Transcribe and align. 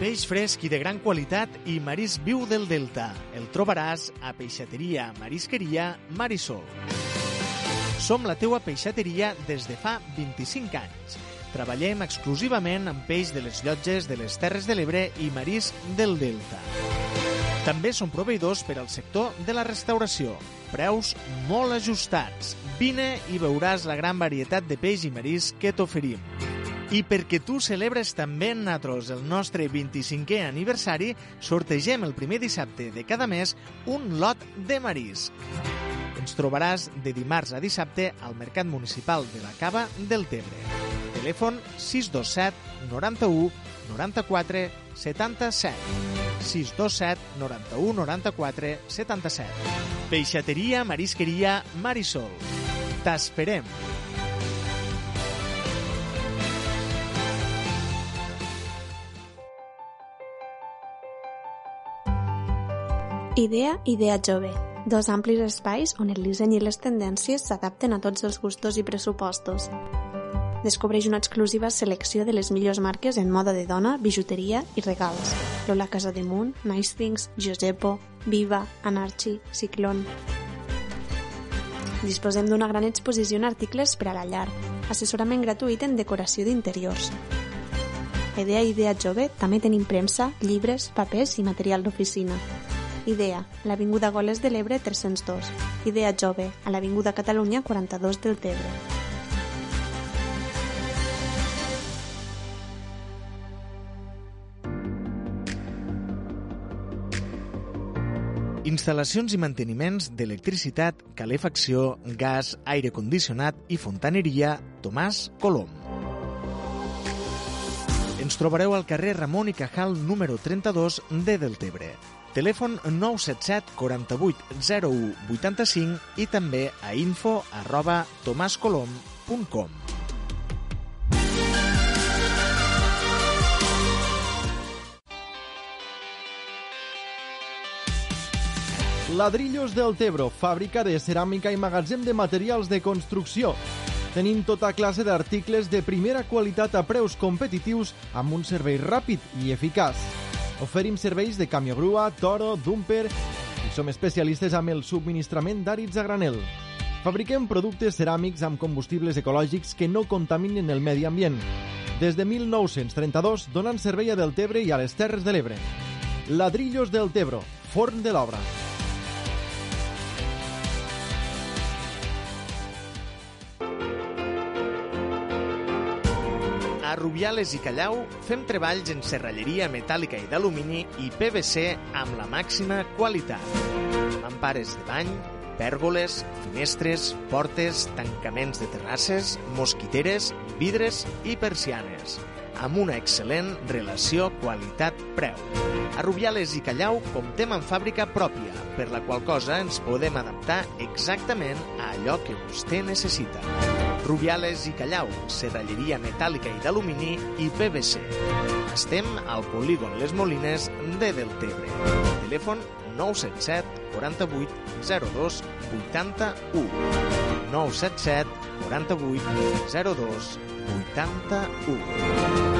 Peix 0.00 0.22
fresc 0.24 0.62
i 0.64 0.70
de 0.72 0.78
gran 0.80 0.96
qualitat 1.04 1.58
i 1.68 1.74
marisc 1.84 2.22
viu 2.24 2.46
del 2.48 2.62
Delta. 2.64 3.10
El 3.36 3.50
trobaràs 3.52 4.06
a 4.24 4.30
Peixateria 4.32 5.10
Marisqueria 5.18 5.90
Marisol. 6.16 6.62
Som 8.00 8.24
la 8.24 8.32
teua 8.40 8.62
peixateria 8.64 9.34
des 9.44 9.66
de 9.68 9.76
fa 9.76 9.98
25 10.16 10.78
anys. 10.80 11.18
Treballem 11.52 12.00
exclusivament 12.06 12.88
amb 12.88 13.04
peix 13.10 13.34
de 13.36 13.42
les 13.44 13.60
llotges 13.66 14.08
de 14.08 14.16
les 14.16 14.38
Terres 14.40 14.64
de 14.64 14.78
l'Ebre 14.78 15.02
i 15.20 15.28
marisc 15.36 15.76
del 15.98 16.16
Delta. 16.16 16.62
També 17.66 17.92
som 17.92 18.08
proveïdors 18.08 18.62
per 18.64 18.78
al 18.80 18.88
sector 18.88 19.36
de 19.44 19.52
la 19.52 19.66
restauració. 19.68 20.32
Preus 20.72 21.12
molt 21.50 21.76
ajustats. 21.76 22.54
Vine 22.80 23.18
i 23.28 23.42
veuràs 23.42 23.84
la 23.84 24.00
gran 24.00 24.16
varietat 24.16 24.64
de 24.64 24.80
peix 24.80 25.04
i 25.04 25.12
marisc 25.12 25.60
que 25.60 25.76
t'oferim. 25.76 26.24
I 26.90 27.04
perquè 27.06 27.38
tu 27.46 27.60
celebres 27.62 28.16
també 28.18 28.48
en 28.50 28.64
nosaltres 28.66 29.12
el 29.14 29.20
nostre 29.30 29.68
25è 29.70 30.40
aniversari, 30.48 31.12
sortegem 31.38 32.02
el 32.02 32.16
primer 32.18 32.40
dissabte 32.42 32.88
de 32.90 33.04
cada 33.06 33.28
mes 33.30 33.52
un 33.86 34.16
lot 34.18 34.42
de 34.66 34.80
marisc. 34.82 35.30
Ens 36.18 36.34
trobaràs 36.34 36.88
de 37.04 37.12
dimarts 37.14 37.54
a 37.54 37.60
dissabte 37.62 38.08
al 38.26 38.34
Mercat 38.34 38.66
Municipal 38.66 39.22
de 39.30 39.44
la 39.44 39.54
Cava 39.60 39.84
del 40.10 40.26
Tebre. 40.26 40.58
Telèfon 41.20 41.62
627 41.78 42.90
91 42.90 43.54
94 43.94 44.66
77. 44.98 45.94
627 46.42 47.38
91 47.38 47.94
94 48.02 48.74
77. 48.90 49.78
Peixateria 50.10 50.82
Marisqueria 50.82 51.60
Marisol. 51.78 52.34
T'esperem! 53.06 53.99
Idea 63.40 63.80
Idea 63.86 64.20
Jove. 64.20 64.52
Dos 64.84 65.08
amplis 65.08 65.40
espais 65.40 65.94
on 65.98 66.10
el 66.12 66.18
disseny 66.20 66.58
i 66.58 66.60
les 66.60 66.76
tendències 66.76 67.46
s'adapten 67.48 67.94
a 67.96 67.98
tots 68.04 68.26
els 68.28 68.36
gustos 68.42 68.76
i 68.76 68.82
pressupostos. 68.84 69.70
Descobreix 70.60 71.06
una 71.08 71.16
exclusiva 71.22 71.70
selecció 71.72 72.26
de 72.28 72.34
les 72.36 72.50
millors 72.52 72.82
marques 72.84 73.16
en 73.16 73.32
moda 73.32 73.54
de 73.56 73.64
dona, 73.64 73.94
bijuteria 73.96 74.60
i 74.76 74.84
regals. 74.84 75.32
Lola 75.70 75.88
Casademunt, 75.88 76.52
Nice 76.68 76.92
Things, 76.98 77.30
Josepo, 77.38 77.98
Viva, 78.26 78.66
Anarchy, 78.84 79.38
Ciclón... 79.52 80.04
Disposem 82.04 82.44
d'una 82.48 82.68
gran 82.68 82.84
exposició 82.84 83.40
en 83.40 83.48
articles 83.48 83.96
per 83.96 84.10
a 84.12 84.18
la 84.20 84.26
llar, 84.28 84.48
assessorament 84.92 85.40
gratuït 85.40 85.88
en 85.88 85.96
decoració 85.96 86.44
d'interiors. 86.44 87.08
Idea 88.36 88.60
Idea 88.60 88.92
Jove 88.92 89.30
també 89.40 89.64
tenim 89.64 89.88
premsa, 89.88 90.28
llibres, 90.44 90.92
papers 90.92 91.38
i 91.40 91.44
material 91.48 91.88
d'oficina. 91.88 92.36
Idea, 93.10 93.44
l'Avinguda 93.64 94.10
Goles 94.14 94.40
de 94.40 94.50
l'Ebre 94.50 94.78
302. 94.78 95.50
Idea 95.90 96.14
Jove, 96.14 96.50
a 96.64 96.70
l'Avinguda 96.70 97.12
Catalunya 97.12 97.62
42 97.62 98.20
del 98.22 98.36
Tebre. 98.38 98.98
Instal·lacions 108.70 109.34
i 109.34 109.38
manteniments 109.40 110.12
d'electricitat, 110.14 111.02
calefacció, 111.18 111.96
gas, 112.20 112.52
aire 112.64 112.92
condicionat 112.94 113.58
i 113.66 113.80
fontaneria 113.80 114.54
Tomàs 114.84 115.24
Colom. 115.42 115.72
Ens 118.20 118.38
trobareu 118.38 118.76
al 118.76 118.86
carrer 118.86 119.16
Ramon 119.18 119.50
i 119.50 119.56
Cajal 119.56 119.98
número 120.06 120.38
32 120.38 121.02
de 121.26 121.38
Deltebre. 121.40 121.94
Telèfon 122.34 122.78
977 122.86 123.74
48 123.74 124.36
01 124.86 125.14
85 125.34 126.20
i 126.22 126.28
també 126.30 126.68
a 126.86 126.94
info 126.94 127.40
arroba 127.62 128.04
tomascolom.com. 128.24 129.80
Ladrillos 139.10 139.74
del 139.74 139.96
Tebro, 139.98 140.28
fàbrica 140.30 140.84
de 140.86 140.94
ceràmica 141.02 141.50
i 141.50 141.58
magatzem 141.58 142.04
de 142.06 142.14
materials 142.14 142.70
de 142.70 142.78
construcció. 142.80 143.56
Tenim 144.14 144.44
tota 144.46 144.70
classe 144.72 145.02
d'articles 145.02 145.66
de 145.70 145.82
primera 145.82 146.22
qualitat 146.22 146.78
a 146.78 146.86
preus 146.86 147.18
competitius 147.18 147.90
amb 148.14 148.38
un 148.38 148.46
servei 148.46 148.78
ràpid 148.78 149.18
i 149.42 149.50
eficaç. 149.50 150.29
Oferim 150.60 150.98
serveis 151.00 151.38
de 151.38 151.46
camió 151.48 151.74
grua, 151.74 152.10
toro, 152.10 152.52
dumper 152.60 153.06
i 153.08 153.70
som 153.72 153.88
especialistes 153.88 154.52
amb 154.52 154.74
el 154.74 154.82
subministrament 154.84 155.64
d'àrids 155.64 155.96
a 155.96 156.04
granel. 156.04 156.36
Fabriquem 157.00 157.46
productes 157.48 157.96
ceràmics 157.96 158.44
amb 158.44 158.60
combustibles 158.60 159.16
ecològics 159.16 159.72
que 159.74 159.88
no 159.88 160.04
contaminen 160.04 160.68
el 160.68 160.84
medi 160.84 161.06
ambient. 161.08 161.40
Des 162.00 162.16
de 162.16 162.28
1932 162.28 163.48
donant 163.54 163.80
servei 163.80 164.12
a 164.12 164.18
Deltebre 164.20 164.60
i 164.60 164.72
a 164.72 164.80
les 164.80 164.96
Terres 164.96 165.24
de 165.24 165.32
l'Ebre. 165.32 165.56
Ladrillos 166.28 166.92
del 166.92 167.08
Tebro, 167.10 167.40
forn 167.72 168.04
de 168.04 168.12
l'obra. 168.12 168.69
A 176.90 176.96
Rubiales 176.96 177.52
i 177.54 177.60
Callau 177.62 178.00
fem 178.26 178.40
treballs 178.48 178.90
en 178.90 178.98
serralleria 179.06 179.68
metàl·lica 179.70 180.18
i 180.18 180.26
d'alumini 180.26 180.80
i 180.98 181.12
PVC 181.14 181.76
amb 182.00 182.16
la 182.18 182.26
màxima 182.32 182.80
qualitat. 182.96 183.44
Mampares 184.24 184.72
de 184.74 184.82
bany, 184.88 185.12
pèrgoles, 185.60 186.24
finestres, 186.48 187.12
portes, 187.30 187.84
tancaments 187.94 188.58
de 188.58 188.66
terrasses, 188.74 189.36
mosquiteres, 189.54 190.32
vidres 190.58 191.04
i 191.22 191.38
persianes 191.38 192.18
amb 192.60 192.76
una 192.82 192.98
excel·lent 192.98 193.54
relació 193.70 194.26
qualitat-preu. 194.42 195.38
A 195.94 196.02
Rubiales 196.04 196.56
i 196.58 196.64
Callau 196.66 196.98
comptem 197.14 197.54
amb 197.54 197.64
fàbrica 197.64 198.08
pròpia, 198.10 198.50
per 198.76 198.90
la 198.90 199.00
qual 199.06 199.22
cosa 199.24 199.62
ens 199.62 199.78
podem 199.86 200.18
adaptar 200.20 200.64
exactament 200.90 201.62
a 201.78 201.94
allò 201.94 202.18
que 202.26 202.36
vostè 202.48 202.82
necessita. 202.84 203.79
Rubiales 204.10 204.64
i 204.66 204.72
Callau, 204.74 205.06
serralleria 205.30 205.94
metàl·lica 206.02 206.50
i 206.50 206.58
d'alumini 206.64 207.12
i 207.38 207.46
PVC. 207.54 208.00
Estem 208.74 209.06
al 209.30 209.44
polígon 209.52 209.92
Les 210.00 210.10
Molines 210.18 210.66
de 210.98 211.12
Deltebre. 211.14 211.70
Telèfon 212.24 212.58
977 212.98 213.94
48 213.94 214.50
02 215.14 215.38
81 215.94 216.66
977 217.54 218.26
48 218.66 219.94
02 219.94 220.34
81 220.90 222.50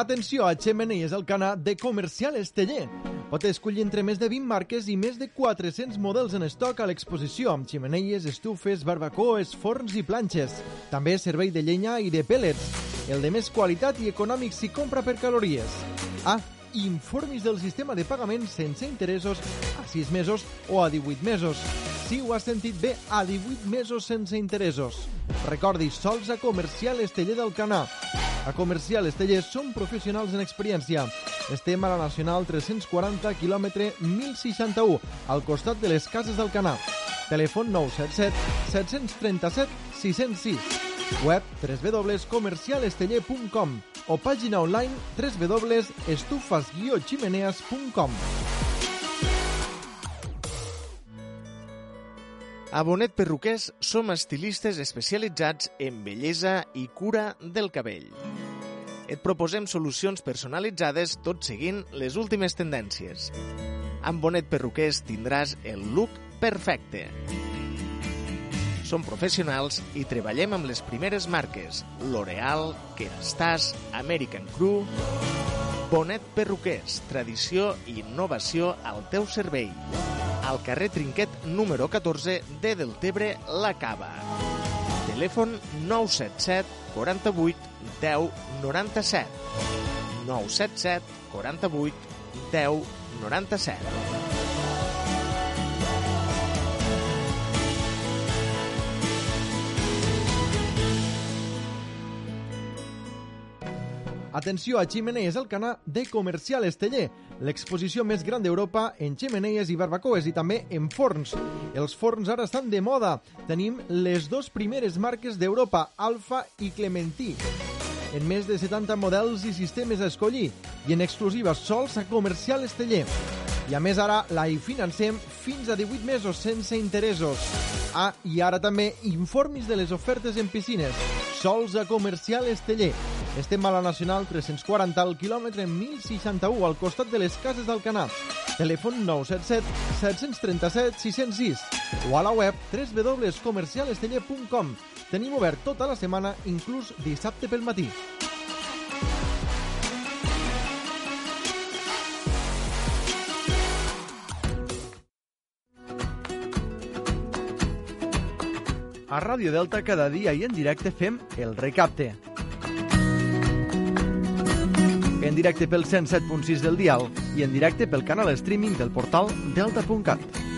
Atenció 0.00 0.46
a 0.46 0.54
Xemeneies 0.54 1.12
al 1.12 1.26
Canà 1.26 1.56
de 1.58 1.74
Comercial 1.76 2.36
Esteller. 2.38 2.86
Pot 3.30 3.44
escollir 3.46 3.84
entre 3.84 4.02
més 4.02 4.18
de 4.18 4.26
20 4.26 4.42
marques 4.50 4.88
i 4.90 4.96
més 4.98 5.14
de 5.18 5.28
400 5.30 6.00
models 6.02 6.32
en 6.34 6.42
estoc 6.42 6.80
a 6.82 6.86
l'exposició 6.90 7.52
amb 7.52 7.68
ximeneies, 7.70 8.24
estufes, 8.26 8.82
barbacoes, 8.82 9.52
forns 9.54 9.94
i 9.94 10.02
planxes. 10.02 10.56
També 10.90 11.14
servei 11.14 11.52
de 11.54 11.62
llenya 11.62 12.00
i 12.02 12.10
de 12.10 12.24
pèl·lets. 12.26 12.64
El 13.06 13.22
de 13.22 13.30
més 13.30 13.46
qualitat 13.54 14.00
i 14.02 14.10
econòmic 14.10 14.56
si 14.56 14.72
compra 14.74 15.04
per 15.06 15.14
calories. 15.22 15.78
Ah, 16.26 16.40
informis 16.74 17.46
del 17.46 17.62
sistema 17.62 17.94
de 17.94 18.02
pagament 18.04 18.50
sense 18.50 18.82
interessos 18.86 19.38
a 19.78 19.86
6 19.86 20.10
mesos 20.10 20.42
o 20.66 20.82
a 20.82 20.90
18 20.90 21.22
mesos. 21.22 21.62
Si 22.08 22.18
ho 22.18 22.34
has 22.34 22.50
sentit 22.50 22.74
bé, 22.82 22.96
a 23.14 23.22
18 23.24 23.70
mesos 23.70 24.10
sense 24.10 24.34
interessos. 24.34 25.06
Recordi, 25.46 25.86
sols 25.94 26.34
a 26.34 26.38
Comercial 26.42 26.98
Esteller 27.06 27.38
del 27.38 27.54
Canà. 27.54 27.84
A 28.46 28.52
Comercial 28.52 29.06
Esteller 29.06 29.42
som 29.42 29.72
professionals 29.76 30.32
en 30.32 30.40
experiència. 30.40 31.04
Estem 31.52 31.84
a 31.84 31.88
la 31.92 31.98
Nacional 32.00 32.46
340, 32.48 33.34
quilòmetre 33.40 33.92
1061, 34.00 35.00
al 35.28 35.42
costat 35.44 35.76
de 35.82 35.88
les 35.92 36.08
Cases 36.08 36.36
del 36.40 36.50
Canà. 36.54 36.74
Telèfon 37.28 37.72
977 37.72 38.32
737 38.72 39.68
606. 40.00 40.58
Web 41.26 41.42
www.comercialesteller.com 41.60 43.80
o 44.08 44.18
pàgina 44.18 44.60
online 44.64 44.92
www.estufas-chimeneas.com 45.18 48.10
A 52.72 52.84
Bonet 52.86 53.10
Perruquers 53.18 53.72
som 53.82 54.12
estilistes 54.14 54.76
especialitzats 54.78 55.72
en 55.82 56.04
bellesa 56.06 56.68
i 56.78 56.84
cura 56.86 57.32
del 57.42 57.72
cabell. 57.74 58.06
Et 59.10 59.18
proposem 59.18 59.66
solucions 59.66 60.22
personalitzades 60.22 61.16
tot 61.26 61.42
seguint 61.42 61.80
les 61.90 62.14
últimes 62.14 62.54
tendències. 62.54 63.32
Amb 64.06 64.22
Bonet 64.22 64.46
Perruquers 64.46 65.02
tindràs 65.02 65.56
el 65.66 65.82
look 65.96 66.14
perfecte. 66.38 67.08
Som 68.86 69.02
professionals 69.02 69.80
i 69.98 70.06
treballem 70.06 70.54
amb 70.54 70.70
les 70.70 70.78
primeres 70.86 71.26
marques 71.26 71.82
L'Oreal, 72.06 72.70
Kerastase, 72.94 73.74
American 73.98 74.46
Crew... 74.54 74.84
Bonet 75.90 76.22
Perruquers, 76.36 77.00
tradició 77.10 77.72
i 77.90 77.98
innovació 78.04 78.76
al 78.86 79.02
teu 79.10 79.26
servei. 79.26 79.72
Al 80.44 80.62
carrer 80.62 80.90
Trinquet 80.90 81.28
número 81.44 81.88
14 81.88 82.42
de 82.60 82.74
Deltebre, 82.76 83.38
La 83.62 83.74
Cava. 83.74 84.10
Telèfon 85.06 85.58
977 85.86 86.66
48 86.94 87.58
10 88.00 88.30
97. 88.62 89.26
977 90.26 91.02
48 91.32 91.94
10 92.52 92.82
97. 93.22 94.29
Atenció 104.32 104.78
a 104.78 104.86
Ximeneies 104.86 105.36
Alcanar 105.36 105.80
de 105.86 106.04
Comercial 106.06 106.64
Esteller, 106.64 107.08
l'exposició 107.42 108.04
més 108.06 108.22
gran 108.22 108.42
d'Europa 108.42 108.92
en 108.98 109.16
ximeneies 109.18 109.72
i 109.72 109.76
barbacoes 109.76 110.28
i 110.30 110.32
també 110.36 110.62
en 110.70 110.86
forns. 110.90 111.34
Els 111.74 111.96
forns 111.98 112.30
ara 112.30 112.46
estan 112.46 112.70
de 112.70 112.80
moda. 112.80 113.16
Tenim 113.48 113.80
les 113.88 114.28
dos 114.30 114.50
primeres 114.50 114.98
marques 114.98 115.38
d'Europa, 115.38 115.88
Alfa 115.96 116.44
i 116.60 116.70
Clementí 116.70 117.34
en 118.14 118.26
més 118.26 118.46
de 118.46 118.56
70 118.58 118.96
models 118.98 119.44
i 119.46 119.52
sistemes 119.54 120.00
a 120.00 120.08
escollir 120.10 120.48
i 120.88 120.94
en 120.94 121.04
exclusiva 121.04 121.54
sols 121.54 121.96
a 122.00 122.04
Comercial 122.08 122.64
Esteller. 122.66 123.04
I 123.70 123.76
a 123.78 123.80
més 123.82 124.00
ara 124.02 124.24
la 124.34 124.48
hi 124.50 124.58
financem 124.58 125.18
fins 125.44 125.70
a 125.70 125.76
18 125.78 126.02
mesos 126.06 126.40
sense 126.42 126.74
interessos. 126.76 127.38
Ah, 127.94 128.10
i 128.24 128.40
ara 128.42 128.58
també 128.62 128.92
informis 129.06 129.68
de 129.70 129.78
les 129.78 129.94
ofertes 129.94 130.38
en 130.38 130.50
piscines. 130.50 130.94
Sols 131.38 131.76
a 131.78 131.86
Comercial 131.86 132.50
Esteller. 132.50 132.92
Estem 133.38 133.64
a 133.64 133.70
la 133.70 133.80
Nacional 133.80 134.26
340 134.26 135.00
al 135.00 135.16
quilòmetre 135.16 135.64
1061 135.70 136.66
al 136.66 136.74
costat 136.76 137.06
de 137.12 137.18
les 137.22 137.36
cases 137.38 137.66
d'Alcanar. 137.66 138.08
Telèfon 138.58 139.06
977 139.06 139.62
737 140.00 140.98
606 140.98 141.58
o 142.10 142.18
a 142.18 142.22
la 142.26 142.32
web 142.34 142.54
www.comercialesteller.com. 142.72 144.74
Tenim 145.10 145.34
obert 145.38 145.58
tota 145.64 145.86
la 145.86 145.96
setmana, 145.96 146.34
inclús 146.44 146.92
dissabte 147.06 147.48
pel 147.48 147.62
matí. 147.62 147.88
A 159.10 159.18
Ràdio 159.18 159.50
Delta 159.54 159.82
cada 159.82 160.10
dia 160.10 160.32
i 160.34 160.44
en 160.46 160.52
directe 160.54 160.90
fem 160.90 161.18
el 161.38 161.56
recapte. 161.56 162.14
En 165.22 165.34
directe 165.36 165.68
pel 165.68 165.84
107.6 165.84 166.62
del 166.64 166.78
dial 166.80 167.10
i 167.36 167.44
en 167.44 167.52
directe 167.52 167.86
pel 167.86 168.06
canal 168.08 168.32
streaming 168.32 168.78
del 168.78 168.92
portal 168.94 169.28
delta.cat. 169.54 170.49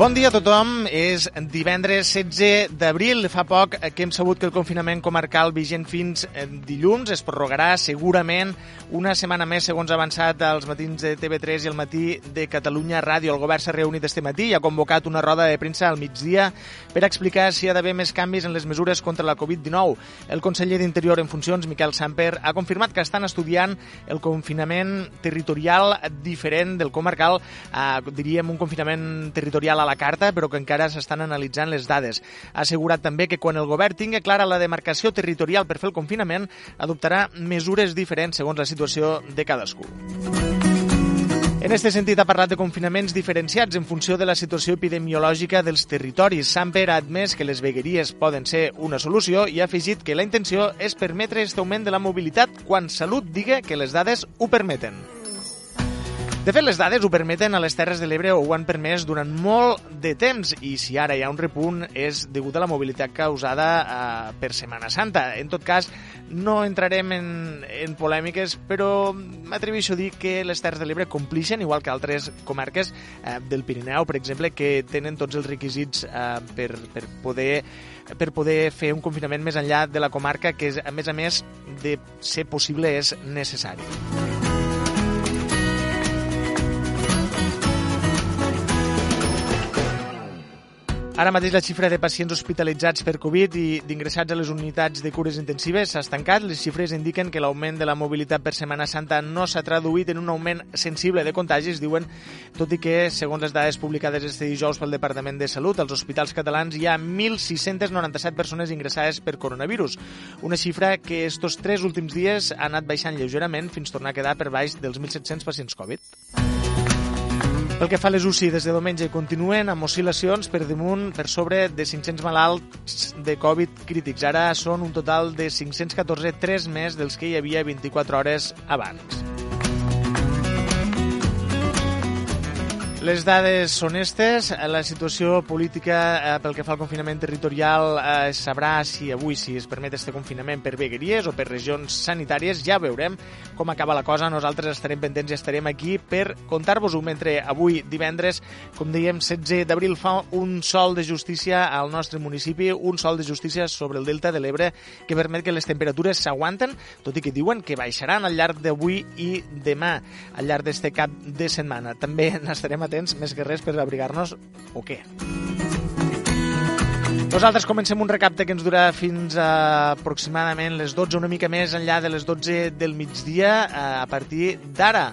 Bon 0.00 0.14
dia 0.16 0.30
a 0.30 0.32
tothom. 0.32 0.86
És 0.88 1.26
divendres 1.52 2.08
16 2.14 2.70
d'abril. 2.80 3.26
Fa 3.28 3.42
poc 3.44 3.74
que 3.76 4.06
hem 4.06 4.12
sabut 4.16 4.38
que 4.40 4.46
el 4.48 4.54
confinament 4.54 5.02
comarcal 5.04 5.52
vigent 5.52 5.82
fins 5.84 6.22
dilluns 6.64 7.12
es 7.12 7.20
prorrogarà 7.20 7.74
segurament 7.76 8.54
una 8.96 9.12
setmana 9.12 9.44
més, 9.44 9.66
segons 9.68 9.92
avançat 9.92 10.40
als 10.40 10.64
matins 10.64 11.04
de 11.04 11.12
TV3 11.20 11.66
i 11.66 11.68
el 11.68 11.76
matí 11.76 12.04
de 12.32 12.46
Catalunya 12.48 13.02
Ràdio. 13.04 13.34
El 13.34 13.42
govern 13.42 13.60
s'ha 13.60 13.74
reunit 13.76 14.06
este 14.08 14.24
matí 14.24 14.46
i 14.48 14.54
ha 14.56 14.62
convocat 14.64 15.04
una 15.04 15.20
roda 15.20 15.44
de 15.50 15.58
premsa 15.60 15.90
al 15.90 16.00
migdia 16.00 16.48
per 16.94 17.04
explicar 17.04 17.50
si 17.52 17.66
hi 17.66 17.70
ha 17.70 17.76
d'haver 17.76 17.92
més 17.92 18.14
canvis 18.16 18.48
en 18.48 18.56
les 18.56 18.64
mesures 18.64 19.04
contra 19.04 19.28
la 19.28 19.36
Covid-19. 19.36 20.00
El 20.32 20.40
conseller 20.40 20.80
d'Interior 20.80 21.20
en 21.20 21.28
funcions, 21.28 21.68
Miquel 21.68 21.92
Samper, 21.92 22.38
ha 22.40 22.54
confirmat 22.56 22.96
que 22.96 23.04
estan 23.04 23.28
estudiant 23.28 23.76
el 24.08 24.24
confinament 24.24 25.10
territorial 25.20 25.98
diferent 26.24 26.78
del 26.80 26.88
comarcal, 26.90 27.36
eh, 27.68 28.00
diríem 28.16 28.48
un 28.48 28.56
confinament 28.56 29.34
territorial 29.36 29.84
a 29.84 29.89
la 29.90 29.98
carta, 29.98 30.30
però 30.32 30.48
que 30.48 30.60
encara 30.60 30.88
s'estan 30.90 31.26
analitzant 31.26 31.70
les 31.72 31.88
dades. 31.90 32.22
Ha 32.54 32.62
assegurat 32.64 33.02
també 33.02 33.26
que 33.28 33.40
quan 33.42 33.58
el 33.58 33.68
govern 33.70 33.98
tingui 33.98 34.22
clara 34.22 34.48
la 34.48 34.60
demarcació 34.62 35.12
territorial 35.12 35.66
per 35.66 35.80
fer 35.82 35.90
el 35.90 35.96
confinament, 35.96 36.48
adoptarà 36.78 37.26
mesures 37.34 37.96
diferents 37.98 38.40
segons 38.40 38.58
la 38.58 38.68
situació 38.68 39.18
de 39.34 39.44
cadascú. 39.44 39.88
En 41.60 41.68
aquest 41.68 41.90
sentit, 41.92 42.16
ha 42.16 42.24
parlat 42.24 42.48
de 42.48 42.56
confinaments 42.56 43.12
diferenciats 43.12 43.76
en 43.76 43.84
funció 43.84 44.16
de 44.16 44.24
la 44.24 44.34
situació 44.38 44.78
epidemiològica 44.78 45.60
dels 45.66 45.84
territoris. 45.90 46.48
Samper 46.48 46.86
ha 46.88 46.96
admès 46.96 47.36
que 47.36 47.44
les 47.44 47.60
vegueries 47.60 48.14
poden 48.16 48.48
ser 48.48 48.70
una 48.78 48.98
solució 48.98 49.44
i 49.44 49.60
ha 49.60 49.68
afegit 49.68 50.00
que 50.00 50.16
la 50.16 50.24
intenció 50.24 50.70
és 50.80 50.96
permetre 50.96 51.44
aquest 51.44 51.60
augment 51.60 51.84
de 51.84 51.92
la 51.92 52.00
mobilitat 52.00 52.64
quan 52.64 52.88
Salut 52.88 53.28
diga 53.28 53.60
que 53.60 53.76
les 53.76 53.92
dades 53.92 54.24
ho 54.38 54.48
permeten. 54.48 54.96
De 56.50 56.54
fet, 56.56 56.64
les 56.66 56.78
dades 56.80 57.04
ho 57.06 57.08
permeten 57.14 57.54
a 57.54 57.60
les 57.62 57.76
Terres 57.78 58.00
de 58.02 58.08
l'Ebre 58.10 58.32
o 58.34 58.40
ho 58.42 58.54
han 58.56 58.64
permès 58.66 59.04
durant 59.06 59.28
molt 59.38 59.84
de 60.02 60.16
temps 60.18 60.50
i 60.66 60.72
si 60.82 60.96
ara 60.98 61.14
hi 61.14 61.20
ha 61.22 61.28
un 61.30 61.36
repunt 61.38 61.84
és 61.94 62.24
degut 62.34 62.58
a 62.58 62.62
la 62.64 62.66
mobilitat 62.66 63.14
causada 63.14 63.66
eh, 63.78 64.32
per 64.40 64.50
Setmana 64.58 64.90
Santa. 64.90 65.36
En 65.38 65.46
tot 65.52 65.62
cas, 65.62 65.86
no 66.26 66.64
entrarem 66.66 67.14
en, 67.14 67.30
en 67.84 67.94
polèmiques, 67.94 68.56
però 68.66 69.12
m'atreveixo 69.14 69.94
a 69.94 70.00
dir 70.02 70.10
que 70.18 70.40
les 70.42 70.58
Terres 70.58 70.82
de 70.82 70.90
l'Ebre 70.90 71.06
complixen, 71.06 71.62
igual 71.62 71.86
que 71.86 71.94
altres 71.94 72.32
comarques 72.42 72.90
eh, 73.22 73.38
del 73.46 73.62
Pirineu, 73.62 74.02
per 74.10 74.18
exemple, 74.18 74.50
que 74.50 74.82
tenen 74.90 75.22
tots 75.22 75.38
els 75.38 75.46
requisits 75.46 76.02
eh, 76.02 76.26
per, 76.58 76.72
per 76.90 77.06
poder 77.22 77.52
per 78.18 78.32
poder 78.34 78.72
fer 78.74 78.90
un 78.90 78.98
confinament 78.98 79.46
més 79.46 79.54
enllà 79.54 79.84
de 79.86 80.02
la 80.02 80.10
comarca 80.10 80.56
que, 80.58 80.74
a 80.82 80.90
més 80.90 81.06
a 81.06 81.14
més, 81.14 81.44
de 81.86 81.94
ser 82.18 82.48
possible 82.50 82.90
és 82.98 83.14
necessari. 83.22 84.39
Ara 91.20 91.34
mateix 91.36 91.52
la 91.52 91.60
xifra 91.60 91.90
de 91.92 91.98
pacients 92.00 92.32
hospitalitzats 92.32 93.02
per 93.04 93.18
Covid 93.20 93.56
i 93.60 93.64
d'ingressats 93.84 94.32
a 94.32 94.36
les 94.38 94.48
unitats 94.48 95.02
de 95.04 95.10
cures 95.12 95.36
intensives 95.36 95.90
s'ha 95.92 96.00
estancat. 96.00 96.46
Les 96.48 96.62
xifres 96.64 96.94
indiquen 96.96 97.28
que 97.28 97.42
l'augment 97.44 97.76
de 97.76 97.84
la 97.84 97.92
mobilitat 97.92 98.40
per 98.40 98.54
Setmana 98.56 98.86
Santa 98.88 99.18
no 99.20 99.44
s'ha 99.44 99.60
traduït 99.60 100.08
en 100.14 100.22
un 100.22 100.30
augment 100.32 100.62
sensible 100.72 101.20
de 101.26 101.34
contagis, 101.36 101.76
diuen, 101.84 102.06
tot 102.56 102.72
i 102.72 102.80
que, 102.80 102.94
segons 103.12 103.44
les 103.44 103.52
dades 103.52 103.76
publicades 103.76 104.24
este 104.30 104.48
dijous 104.48 104.80
pel 104.80 104.96
Departament 104.96 105.36
de 105.36 105.48
Salut, 105.52 105.84
als 105.84 105.92
hospitals 105.92 106.32
catalans 106.32 106.80
hi 106.80 106.86
ha 106.88 106.96
1.697 106.96 108.32
persones 108.38 108.72
ingressades 108.72 109.20
per 109.20 109.36
coronavirus, 109.36 109.98
una 110.40 110.56
xifra 110.56 110.94
que 111.04 111.26
estos 111.26 111.60
tres 111.60 111.84
últims 111.84 112.16
dies 112.16 112.54
ha 112.56 112.64
anat 112.72 112.88
baixant 112.88 113.20
lleugerament 113.20 113.68
fins 113.68 113.92
tornar 113.92 114.14
a 114.14 114.16
quedar 114.22 114.38
per 114.40 114.48
baix 114.48 114.80
dels 114.80 114.96
1.700 114.96 115.44
pacients 115.44 115.76
Covid. 115.76 116.00
Pel 117.80 117.88
que 117.88 117.96
fa 117.96 118.10
a 118.10 118.12
les 118.12 118.26
UCI, 118.28 118.50
des 118.52 118.66
de 118.68 118.74
diumenge 118.76 119.06
continuen 119.08 119.72
amb 119.72 119.86
oscil·lacions 119.86 120.50
per 120.52 120.66
damunt 120.68 121.06
per 121.16 121.24
sobre 121.32 121.62
de 121.72 121.86
500 121.88 122.26
malalts 122.26 123.14
de 123.24 123.38
Covid 123.40 123.86
crítics. 123.88 124.26
Ara 124.28 124.44
són 124.52 124.84
un 124.84 124.92
total 124.92 125.32
de 125.32 125.48
514, 125.48 126.36
3 126.44 126.68
més 126.76 127.00
dels 127.00 127.16
que 127.16 127.30
hi 127.32 127.38
havia 127.40 127.64
24 127.64 128.20
hores 128.20 128.52
abans. 128.68 129.39
Les 133.00 133.22
dades 133.24 133.72
són 133.72 133.94
estes. 133.96 134.50
La 134.68 134.82
situació 134.84 135.38
política 135.48 135.98
eh, 136.20 136.32
pel 136.44 136.52
que 136.52 136.64
fa 136.66 136.74
al 136.74 136.80
confinament 136.82 137.22
territorial 137.22 137.94
eh, 137.96 138.32
sabrà 138.36 138.74
si 138.84 139.08
avui 139.14 139.38
si 139.40 139.54
es 139.56 139.64
permet 139.64 139.94
este 139.96 140.12
confinament 140.12 140.60
per 140.60 140.74
vegueries 140.76 141.24
o 141.24 141.32
per 141.32 141.46
regions 141.48 141.96
sanitàries. 142.04 142.60
Ja 142.60 142.76
veurem 142.76 143.16
com 143.56 143.72
acaba 143.72 143.96
la 143.96 144.02
cosa. 144.04 144.28
Nosaltres 144.28 144.76
estarem 144.76 145.00
pendents 145.00 145.32
i 145.32 145.36
estarem 145.38 145.70
aquí 145.70 145.94
per 145.96 146.34
contar-vos-ho 146.50 147.00
mentre 147.00 147.38
avui 147.40 147.78
divendres, 147.88 148.42
com 148.76 148.92
dèiem, 148.92 149.22
16 149.24 149.64
d'abril 149.70 149.96
fa 149.96 150.18
un 150.36 150.58
sol 150.60 150.92
de 150.92 151.06
justícia 151.08 151.64
al 151.72 151.88
nostre 151.88 152.20
municipi, 152.20 152.68
un 152.68 153.00
sol 153.00 153.16
de 153.16 153.24
justícia 153.24 153.64
sobre 153.68 153.96
el 153.98 154.04
delta 154.04 154.28
de 154.28 154.44
l'Ebre 154.44 154.74
que 155.08 155.16
permet 155.16 155.46
que 155.46 155.56
les 155.56 155.64
temperatures 155.64 156.20
s'aguanten, 156.20 156.76
tot 157.00 157.16
i 157.16 157.24
que 157.24 157.32
diuen 157.32 157.64
que 157.64 157.80
baixaran 157.80 158.28
al 158.28 158.36
llarg 158.36 158.60
d'avui 158.60 159.00
i 159.16 159.32
demà, 159.64 159.96
al 160.36 160.52
llarg 160.52 160.68
d'este 160.68 160.92
cap 160.92 161.16
de 161.24 161.48
setmana. 161.48 161.96
També 161.96 162.34
n'estarem 162.44 162.89
atents 162.90 163.14
més 163.22 163.32
que 163.36 163.46
res 163.46 163.62
per 163.62 163.78
abrigar-nos 163.78 164.34
o 164.74 164.82
què. 164.82 165.00
Nosaltres 167.30 167.64
comencem 167.64 168.00
un 168.02 168.10
recapte 168.10 168.42
que 168.42 168.52
ens 168.56 168.64
durà 168.66 168.88
fins 168.90 169.36
a 169.38 169.92
aproximadament 169.94 170.74
les 170.80 170.96
12, 170.98 171.14
una 171.16 171.30
mica 171.30 171.48
més 171.48 171.76
enllà 171.78 172.00
de 172.02 172.10
les 172.10 172.26
12 172.26 172.72
del 172.74 172.96
migdia, 172.98 173.52
a 174.02 174.06
partir 174.10 174.56
d'ara. 174.76 175.12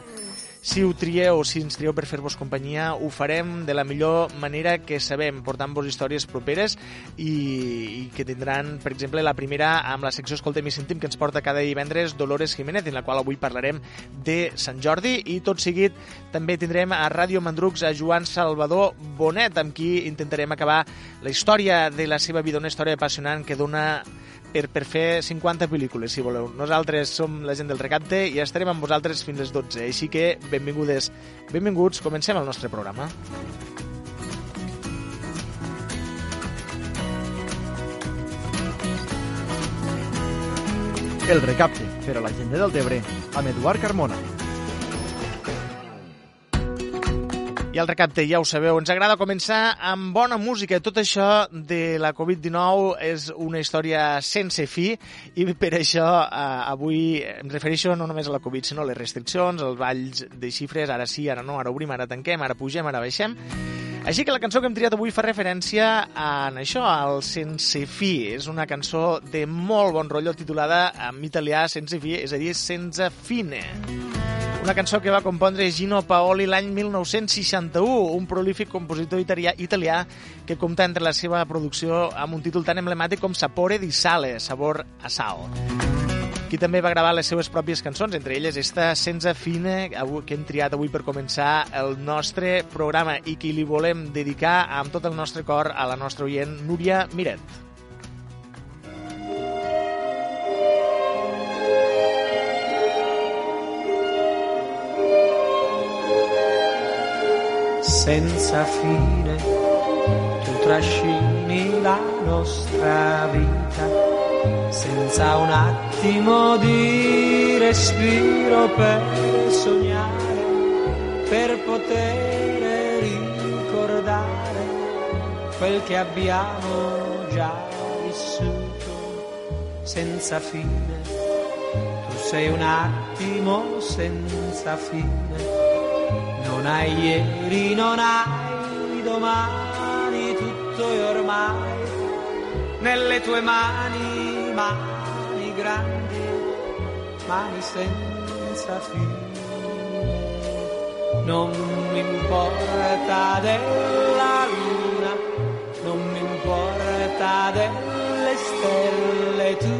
Si 0.67 0.83
ho 0.83 0.89
trieu, 0.91 1.45
si 1.47 1.61
ens 1.63 1.77
trieu 1.79 1.93
per 1.95 2.03
fer-vos 2.03 2.35
companyia, 2.35 2.89
ho 2.91 3.07
farem 3.07 3.61
de 3.63 3.71
la 3.71 3.85
millor 3.87 4.33
manera 4.35 4.73
que 4.83 4.97
sabem, 4.99 5.37
portant-vos 5.39 5.87
històries 5.87 6.25
properes 6.27 6.75
i, 7.15 7.29
i 7.29 8.01
que 8.11 8.25
tindran, 8.27 8.73
per 8.83 8.91
exemple, 8.91 9.23
la 9.23 9.31
primera 9.37 9.69
amb 9.93 10.03
la 10.03 10.11
secció 10.11 10.35
Escoltem 10.35 10.67
i 10.67 10.75
Sentim 10.75 10.99
que 10.99 11.07
ens 11.07 11.15
porta 11.15 11.41
cada 11.45 11.63
divendres 11.63 12.17
Dolores 12.19 12.57
Jiménez, 12.59 12.83
en 12.83 12.99
la 12.99 13.05
qual 13.07 13.23
avui 13.23 13.39
parlarem 13.39 13.79
de 14.27 14.51
Sant 14.59 14.83
Jordi. 14.83 15.15
I 15.31 15.39
tot 15.39 15.63
seguit 15.63 15.95
també 16.35 16.59
tindrem 16.59 16.91
a 16.91 17.05
Ràdio 17.15 17.39
Mandrucs 17.39 17.87
a 17.87 17.95
Joan 17.95 18.27
Salvador 18.27 18.91
Bonet, 19.15 19.55
amb 19.55 19.71
qui 19.71 20.01
intentarem 20.11 20.51
acabar 20.51 20.81
la 21.23 21.31
història 21.31 21.85
de 21.95 22.11
la 22.11 22.19
seva 22.19 22.43
vida, 22.43 22.59
una 22.59 22.67
història 22.67 22.99
apassionant 22.99 23.47
que 23.47 23.55
dona 23.55 23.87
per, 24.57 24.67
per 24.73 24.85
fer 24.89 25.07
50 25.25 25.69
pel·lícules, 25.69 26.13
si 26.13 26.23
voleu. 26.25 26.49
Nosaltres 26.57 27.11
som 27.19 27.41
la 27.45 27.55
gent 27.57 27.69
del 27.69 27.81
Recapte 27.81 28.23
i 28.27 28.41
estarem 28.41 28.71
amb 28.73 28.81
vosaltres 28.83 29.23
fins 29.27 29.43
les 29.43 29.53
12. 29.53 29.83
Així 29.85 30.09
que 30.09 30.37
benvingudes, 30.49 31.11
benvinguts, 31.53 32.01
comencem 32.01 32.39
el 32.39 32.47
nostre 32.47 32.71
programa. 32.73 33.09
El 41.27 41.43
Recapte, 41.43 41.83
per 42.05 42.17
a 42.17 42.23
la 42.23 42.31
gent 42.31 42.55
del 42.55 42.73
Tebre, 42.73 43.01
amb 43.35 43.51
Eduard 43.51 43.83
Carmona. 43.83 44.36
I 47.77 47.79
el 47.79 47.85
recapte, 47.85 48.23
ja 48.25 48.39
ho 48.41 48.45
sabeu, 48.49 48.79
ens 48.81 48.89
agrada 48.89 49.19
començar 49.21 49.75
amb 49.85 50.09
bona 50.15 50.39
música. 50.41 50.79
Tot 50.81 50.97
això 50.97 51.45
de 51.53 51.99
la 52.01 52.09
Covid-19 52.17 52.95
és 53.05 53.27
una 53.37 53.61
història 53.61 54.07
sense 54.25 54.65
fi 54.65 54.87
i 55.37 55.45
per 55.53 55.75
això 55.77 56.07
eh, 56.23 56.41
avui 56.73 57.21
em 57.21 57.53
refereixo 57.53 57.93
no 57.93 58.09
només 58.09 58.31
a 58.31 58.33
la 58.33 58.41
Covid, 58.41 58.65
sinó 58.65 58.81
a 58.81 58.89
les 58.89 58.97
restriccions, 58.97 59.61
els 59.61 59.77
balls 59.77 60.25
de 60.25 60.49
xifres, 60.49 60.89
ara 60.89 61.05
sí, 61.05 61.29
ara 61.29 61.45
no, 61.45 61.59
ara 61.61 61.69
obrim, 61.69 61.93
ara 61.93 62.09
tanquem, 62.09 62.41
ara 62.41 62.57
pugem, 62.57 62.89
ara 62.89 63.05
baixem. 63.05 63.37
Així 64.07 64.23
que 64.23 64.31
la 64.31 64.39
cançó 64.39 64.61
que 64.63 64.69
hem 64.69 64.75
triat 64.75 64.93
avui 64.95 65.11
fa 65.11 65.19
referència 65.25 65.87
a 66.15 66.27
això, 66.61 66.79
al 66.87 67.17
Sense 67.27 67.81
Fi. 67.91 68.11
És 68.37 68.47
una 68.47 68.63
cançó 68.63 69.17
de 69.19 69.41
molt 69.43 69.91
bon 69.97 70.07
rotllo 70.07 70.31
titulada 70.31 70.93
en 71.09 71.19
italià 71.27 71.65
Sense 71.67 71.99
Fi, 71.99 72.15
és 72.21 72.31
a 72.31 72.39
dir, 72.39 72.53
Sense 72.55 73.09
Fine. 73.27 73.59
Una 74.63 74.77
cançó 74.79 75.01
que 75.03 75.11
va 75.11 75.19
compondre 75.25 75.67
Gino 75.75 75.99
Paoli 76.07 76.47
l'any 76.47 76.71
1961, 76.71 77.83
un 78.15 78.31
prolífic 78.31 78.71
compositor 78.71 79.19
italià, 79.19 79.51
italià 79.59 79.99
que 80.47 80.55
compta 80.55 80.87
entre 80.87 81.03
la 81.03 81.11
seva 81.11 81.43
producció 81.43 82.05
amb 82.15 82.39
un 82.39 82.47
títol 82.47 82.63
tan 82.63 82.79
emblemàtic 82.79 83.19
com 83.19 83.35
Sapore 83.35 83.75
di 83.75 83.91
Sale, 83.91 84.37
sabor 84.39 84.85
a 85.03 85.11
sal. 85.11 85.49
Qui 86.47 86.55
també 86.55 86.79
va 86.79 86.93
gravar 86.93 87.11
les 87.11 87.27
seves 87.27 87.49
pròpies 87.51 87.81
cançons, 87.83 88.13
entre 88.15 88.37
elles 88.37 88.55
esta 88.55 88.93
Senza 88.95 89.33
Fine, 89.35 89.89
que 89.91 90.37
hem 90.37 90.47
triat 90.47 90.77
avui 90.77 90.87
per 90.87 91.03
començar 91.03 91.67
el 91.75 91.97
nostre 91.99 92.61
programa 92.71 93.17
i 93.25 93.35
qui 93.35 93.51
li 93.51 93.67
volem 93.67 94.07
dedicar 94.15 94.61
amb 94.79 94.95
tot 94.95 95.11
el 95.11 95.15
nostre 95.19 95.43
cor 95.43 95.73
a 95.75 95.87
la 95.91 95.99
nostra 95.99 96.23
oient 96.23 96.61
Núria 96.63 97.05
Miret. 97.13 97.67
senza 108.07 108.63
fine, 108.63 109.35
tu 110.45 110.51
trascini 110.63 111.81
la 111.81 111.99
nostra 112.25 113.27
vita, 113.33 114.16
senza 114.69 115.37
un 115.37 115.49
attimo 115.49 116.57
di 116.57 117.57
respiro 117.57 118.69
per 118.69 119.01
sognare, 119.49 121.25
per 121.29 121.59
poter 121.63 123.01
ricordare 123.01 124.65
quel 125.57 125.83
che 125.83 125.97
abbiamo 125.97 127.27
già 127.31 127.53
vissuto 128.03 129.81
senza 129.83 130.39
fine. 130.39 131.01
Tu 132.09 132.17
sei 132.17 132.49
un 132.49 132.61
attimo 132.61 133.79
senza 133.79 134.75
fine 134.75 135.67
non 136.57 136.65
hai 136.65 136.91
ieri, 136.99 137.75
non 137.75 137.99
hai 137.99 139.03
domani, 139.03 140.35
tutto 140.35 140.91
è 140.91 141.09
ormai 141.09 141.77
nelle 142.79 143.21
tue 143.21 143.41
mani, 143.41 144.06
mani 144.57 145.53
grandi, 145.53 146.25
mani 147.27 147.61
senza 147.61 148.79
fine. 148.89 149.25
Non 151.25 151.51
mi 151.91 151.99
importa 151.99 153.39
della 153.47 154.35
luna, 154.57 155.11
non 155.83 155.99
mi 156.11 156.19
importa 156.19 157.51
delle 157.59 158.35
stelle, 158.47 159.57
tu 159.57 159.75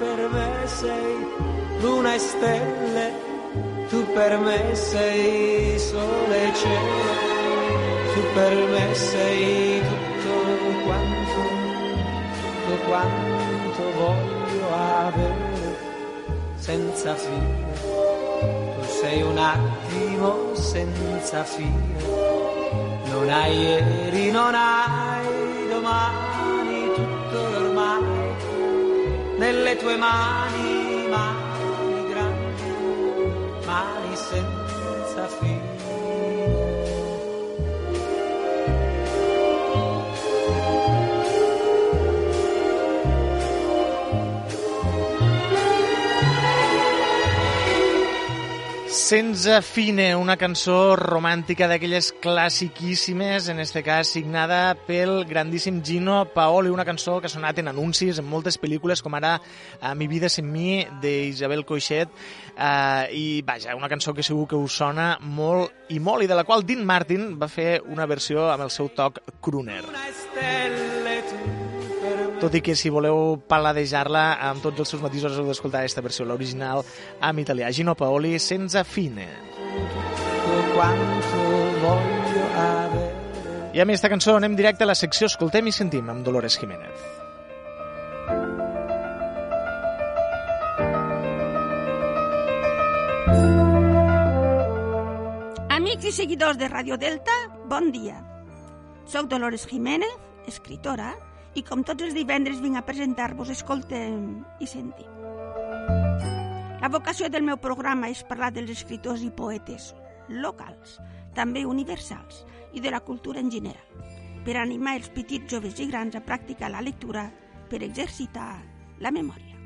per 0.00 0.18
me 0.34 0.66
sei 0.80 1.14
luna 1.80 2.14
e 2.14 2.18
stelle 2.18 3.24
tu 3.88 4.04
per 4.12 4.36
me 4.38 4.74
sei 4.74 5.78
sole 5.78 6.48
e 6.48 6.54
cielo, 6.54 7.04
tu 8.12 8.20
per 8.34 8.54
me 8.72 8.94
sei 8.94 9.80
tutto 9.88 10.34
quanto, 10.84 11.40
tutto 12.42 12.74
quanto 12.88 13.55
voglio 13.92 14.68
avere 14.72 15.78
senza 16.56 17.14
fine. 17.14 17.64
Tu 18.78 18.86
sei 19.00 19.22
un 19.22 19.38
attimo 19.38 20.54
senza 20.54 21.44
fine, 21.44 21.94
non 23.10 23.28
hai 23.28 23.58
ieri, 23.58 24.30
non 24.30 24.54
hai 24.54 25.68
domani, 25.68 26.92
tutto 26.94 27.38
ormai. 27.58 28.04
Nelle 29.38 29.76
tue 29.76 29.96
mani, 29.96 31.08
mani 31.10 31.56
mani 33.66 34.16
senza 34.16 34.65
Sense 49.06 49.62
Fine, 49.62 50.16
una 50.18 50.34
cançó 50.34 50.96
romàntica 50.98 51.68
d'aquelles 51.70 52.08
classiquíssimes, 52.24 53.46
en 53.52 53.60
este 53.62 53.84
cas 53.86 54.10
signada 54.10 54.74
pel 54.88 55.20
grandíssim 55.30 55.78
Gino 55.86 56.24
Paoli, 56.34 56.72
una 56.74 56.84
cançó 56.84 57.20
que 57.20 57.30
ha 57.30 57.30
sonat 57.30 57.60
en 57.62 57.70
anuncis 57.70 58.18
en 58.18 58.26
moltes 58.26 58.58
pel·lícules, 58.58 59.04
com 59.06 59.14
ara 59.14 59.36
a 59.78 59.94
Mi 59.94 60.10
vida 60.10 60.26
sin 60.26 60.50
mi, 60.50 60.82
d'Isabel 60.98 61.62
Coixet, 61.64 62.10
eh, 62.58 63.06
i 63.14 63.24
vaja, 63.46 63.78
una 63.78 63.86
cançó 63.86 64.10
que 64.12 64.26
segur 64.26 64.48
que 64.50 64.58
us 64.58 64.74
sona 64.82 65.12
molt 65.22 65.86
i 65.94 66.02
molt, 66.02 66.26
i 66.26 66.26
de 66.26 66.34
la 66.34 66.42
qual 66.42 66.66
Dean 66.66 66.82
Martin 66.82 67.36
va 67.38 67.46
fer 67.46 67.84
una 67.86 68.10
versió 68.10 68.50
amb 68.50 68.66
el 68.66 68.74
seu 68.74 68.90
toc 68.90 69.22
crooner. 69.38 69.84
Una 69.86 70.08
estella, 70.10 70.82
tu 70.82 71.05
tot 72.40 72.54
i 72.54 72.60
que 72.60 72.74
si 72.76 72.90
voleu 72.92 73.38
paladejar-la 73.48 74.24
amb 74.50 74.64
tots 74.64 74.82
els 74.84 74.90
seus 74.92 75.02
matisos 75.02 75.38
heu 75.38 75.46
d'escoltar 75.48 75.80
aquesta 75.82 76.02
versió, 76.04 76.26
l'original 76.28 76.82
en 77.24 77.38
italià. 77.40 77.70
Gino 77.72 77.94
Paoli, 77.96 78.36
senza 78.38 78.84
fine. 78.84 79.28
I 83.72 83.80
amb 83.80 83.90
aquesta 83.90 84.10
cançó 84.12 84.36
anem 84.36 84.56
directe 84.56 84.84
a 84.84 84.90
la 84.90 84.96
secció 84.98 85.30
Escoltem 85.30 85.68
i 85.68 85.72
sentim 85.72 86.10
amb 86.12 86.24
Dolores 86.24 86.58
Jiménez. 86.60 87.06
Amics 95.76 96.08
i 96.08 96.12
seguidors 96.12 96.60
de 96.60 96.68
Radio 96.68 96.96
Delta, 97.00 97.36
bon 97.68 97.92
dia. 97.92 98.20
Soc 99.06 99.28
Dolores 99.30 99.68
Jiménez, 99.70 100.12
escritora, 100.48 101.14
i 101.56 101.62
com 101.64 101.82
tots 101.88 102.04
els 102.04 102.14
divendres 102.16 102.60
vinc 102.60 102.76
a 102.76 102.84
presentar-vos 102.84 103.48
Escoltem 103.54 104.42
i 104.60 104.68
Sentim. 104.68 105.08
La 106.82 106.90
vocació 106.92 107.30
del 107.32 107.46
meu 107.46 107.56
programa 107.56 108.10
és 108.12 108.20
parlar 108.28 108.50
dels 108.52 108.74
escriptors 108.74 109.24
i 109.24 109.32
poetes 109.32 109.94
locals, 110.28 110.98
també 111.34 111.64
universals, 111.64 112.44
i 112.76 112.82
de 112.84 112.92
la 112.92 113.00
cultura 113.00 113.40
en 113.40 113.48
general, 113.50 114.04
per 114.44 114.58
animar 114.60 114.98
els 115.00 115.08
petits, 115.14 115.48
joves 115.50 115.80
i 115.80 115.88
grans 115.88 116.14
a 116.14 116.22
practicar 116.22 116.70
la 116.70 116.84
lectura 116.84 117.24
per 117.70 117.80
exercitar 117.82 118.60
la 119.00 119.10
memòria. 119.10 119.56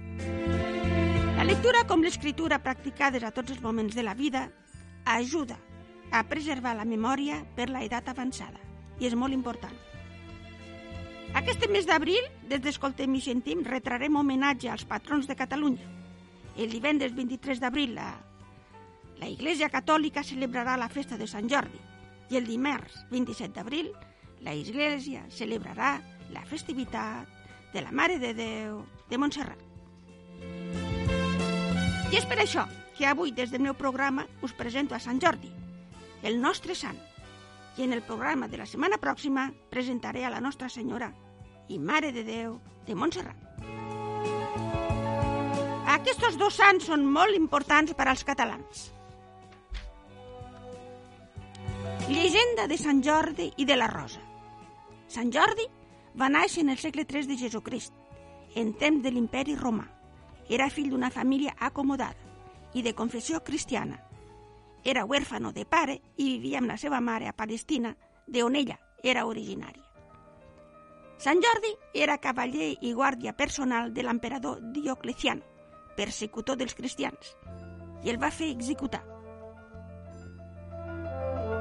La 1.41 1.49
lectura, 1.49 1.83
com 1.89 2.05
l'escriptura 2.07 2.63
practicades 2.63 3.27
a 3.27 3.35
tots 3.35 3.57
els 3.57 3.63
moments 3.65 3.99
de 3.99 4.07
la 4.07 4.15
vida, 4.15 4.47
ajuda 5.05 5.59
a 6.13 6.23
preservar 6.29 6.77
la 6.79 6.87
memòria 6.87 7.43
per 7.57 7.71
la 7.71 7.83
edat 7.83 8.11
avançada 8.13 8.63
i 9.01 9.09
és 9.09 9.17
molt 9.17 9.35
important. 9.35 9.75
Aquest 11.35 11.69
mes 11.71 11.87
d'abril, 11.87 12.25
des 12.49 12.61
d'Escoltem 12.65 13.15
i 13.15 13.21
Sentim, 13.21 13.63
retrarem 13.65 14.17
homenatge 14.17 14.71
als 14.71 14.85
patrons 14.85 15.29
de 15.31 15.37
Catalunya. 15.37 15.87
El 16.57 16.71
divendres 16.71 17.15
23 17.15 17.61
d'abril, 17.63 17.95
la, 17.95 18.11
La 19.21 19.29
Iglesia 19.29 19.69
Catòlica 19.69 20.23
celebrarà 20.25 20.79
la 20.81 20.89
festa 20.89 21.19
de 21.21 21.27
Sant 21.29 21.49
Jordi 21.53 21.77
i 22.33 22.39
el 22.39 22.47
dimarts 22.49 23.03
27 23.11 23.53
d'abril 23.53 23.91
la 24.47 24.55
Iglesia 24.57 25.27
celebrarà 25.29 25.99
la 26.33 26.45
festivitat 26.49 27.29
de 27.75 27.83
la 27.85 27.93
Mare 27.93 28.17
de 28.23 28.33
Déu 28.39 28.79
de 29.11 29.19
Montserrat. 29.21 29.61
I 32.11 32.17
és 32.17 32.25
per 32.25 32.41
això 32.41 32.65
que 32.97 33.05
avui 33.11 33.35
des 33.37 33.53
del 33.53 33.61
meu 33.67 33.77
programa 33.77 34.25
us 34.41 34.57
presento 34.57 34.97
a 34.97 35.03
Sant 35.05 35.21
Jordi, 35.21 35.53
el 36.25 36.41
nostre 36.41 36.75
sant, 36.75 36.97
i 37.77 37.83
en 37.83 37.93
el 37.93 38.03
programa 38.03 38.49
de 38.49 38.59
la 38.59 38.67
setmana 38.67 38.99
pròxima 39.00 39.50
presentaré 39.71 40.25
a 40.25 40.31
la 40.31 40.41
Nostra 40.41 40.69
Senyora 40.69 41.12
i 41.69 41.79
Mare 41.79 42.12
de 42.12 42.25
Déu 42.27 42.59
de 42.87 42.95
Montserrat. 42.95 43.37
Aquests 45.91 46.39
dos 46.39 46.55
sants 46.55 46.87
són 46.87 47.07
molt 47.07 47.35
importants 47.35 47.95
per 47.99 48.07
als 48.09 48.25
catalans. 48.25 48.91
Llegenda 52.11 52.67
de 52.67 52.77
Sant 52.79 53.03
Jordi 53.07 53.53
i 53.57 53.65
de 53.67 53.77
la 53.79 53.87
Rosa. 53.91 54.23
Sant 55.11 55.31
Jordi 55.35 55.67
va 56.19 56.29
néixer 56.31 56.65
en 56.65 56.73
el 56.75 56.79
segle 56.79 57.07
III 57.07 57.27
de 57.31 57.39
Jesucrist, 57.39 57.95
en 58.55 58.73
temps 58.75 59.03
de 59.03 59.11
l'imperi 59.15 59.55
romà. 59.59 59.87
Era 60.50 60.71
fill 60.71 60.91
d'una 60.91 61.11
família 61.15 61.55
acomodada 61.59 62.19
i 62.75 62.83
de 62.83 62.95
confessió 62.95 63.43
cristiana. 63.47 63.99
Era 64.85 65.05
huérfano 65.05 65.53
de 65.53 65.67
pare 65.67 66.01
i 66.17 66.33
vivia 66.37 66.59
amb 66.59 66.73
la 66.73 66.79
seva 66.81 67.01
mare 67.01 67.29
a 67.29 67.37
Palestina, 67.37 67.95
d'on 68.27 68.57
ella 68.57 68.79
era 69.03 69.27
originària. 69.27 69.85
Sant 71.21 71.43
Jordi 71.45 71.75
era 71.93 72.17
cavaller 72.17 72.71
i 72.81 72.95
guàrdia 72.97 73.35
personal 73.37 73.93
de 73.93 74.05
l'emperador 74.07 74.61
Diocleciano, 74.73 75.45
persecutor 75.97 76.57
dels 76.57 76.73
cristians, 76.75 77.35
i 78.01 78.09
el 78.09 78.17
va 78.23 78.31
fer 78.33 78.49
executar. 78.55 79.03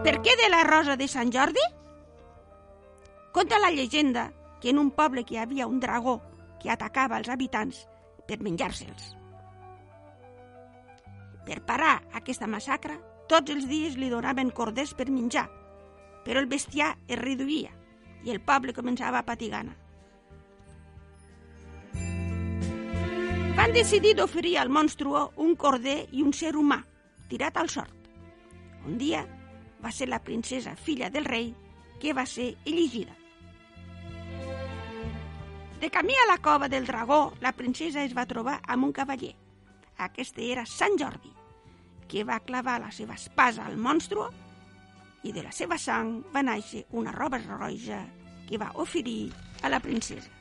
Per 0.06 0.16
què 0.24 0.38
de 0.40 0.48
la 0.48 0.64
rosa 0.64 0.96
de 0.96 1.10
Sant 1.12 1.34
Jordi? 1.36 1.66
Conta 3.36 3.60
la 3.60 3.72
llegenda 3.76 4.30
que 4.62 4.72
en 4.72 4.80
un 4.80 4.92
poble 4.96 5.26
que 5.26 5.36
hi 5.36 5.42
havia 5.44 5.68
un 5.68 5.82
dragó 5.84 6.22
que 6.62 6.72
atacava 6.72 7.20
els 7.20 7.28
habitants 7.28 7.84
per 8.28 8.40
menjar-se'ls. 8.40 9.12
Per 11.44 11.60
parar 11.68 11.98
aquesta 12.16 12.48
massacre, 12.48 12.96
tots 13.30 13.54
els 13.54 13.68
dies 13.70 13.98
li 13.98 14.10
donaven 14.10 14.50
corders 14.56 14.96
per 14.98 15.08
menjar, 15.14 15.46
però 16.26 16.42
el 16.42 16.50
bestiar 16.50 16.96
es 17.08 17.20
reduïa 17.20 17.72
i 18.26 18.34
el 18.34 18.42
poble 18.44 18.74
començava 18.76 19.22
a 19.22 19.28
patir 19.28 19.52
gana. 19.54 19.76
Van 23.60 23.74
decidir 23.76 24.16
d'oferir 24.16 24.58
al 24.58 24.70
monstruo 24.72 25.30
un 25.38 25.56
corder 25.60 26.08
i 26.16 26.24
un 26.24 26.34
ser 26.34 26.54
humà, 26.56 26.80
tirat 27.28 27.58
al 27.60 27.70
sort. 27.70 27.96
Un 28.88 28.98
dia 28.98 29.26
va 29.84 29.92
ser 29.92 30.08
la 30.08 30.22
princesa 30.24 30.76
filla 30.76 31.10
del 31.10 31.26
rei 31.26 31.52
que 32.00 32.14
va 32.16 32.26
ser 32.26 32.54
elegida. 32.66 33.16
De 35.80 35.90
camí 35.92 36.16
a 36.24 36.28
la 36.28 36.38
cova 36.44 36.68
del 36.68 36.88
dragó, 36.88 37.34
la 37.40 37.54
princesa 37.56 38.04
es 38.04 38.16
va 38.16 38.28
trobar 38.28 38.60
amb 38.68 38.88
un 38.88 38.96
cavaller. 38.96 39.36
Aquest 40.08 40.40
era 40.40 40.66
Sant 40.68 40.98
Jordi, 41.00 41.32
que 42.10 42.25
va 42.25 42.42
clavar 42.42 42.80
la 42.82 42.92
seva 42.92 43.16
espasa 43.16 43.68
al 43.70 43.78
monstru 43.78 44.25
i 45.24 45.34
de 45.36 45.44
la 45.46 45.54
seva 45.54 45.78
sang 45.78 46.20
va 46.34 46.44
néixer 46.44 46.86
una 46.98 47.13
roba 47.16 47.39
roja 47.46 48.01
que 48.50 48.58
va 48.58 48.72
oferir 48.82 49.32
a 49.62 49.70
la 49.70 49.80
princesa. 49.80 50.32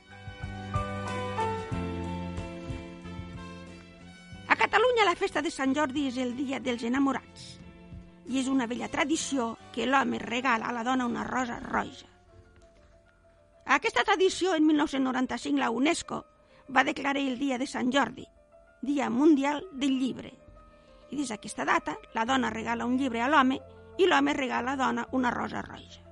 A 4.49 4.57
Catalunya 4.57 5.05
la 5.05 5.17
festa 5.19 5.43
de 5.45 5.53
Sant 5.53 5.75
Jordi 5.77 6.09
és 6.09 6.17
el 6.19 6.35
dia 6.39 6.61
dels 6.65 6.87
enamorats 6.89 7.59
i 8.29 8.41
és 8.41 8.49
una 8.49 8.67
vella 8.67 8.89
tradició 8.89 9.53
que 9.75 9.87
l'home 9.87 10.21
regala 10.23 10.69
a 10.69 10.75
la 10.77 10.85
dona 10.85 11.07
una 11.07 11.25
rosa 11.25 11.61
roja. 11.61 12.09
Aquesta 13.69 14.05
tradició, 14.05 14.55
en 14.57 14.65
1995, 14.67 15.61
la 15.61 15.71
UNESCO 15.71 16.25
va 16.75 16.85
declarar 16.85 17.21
el 17.21 17.39
dia 17.39 17.59
de 17.59 17.67
Sant 17.67 17.93
Jordi, 17.93 18.25
Dia 18.81 19.11
Mundial 19.11 19.67
del 19.73 19.99
Llibre. 20.01 20.33
I 21.11 21.17
des 21.17 21.31
d'aquesta 21.33 21.65
data, 21.65 21.97
la 22.15 22.25
dona 22.25 22.51
regala 22.51 22.87
un 22.87 22.99
llibre 22.99 23.23
a 23.23 23.29
l'home 23.29 23.61
i 23.99 24.07
l'home 24.07 24.35
regala 24.35 24.75
a 24.75 24.77
la 24.77 24.85
dona 24.85 25.09
una 25.13 25.31
rosa 25.31 25.63
roja. 25.63 26.05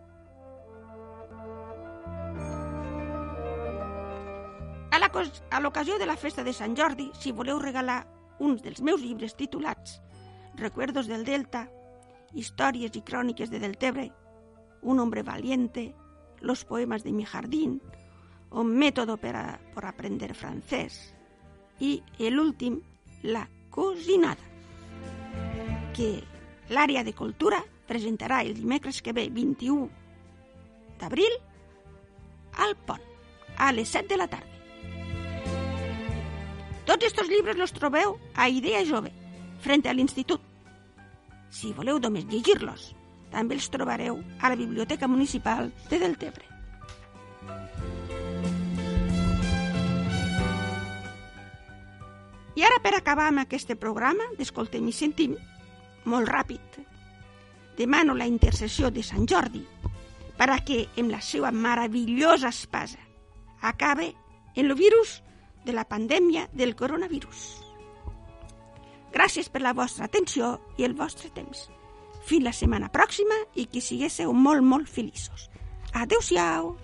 A 4.90 4.98
a 5.50 5.60
l'ocasió 5.60 5.98
de 5.98 6.06
la 6.06 6.16
festa 6.16 6.42
de 6.42 6.52
Sant 6.52 6.76
Jordi, 6.76 7.10
si 7.20 7.32
voleu 7.32 7.58
regalar 7.60 8.06
uns 8.38 8.62
dels 8.62 8.80
meus 8.80 9.02
llibres 9.02 9.36
titulats 9.36 10.00
Recuerdos 10.56 11.06
del 11.06 11.24
Delta, 11.24 11.66
Històries 12.32 12.96
i 12.96 13.02
cròniques 13.04 13.50
de 13.50 13.60
Deltebre, 13.60 14.10
Un 14.82 15.00
hombre 15.00 15.22
valiente, 15.22 15.94
Los 16.40 16.64
poemas 16.64 17.04
de 17.04 17.12
mi 17.12 17.24
jardín, 17.24 17.82
Un 18.50 18.76
método 18.76 19.16
para, 19.16 19.60
por 19.74 19.84
aprender 19.84 20.34
francés 20.34 21.14
i 21.78 22.02
el 22.18 22.38
últim, 22.40 22.80
La 23.22 23.48
cosinada, 23.70 24.55
que 25.96 26.20
l'àrea 26.68 27.02
de 27.06 27.14
cultura 27.16 27.62
presentarà 27.88 28.42
el 28.44 28.54
dimecres 28.54 29.00
que 29.02 29.14
ve, 29.16 29.28
21 29.32 29.88
d'abril, 31.00 31.32
al 32.60 32.76
pont, 32.88 33.02
a 33.56 33.72
les 33.72 33.88
7 33.88 34.08
de 34.12 34.18
la 34.20 34.28
tarda. 34.28 34.52
Tots 36.86 37.06
estos 37.08 37.28
llibres 37.28 37.56
los 37.58 37.72
trobeu 37.72 38.18
a 38.34 38.48
Idea 38.48 38.84
Jove, 38.86 39.12
frente 39.60 39.88
a 39.88 39.94
l'Institut. 39.94 40.40
Si 41.50 41.72
voleu 41.72 41.98
només 41.98 42.28
llegir-los, 42.30 42.92
també 43.32 43.56
els 43.56 43.70
trobareu 43.72 44.20
a 44.40 44.52
la 44.52 44.58
Biblioteca 44.58 45.08
Municipal 45.08 45.72
de 45.90 45.98
Deltebre. 45.98 46.44
I 52.56 52.64
ara, 52.64 52.78
per 52.80 52.94
acabar 52.96 53.26
amb 53.28 53.42
aquest 53.42 53.74
programa 53.76 54.24
d'Escoltem 54.38 54.86
i 54.88 54.94
Sentim, 54.96 55.34
molt 56.06 56.28
ràpid, 56.30 56.80
demano 57.76 58.14
la 58.14 58.26
intercessió 58.26 58.90
de 58.90 59.04
Sant 59.04 59.26
Jordi 59.28 59.62
per 60.36 60.50
a 60.52 60.58
que, 60.64 60.84
amb 61.00 61.12
la 61.12 61.20
seva 61.24 61.50
meravellosa 61.52 62.52
espasa, 62.52 63.00
acabe 63.60 64.14
en 64.54 64.66
el 64.66 64.74
virus 64.74 65.22
de 65.64 65.72
la 65.72 65.84
pandèmia 65.84 66.48
del 66.52 66.76
coronavirus. 66.76 67.46
Gràcies 69.16 69.48
per 69.48 69.62
la 69.64 69.72
vostra 69.72 70.06
atenció 70.06 70.56
i 70.76 70.84
el 70.84 70.94
vostre 70.94 71.30
temps. 71.32 71.66
Fins 72.26 72.44
la 72.44 72.52
setmana 72.52 72.90
pròxima 72.92 73.38
i 73.54 73.68
que 73.70 73.80
siguéssiu 73.80 74.34
molt, 74.34 74.62
molt 74.62 74.90
feliços. 74.90 75.48
Adéu-siau! 75.94 76.74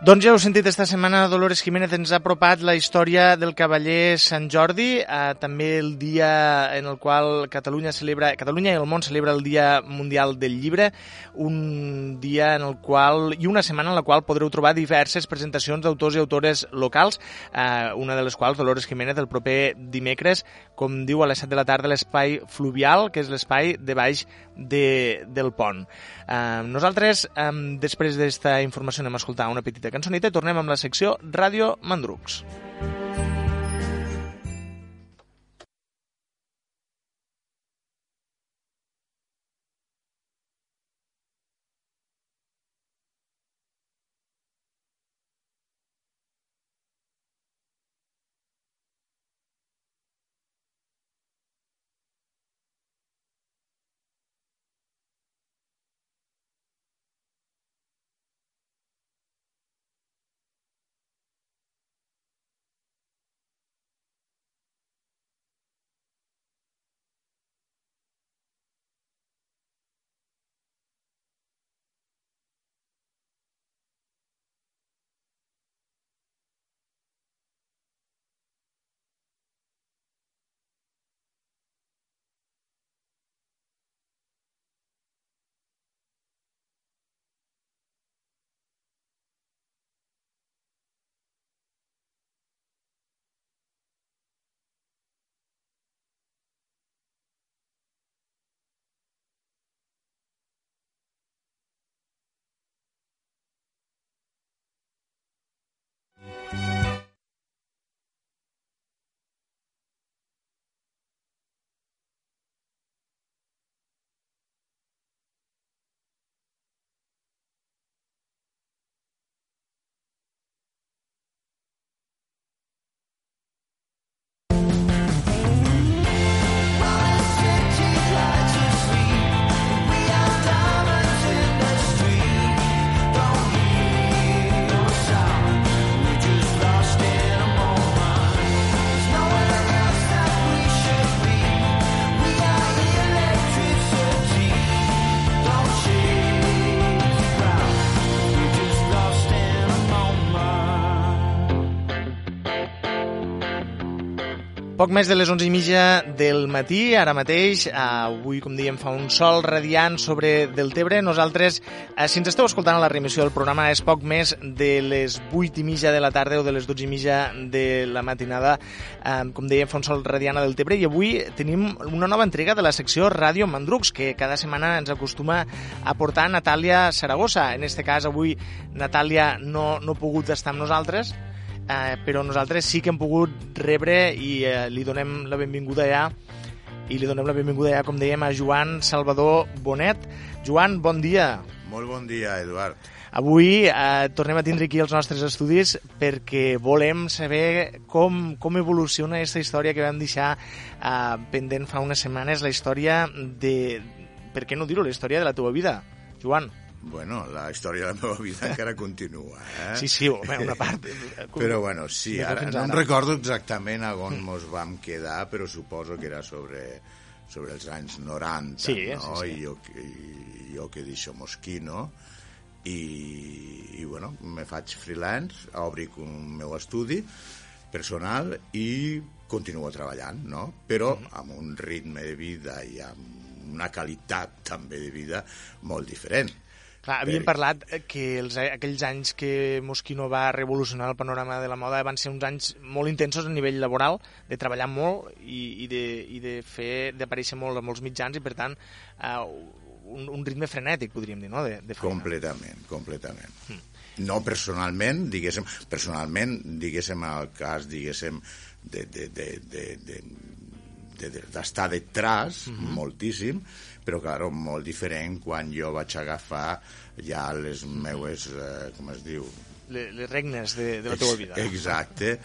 Doncs 0.00 0.24
ja 0.24 0.30
heu 0.32 0.38
sentit 0.40 0.64
esta 0.64 0.86
setmana, 0.88 1.26
Dolores 1.28 1.60
Jiménez 1.60 1.92
ens 1.92 2.08
ha 2.08 2.22
apropat 2.22 2.62
la 2.64 2.72
història 2.72 3.34
del 3.36 3.50
cavaller 3.52 4.16
Sant 4.16 4.46
Jordi, 4.48 5.02
eh, 5.02 5.34
també 5.36 5.74
el 5.76 5.90
dia 6.00 6.30
en 6.72 6.86
el 6.88 6.96
qual 6.96 7.50
Catalunya 7.52 7.92
celebra, 7.92 8.30
Catalunya 8.40 8.72
i 8.72 8.78
el 8.80 8.86
món 8.88 9.04
celebra 9.04 9.34
el 9.36 9.42
Dia 9.44 9.82
Mundial 9.84 10.38
del 10.40 10.56
Llibre, 10.62 10.94
un 11.34 12.16
dia 12.18 12.54
en 12.56 12.64
el 12.64 12.78
qual, 12.80 13.34
i 13.36 13.44
una 13.46 13.60
setmana 13.60 13.92
en 13.92 13.98
la 13.98 14.02
qual 14.02 14.24
podreu 14.24 14.48
trobar 14.48 14.72
diverses 14.72 15.28
presentacions 15.28 15.84
d'autors 15.84 16.16
i 16.16 16.24
autores 16.24 16.64
locals, 16.72 17.20
eh, 17.52 17.92
una 17.92 18.16
de 18.16 18.24
les 18.24 18.40
quals, 18.40 18.56
Dolores 18.56 18.88
Jiménez, 18.88 19.20
el 19.20 19.28
proper 19.28 19.74
dimecres, 19.76 20.46
com 20.76 21.04
diu 21.04 21.20
a 21.20 21.28
les 21.28 21.44
7 21.44 21.52
de 21.52 21.60
la 21.60 21.68
tarda, 21.68 21.92
l'espai 21.92 22.40
fluvial, 22.48 23.10
que 23.12 23.20
és 23.20 23.28
l'espai 23.28 23.76
de 23.76 23.92
baix 23.92 24.24
de, 24.56 25.26
del 25.28 25.52
pont. 25.52 25.84
Nosaltres, 26.30 27.26
eh, 27.34 27.50
després 27.82 28.16
d'esta 28.20 28.60
informació, 28.62 29.02
anem 29.02 29.18
a 29.18 29.22
escoltar 29.22 29.50
una 29.50 29.62
petita 29.66 29.90
cançoneta 29.90 30.30
i 30.30 30.34
tornem 30.38 30.62
amb 30.62 30.70
la 30.70 30.78
secció 30.78 31.16
Ràdio 31.26 31.76
Mandrucs. 31.82 32.44
Poc 154.80 154.88
més 154.96 155.10
de 155.10 155.12
les 155.12 155.28
11 155.28 155.44
i 155.44 155.50
mitja 155.52 155.80
del 156.16 156.46
matí, 156.48 156.94
ara 156.96 157.12
mateix, 157.12 157.66
avui, 157.76 158.38
com 158.40 158.54
dèiem, 158.56 158.78
fa 158.80 158.94
un 158.96 159.10
sol 159.12 159.42
radiant 159.44 159.98
sobre 160.00 160.46
Deltebre. 160.56 161.02
Nosaltres, 161.04 161.58
eh, 161.60 162.06
si 162.08 162.22
ens 162.22 162.30
esteu 162.32 162.48
escoltant 162.48 162.78
a 162.78 162.80
la 162.80 162.88
remissió 162.88 163.20
del 163.20 163.34
programa, 163.34 163.68
és 163.68 163.84
poc 163.84 164.00
més 164.00 164.32
de 164.40 164.70
les 164.80 165.18
8 165.36 165.60
i 165.60 165.66
mitja 165.68 165.92
de 165.92 166.00
la 166.00 166.10
tarda 166.10 166.40
o 166.40 166.46
de 166.48 166.56
les 166.56 166.64
12 166.64 166.86
i 166.86 166.88
mitja 166.88 167.20
de 167.52 167.84
la 167.92 168.00
matinada. 168.00 168.56
Com 169.36 169.52
dèiem, 169.52 169.68
fa 169.68 169.76
un 169.76 169.84
sol 169.84 170.00
radiant 170.00 170.40
a 170.40 170.48
Deltebre 170.48 170.80
i 170.80 170.88
avui 170.88 171.12
tenim 171.36 171.74
una 171.92 172.08
nova 172.08 172.24
entrega 172.24 172.54
de 172.54 172.64
la 172.64 172.72
secció 172.72 173.10
Ràdio 173.12 173.46
Mandrucs, 173.46 173.92
que 173.92 174.14
cada 174.16 174.38
setmana 174.40 174.78
ens 174.78 174.88
acostuma 174.88 175.44
a 175.84 175.92
portar 175.92 176.30
Natàlia 176.30 176.90
Saragossa. 176.90 177.52
En 177.54 177.64
este 177.64 177.84
cas, 177.84 178.08
avui 178.08 178.38
Natàlia 178.72 179.36
no, 179.44 179.76
no 179.78 179.92
ha 179.92 180.00
pogut 180.00 180.32
estar 180.32 180.54
amb 180.54 180.64
nosaltres, 180.64 181.12
eh, 181.70 181.96
però 182.04 182.24
nosaltres 182.26 182.66
sí 182.66 182.82
que 182.82 182.90
hem 182.90 182.98
pogut 182.98 183.58
rebre 183.62 184.10
i 184.12 184.40
eh, 184.48 184.66
li 184.72 184.82
donem 184.86 185.22
la 185.30 185.38
benvinguda 185.40 185.86
ja 185.86 186.04
i 186.90 186.98
li 186.98 187.06
donem 187.06 187.26
la 187.28 187.34
benvinguda 187.36 187.76
ja, 187.76 187.84
com 187.86 187.98
dèiem, 188.00 188.22
a 188.26 188.32
Joan 188.34 188.80
Salvador 188.82 189.46
Bonet. 189.62 190.08
Joan, 190.46 190.80
bon 190.82 190.98
dia. 191.04 191.36
Molt 191.70 191.86
bon 191.86 192.08
dia, 192.10 192.40
Eduard. 192.42 192.74
Avui 193.14 193.66
eh, 193.66 194.08
tornem 194.14 194.38
a 194.38 194.44
tindre 194.46 194.66
aquí 194.66 194.80
els 194.82 194.92
nostres 194.94 195.22
estudis 195.26 195.76
perquè 195.98 196.58
volem 196.62 197.08
saber 197.10 197.82
com, 197.90 198.36
com 198.42 198.58
evoluciona 198.58 199.18
aquesta 199.18 199.42
història 199.42 199.74
que 199.74 199.82
vam 199.82 199.98
deixar 199.98 200.32
eh, 200.34 201.16
pendent 201.30 201.66
fa 201.70 201.82
unes 201.82 202.02
setmanes, 202.06 202.42
la 202.42 202.50
història 202.50 203.04
de... 203.10 203.54
Per 204.34 204.46
què 204.46 204.58
no 204.58 204.66
dir-ho? 204.66 204.86
La 204.86 204.94
història 204.94 205.22
de 205.22 205.26
la 205.26 205.34
teva 205.34 205.50
vida, 205.54 205.80
Joan. 206.22 206.50
Bueno, 206.82 207.26
la 207.28 207.50
història 207.52 207.86
de 207.86 207.92
la 207.92 207.98
meva 208.00 208.16
vida 208.24 208.48
encara 208.48 208.72
continua, 208.74 209.36
eh? 209.44 209.74
Sí, 209.76 209.88
sí, 209.92 210.08
home, 210.08 210.38
una 210.40 210.54
part. 210.56 210.86
Però 211.34 211.58
bueno, 211.60 211.88
sí, 211.92 212.14
ara 212.24 212.46
no 212.48 212.62
em 212.64 212.72
recordo 212.72 213.18
exactament 213.18 213.84
a 213.84 213.92
on 214.00 214.16
mos 214.24 214.46
vam 214.48 214.78
quedar, 214.80 215.26
però 215.28 215.46
suposo 215.46 215.98
que 216.00 216.08
era 216.08 216.22
sobre, 216.24 216.80
sobre 217.28 217.52
els 217.58 217.68
anys 217.68 217.98
90, 218.00 218.64
Sí, 218.64 218.78
no? 218.96 219.12
sí, 219.20 219.28
sí. 219.28 219.36
I 219.36 219.44
jo, 219.44 219.58
i 219.76 220.56
jo 220.56 220.70
que 220.72 220.82
deixo 220.88 221.12
Mosquino, 221.12 221.90
i, 222.64 222.80
i 223.80 223.84
bueno, 223.84 224.14
me 224.24 224.44
faig 224.48 224.72
freelance, 224.80 225.48
obric 225.60 225.96
un 226.00 226.16
meu 226.40 226.56
estudi 226.56 227.02
personal 227.70 228.32
i 228.56 229.00
continuo 229.30 229.68
treballant, 229.70 230.24
no? 230.26 230.48
Però 230.66 230.94
Mm-hmm. 230.96 231.16
amb 231.20 231.36
un 231.38 231.56
ritme 231.56 232.02
de 232.08 232.16
vida 232.16 232.62
i 232.64 232.80
amb 232.82 233.52
una 233.52 233.68
qualitat 233.72 234.40
també 234.48 234.78
de 234.80 234.90
vida 234.94 235.20
molt 235.68 235.88
diferent. 235.88 236.30
Clar, 236.80 237.02
havíem 237.04 237.26
parlat 237.28 237.64
que 237.90 238.04
els, 238.22 238.38
aquells 238.40 238.82
anys 238.88 239.12
que 239.18 239.60
Moschino 239.64 240.06
va 240.08 240.30
revolucionar 240.32 240.88
el 240.88 240.96
panorama 240.96 241.36
de 241.42 241.48
la 241.52 241.58
moda 241.60 241.82
van 241.84 242.00
ser 242.00 242.08
uns 242.08 242.24
anys 242.24 242.54
molt 242.62 242.88
intensos 242.88 243.28
a 243.28 243.32
nivell 243.32 243.60
laboral, 243.60 243.98
de 244.30 244.38
treballar 244.40 244.68
molt 244.72 245.10
i, 245.20 245.66
i 245.66 245.68
de, 245.68 245.82
i 246.08 246.22
de 246.24 246.36
fer 246.46 246.92
d'aparèixer 246.96 247.36
molt 247.36 247.60
a 247.60 247.64
molts 247.64 247.84
mitjans 247.84 248.16
i, 248.16 248.24
per 248.24 248.32
tant, 248.38 248.56
eh, 248.96 249.18
un, 249.90 250.08
un 250.08 250.24
ritme 250.24 250.48
frenètic, 250.48 250.94
podríem 250.94 251.20
dir, 251.20 251.28
no?, 251.32 251.44
de, 251.44 251.58
de 251.60 251.76
feina. 251.76 251.84
Completament, 251.84 252.64
completament. 252.70 253.36
No 254.06 254.20
personalment, 254.24 255.08
diguéssim, 255.12 255.44
personalment, 255.68 256.38
diguéssim, 256.62 257.04
el 257.04 257.32
cas, 257.36 257.68
diguéssim, 257.68 258.20
de, 258.62 258.86
de, 258.86 259.08
de, 259.12 259.26
de, 259.52 259.66
de, 259.84 260.00
de, 261.00 261.08
de, 261.10 261.24
d'estar 261.34 261.68
detrás, 261.72 262.46
moltíssim, 262.76 263.42
però, 263.84 264.00
claro, 264.02 264.30
molt 264.30 264.66
diferent 264.66 265.20
quan 265.24 265.52
jo 265.54 265.72
vaig 265.76 265.96
agafar 266.00 266.60
ja 267.06 267.30
les 267.36 267.64
meues, 267.64 268.28
eh, 268.32 268.68
com 268.76 268.92
es 268.94 269.04
diu, 269.06 269.28
Le, 269.70 269.84
les 269.94 270.08
regnes 270.10 270.56
de, 270.58 270.80
de 270.82 270.90
la 270.90 270.96
teva 270.98 271.14
vida. 271.14 271.36
Exacte, 271.38 272.16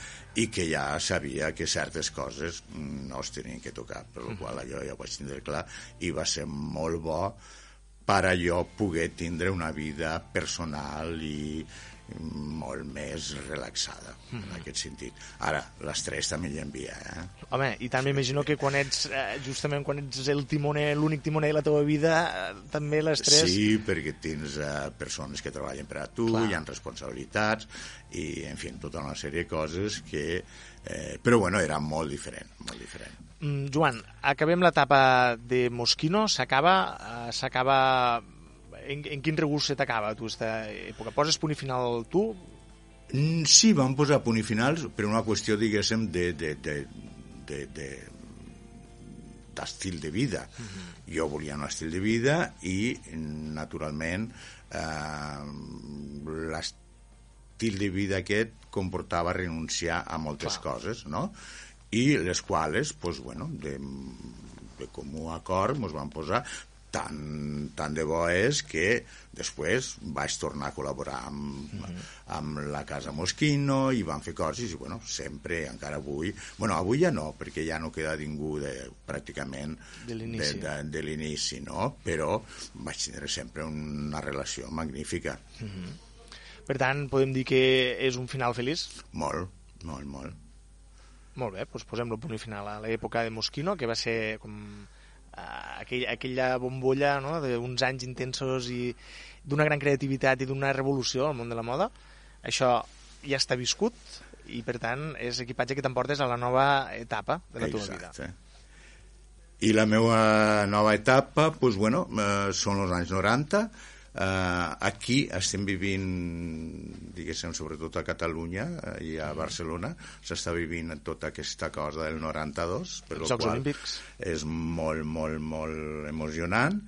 i 0.42 0.48
que 0.50 0.64
ja 0.66 0.88
sabia 0.98 1.52
que 1.54 1.68
certes 1.70 2.10
coses 2.10 2.64
no 2.74 3.22
es 3.22 3.30
tenien 3.36 3.62
que 3.62 3.74
tocar, 3.76 4.02
per 4.10 4.24
la 4.26 4.34
qual 4.40 4.64
jo 4.66 4.82
ja 4.82 4.96
ho 4.96 4.98
vaig 4.98 5.14
tindre 5.20 5.44
clar, 5.46 5.62
i 6.02 6.10
va 6.10 6.26
ser 6.26 6.48
molt 6.50 7.04
bo 7.06 7.20
per 8.06 8.24
a 8.30 8.34
jo 8.38 8.64
poder 8.78 9.12
tindre 9.18 9.54
una 9.54 9.72
vida 9.74 10.18
personal 10.34 11.22
i 11.22 11.66
molt 12.22 12.86
més 12.86 13.32
relaxada, 13.48 14.14
en 14.36 14.44
aquest 14.60 14.84
sentit. 14.84 15.24
Ara, 15.48 15.62
l'estrès 15.86 16.30
també 16.30 16.52
hi 16.54 16.60
envia, 16.62 16.94
eh? 16.94 17.24
Home, 17.50 17.72
i 17.82 17.90
tant 17.90 18.06
m'imagino 18.06 18.44
que 18.46 18.58
quan 18.62 18.78
ets, 18.78 19.06
eh, 19.10 19.40
justament 19.46 19.84
quan 19.86 20.04
ets 20.04 20.30
el 20.30 20.46
timoner, 20.50 20.92
l'únic 20.98 21.24
timoner 21.26 21.50
de 21.50 21.58
la 21.58 21.66
teva 21.66 21.82
vida, 21.88 22.16
eh, 22.26 22.54
també 22.72 23.02
l'estrès... 23.02 23.50
Sí, 23.50 23.80
perquè 23.86 24.16
tens 24.22 24.60
eh, 24.62 24.72
persones 24.98 25.42
que 25.42 25.54
treballen 25.56 25.90
per 25.90 26.04
a 26.04 26.08
tu, 26.08 26.30
Clar. 26.30 26.46
hi 26.46 26.54
ha 26.54 26.62
responsabilitats, 26.66 27.68
i, 28.14 28.46
en 28.46 28.62
fi, 28.62 28.72
tota 28.82 29.04
una 29.04 29.18
sèrie 29.18 29.44
de 29.44 29.50
coses 29.50 30.02
que... 30.10 30.44
Eh, 30.86 31.18
però, 31.22 31.40
bueno, 31.42 31.58
era 31.60 31.80
molt 31.82 32.14
diferent, 32.14 32.54
molt 32.62 32.78
diferent. 32.78 33.26
Mm, 33.42 33.72
Joan, 33.74 33.98
acabem 34.22 34.62
l'etapa 34.64 35.36
de 35.42 35.70
Moschino, 35.70 36.28
s'acaba, 36.30 36.78
eh, 36.96 37.34
s'acaba... 37.34 38.22
En, 38.86 39.06
en 39.16 39.22
quin 39.26 39.38
regust 39.38 39.72
se 39.72 39.76
t'acaba, 39.80 40.14
tu, 40.16 40.28
aquesta 40.30 40.70
època? 40.92 41.14
Poses 41.16 41.40
punt 41.42 41.54
i 41.54 41.58
final 41.58 42.04
tu? 42.12 42.28
Mm, 43.12 43.46
Sí, 43.50 43.74
vam 43.78 43.96
posar 43.98 44.22
punt 44.26 44.38
i 44.38 44.44
finals 44.46 44.88
per 44.96 45.06
una 45.10 45.24
qüestió, 45.26 45.58
diguéssim, 45.62 46.08
de, 46.12 46.32
de, 46.34 46.56
de, 46.62 46.76
de, 47.48 47.64
de 47.76 47.90
d'estil 49.56 50.02
de 50.04 50.12
vida. 50.12 50.42
Jo 51.08 51.30
volia 51.32 51.56
un 51.56 51.64
estil 51.64 51.94
de 51.94 52.02
vida 52.04 52.38
i, 52.68 52.92
naturalment, 53.56 54.28
eh, 54.76 55.46
l'estil 56.52 57.78
de 57.80 57.90
vida 57.94 58.20
aquest 58.20 58.68
comportava 58.76 59.32
renunciar 59.38 60.02
a 60.04 60.18
moltes 60.20 60.58
Clar. 60.60 60.74
coses, 60.76 61.06
no? 61.08 61.30
I 61.96 62.18
les 62.20 62.42
quals, 62.44 62.92
pues, 63.00 63.22
bueno, 63.24 63.48
de, 63.64 63.78
de 64.80 64.88
comú 64.92 65.30
acord, 65.32 65.80
ens 65.80 65.96
van 65.96 66.12
posar 66.12 66.44
tant, 66.96 67.72
tant 67.76 67.96
de 67.96 68.06
bo 68.08 68.24
és 68.32 68.62
que 68.64 69.04
després 69.36 69.96
vaig 70.16 70.36
tornar 70.40 70.70
a 70.70 70.76
col·laborar 70.76 71.18
amb, 71.28 71.74
amb 72.38 72.62
la 72.72 72.86
Casa 72.88 73.12
Moschino 73.16 73.90
i 73.92 74.06
van 74.08 74.24
fer 74.24 74.36
coses 74.38 74.72
i, 74.72 74.80
bueno, 74.80 75.02
sempre, 75.04 75.66
encara 75.68 76.00
avui... 76.00 76.32
Bueno, 76.58 76.78
avui 76.78 77.04
ja 77.04 77.12
no, 77.12 77.34
perquè 77.38 77.66
ja 77.68 77.82
no 77.84 77.92
queda 77.96 78.16
ningú 78.20 78.56
de, 78.64 78.72
pràcticament 79.08 79.76
De 80.08 80.16
l'inici. 81.04 81.60
no? 81.68 81.92
Però 82.06 82.40
vaig 82.88 83.04
tindre 83.04 83.30
sempre 83.32 83.68
una 83.68 84.24
relació 84.24 84.72
magnífica. 84.72 85.36
Per 86.66 86.80
tant, 86.82 87.06
podem 87.12 87.36
dir 87.36 87.44
que 87.46 87.62
és 88.08 88.16
un 88.18 88.32
final 88.32 88.56
feliç? 88.58 88.88
Molt, 89.14 89.52
molt, 89.84 90.08
molt. 90.10 90.42
Molt 91.36 91.58
bé, 91.58 91.66
doncs 91.68 91.84
posem-lo 91.84 92.18
punt 92.22 92.38
i 92.38 92.40
final 92.40 92.70
a 92.72 92.80
l'època 92.80 93.26
de 93.26 93.34
Moschino, 93.36 93.76
que 93.76 93.90
va 93.92 93.98
ser 94.00 94.38
com 94.40 94.56
aquell, 95.36 96.06
aquella 96.10 96.56
bombolla 96.62 97.18
no? 97.24 97.38
d'uns 97.44 97.84
anys 97.88 98.06
intensos 98.08 98.70
i 98.74 98.94
d'una 99.46 99.66
gran 99.68 99.82
creativitat 99.82 100.42
i 100.42 100.48
d'una 100.50 100.74
revolució 100.74 101.28
al 101.28 101.36
món 101.38 101.52
de 101.52 101.58
la 101.58 101.66
moda. 101.66 101.90
Això 102.46 102.78
ja 103.26 103.40
està 103.42 103.58
viscut 103.58 103.98
i, 104.48 104.62
per 104.66 104.78
tant, 104.82 105.14
és 105.22 105.40
equipatge 105.42 105.78
que 105.78 105.84
t'emportes 105.86 106.22
a 106.22 106.30
la 106.30 106.38
nova 106.38 106.94
etapa 106.96 107.40
de 107.54 107.62
la 107.64 107.70
teva 107.70 107.86
vida. 107.86 108.12
Exacte. 108.14 108.32
I 109.66 109.72
la 109.74 109.86
meva 109.88 110.66
nova 110.68 110.94
etapa, 110.98 111.50
doncs, 111.62 111.78
bueno, 111.80 112.06
eh, 112.12 112.54
són 112.54 112.84
els 112.84 112.94
anys 112.94 113.14
90. 113.16 113.64
Eh, 114.16 114.76
aquí 114.88 115.26
estem 115.36 115.66
vivint, 115.68 116.06
diguéssim, 117.18 117.52
sobretot 117.52 117.98
a 118.00 118.04
Catalunya 118.08 118.64
eh, 118.80 118.94
i 119.10 119.18
a 119.20 119.34
Barcelona, 119.36 119.90
s'està 120.24 120.54
vivint 120.56 120.94
tota 121.04 121.34
aquesta 121.34 121.68
cosa 121.76 122.06
del 122.06 122.22
92, 122.24 122.94
per 123.10 123.18
Els 123.20 123.34
Jocs 123.34 123.44
qual 123.44 123.58
Olímpics. 123.58 123.98
és 124.24 124.46
molt, 124.48 125.04
molt, 125.04 125.42
molt 125.44 126.08
emocionant 126.08 126.80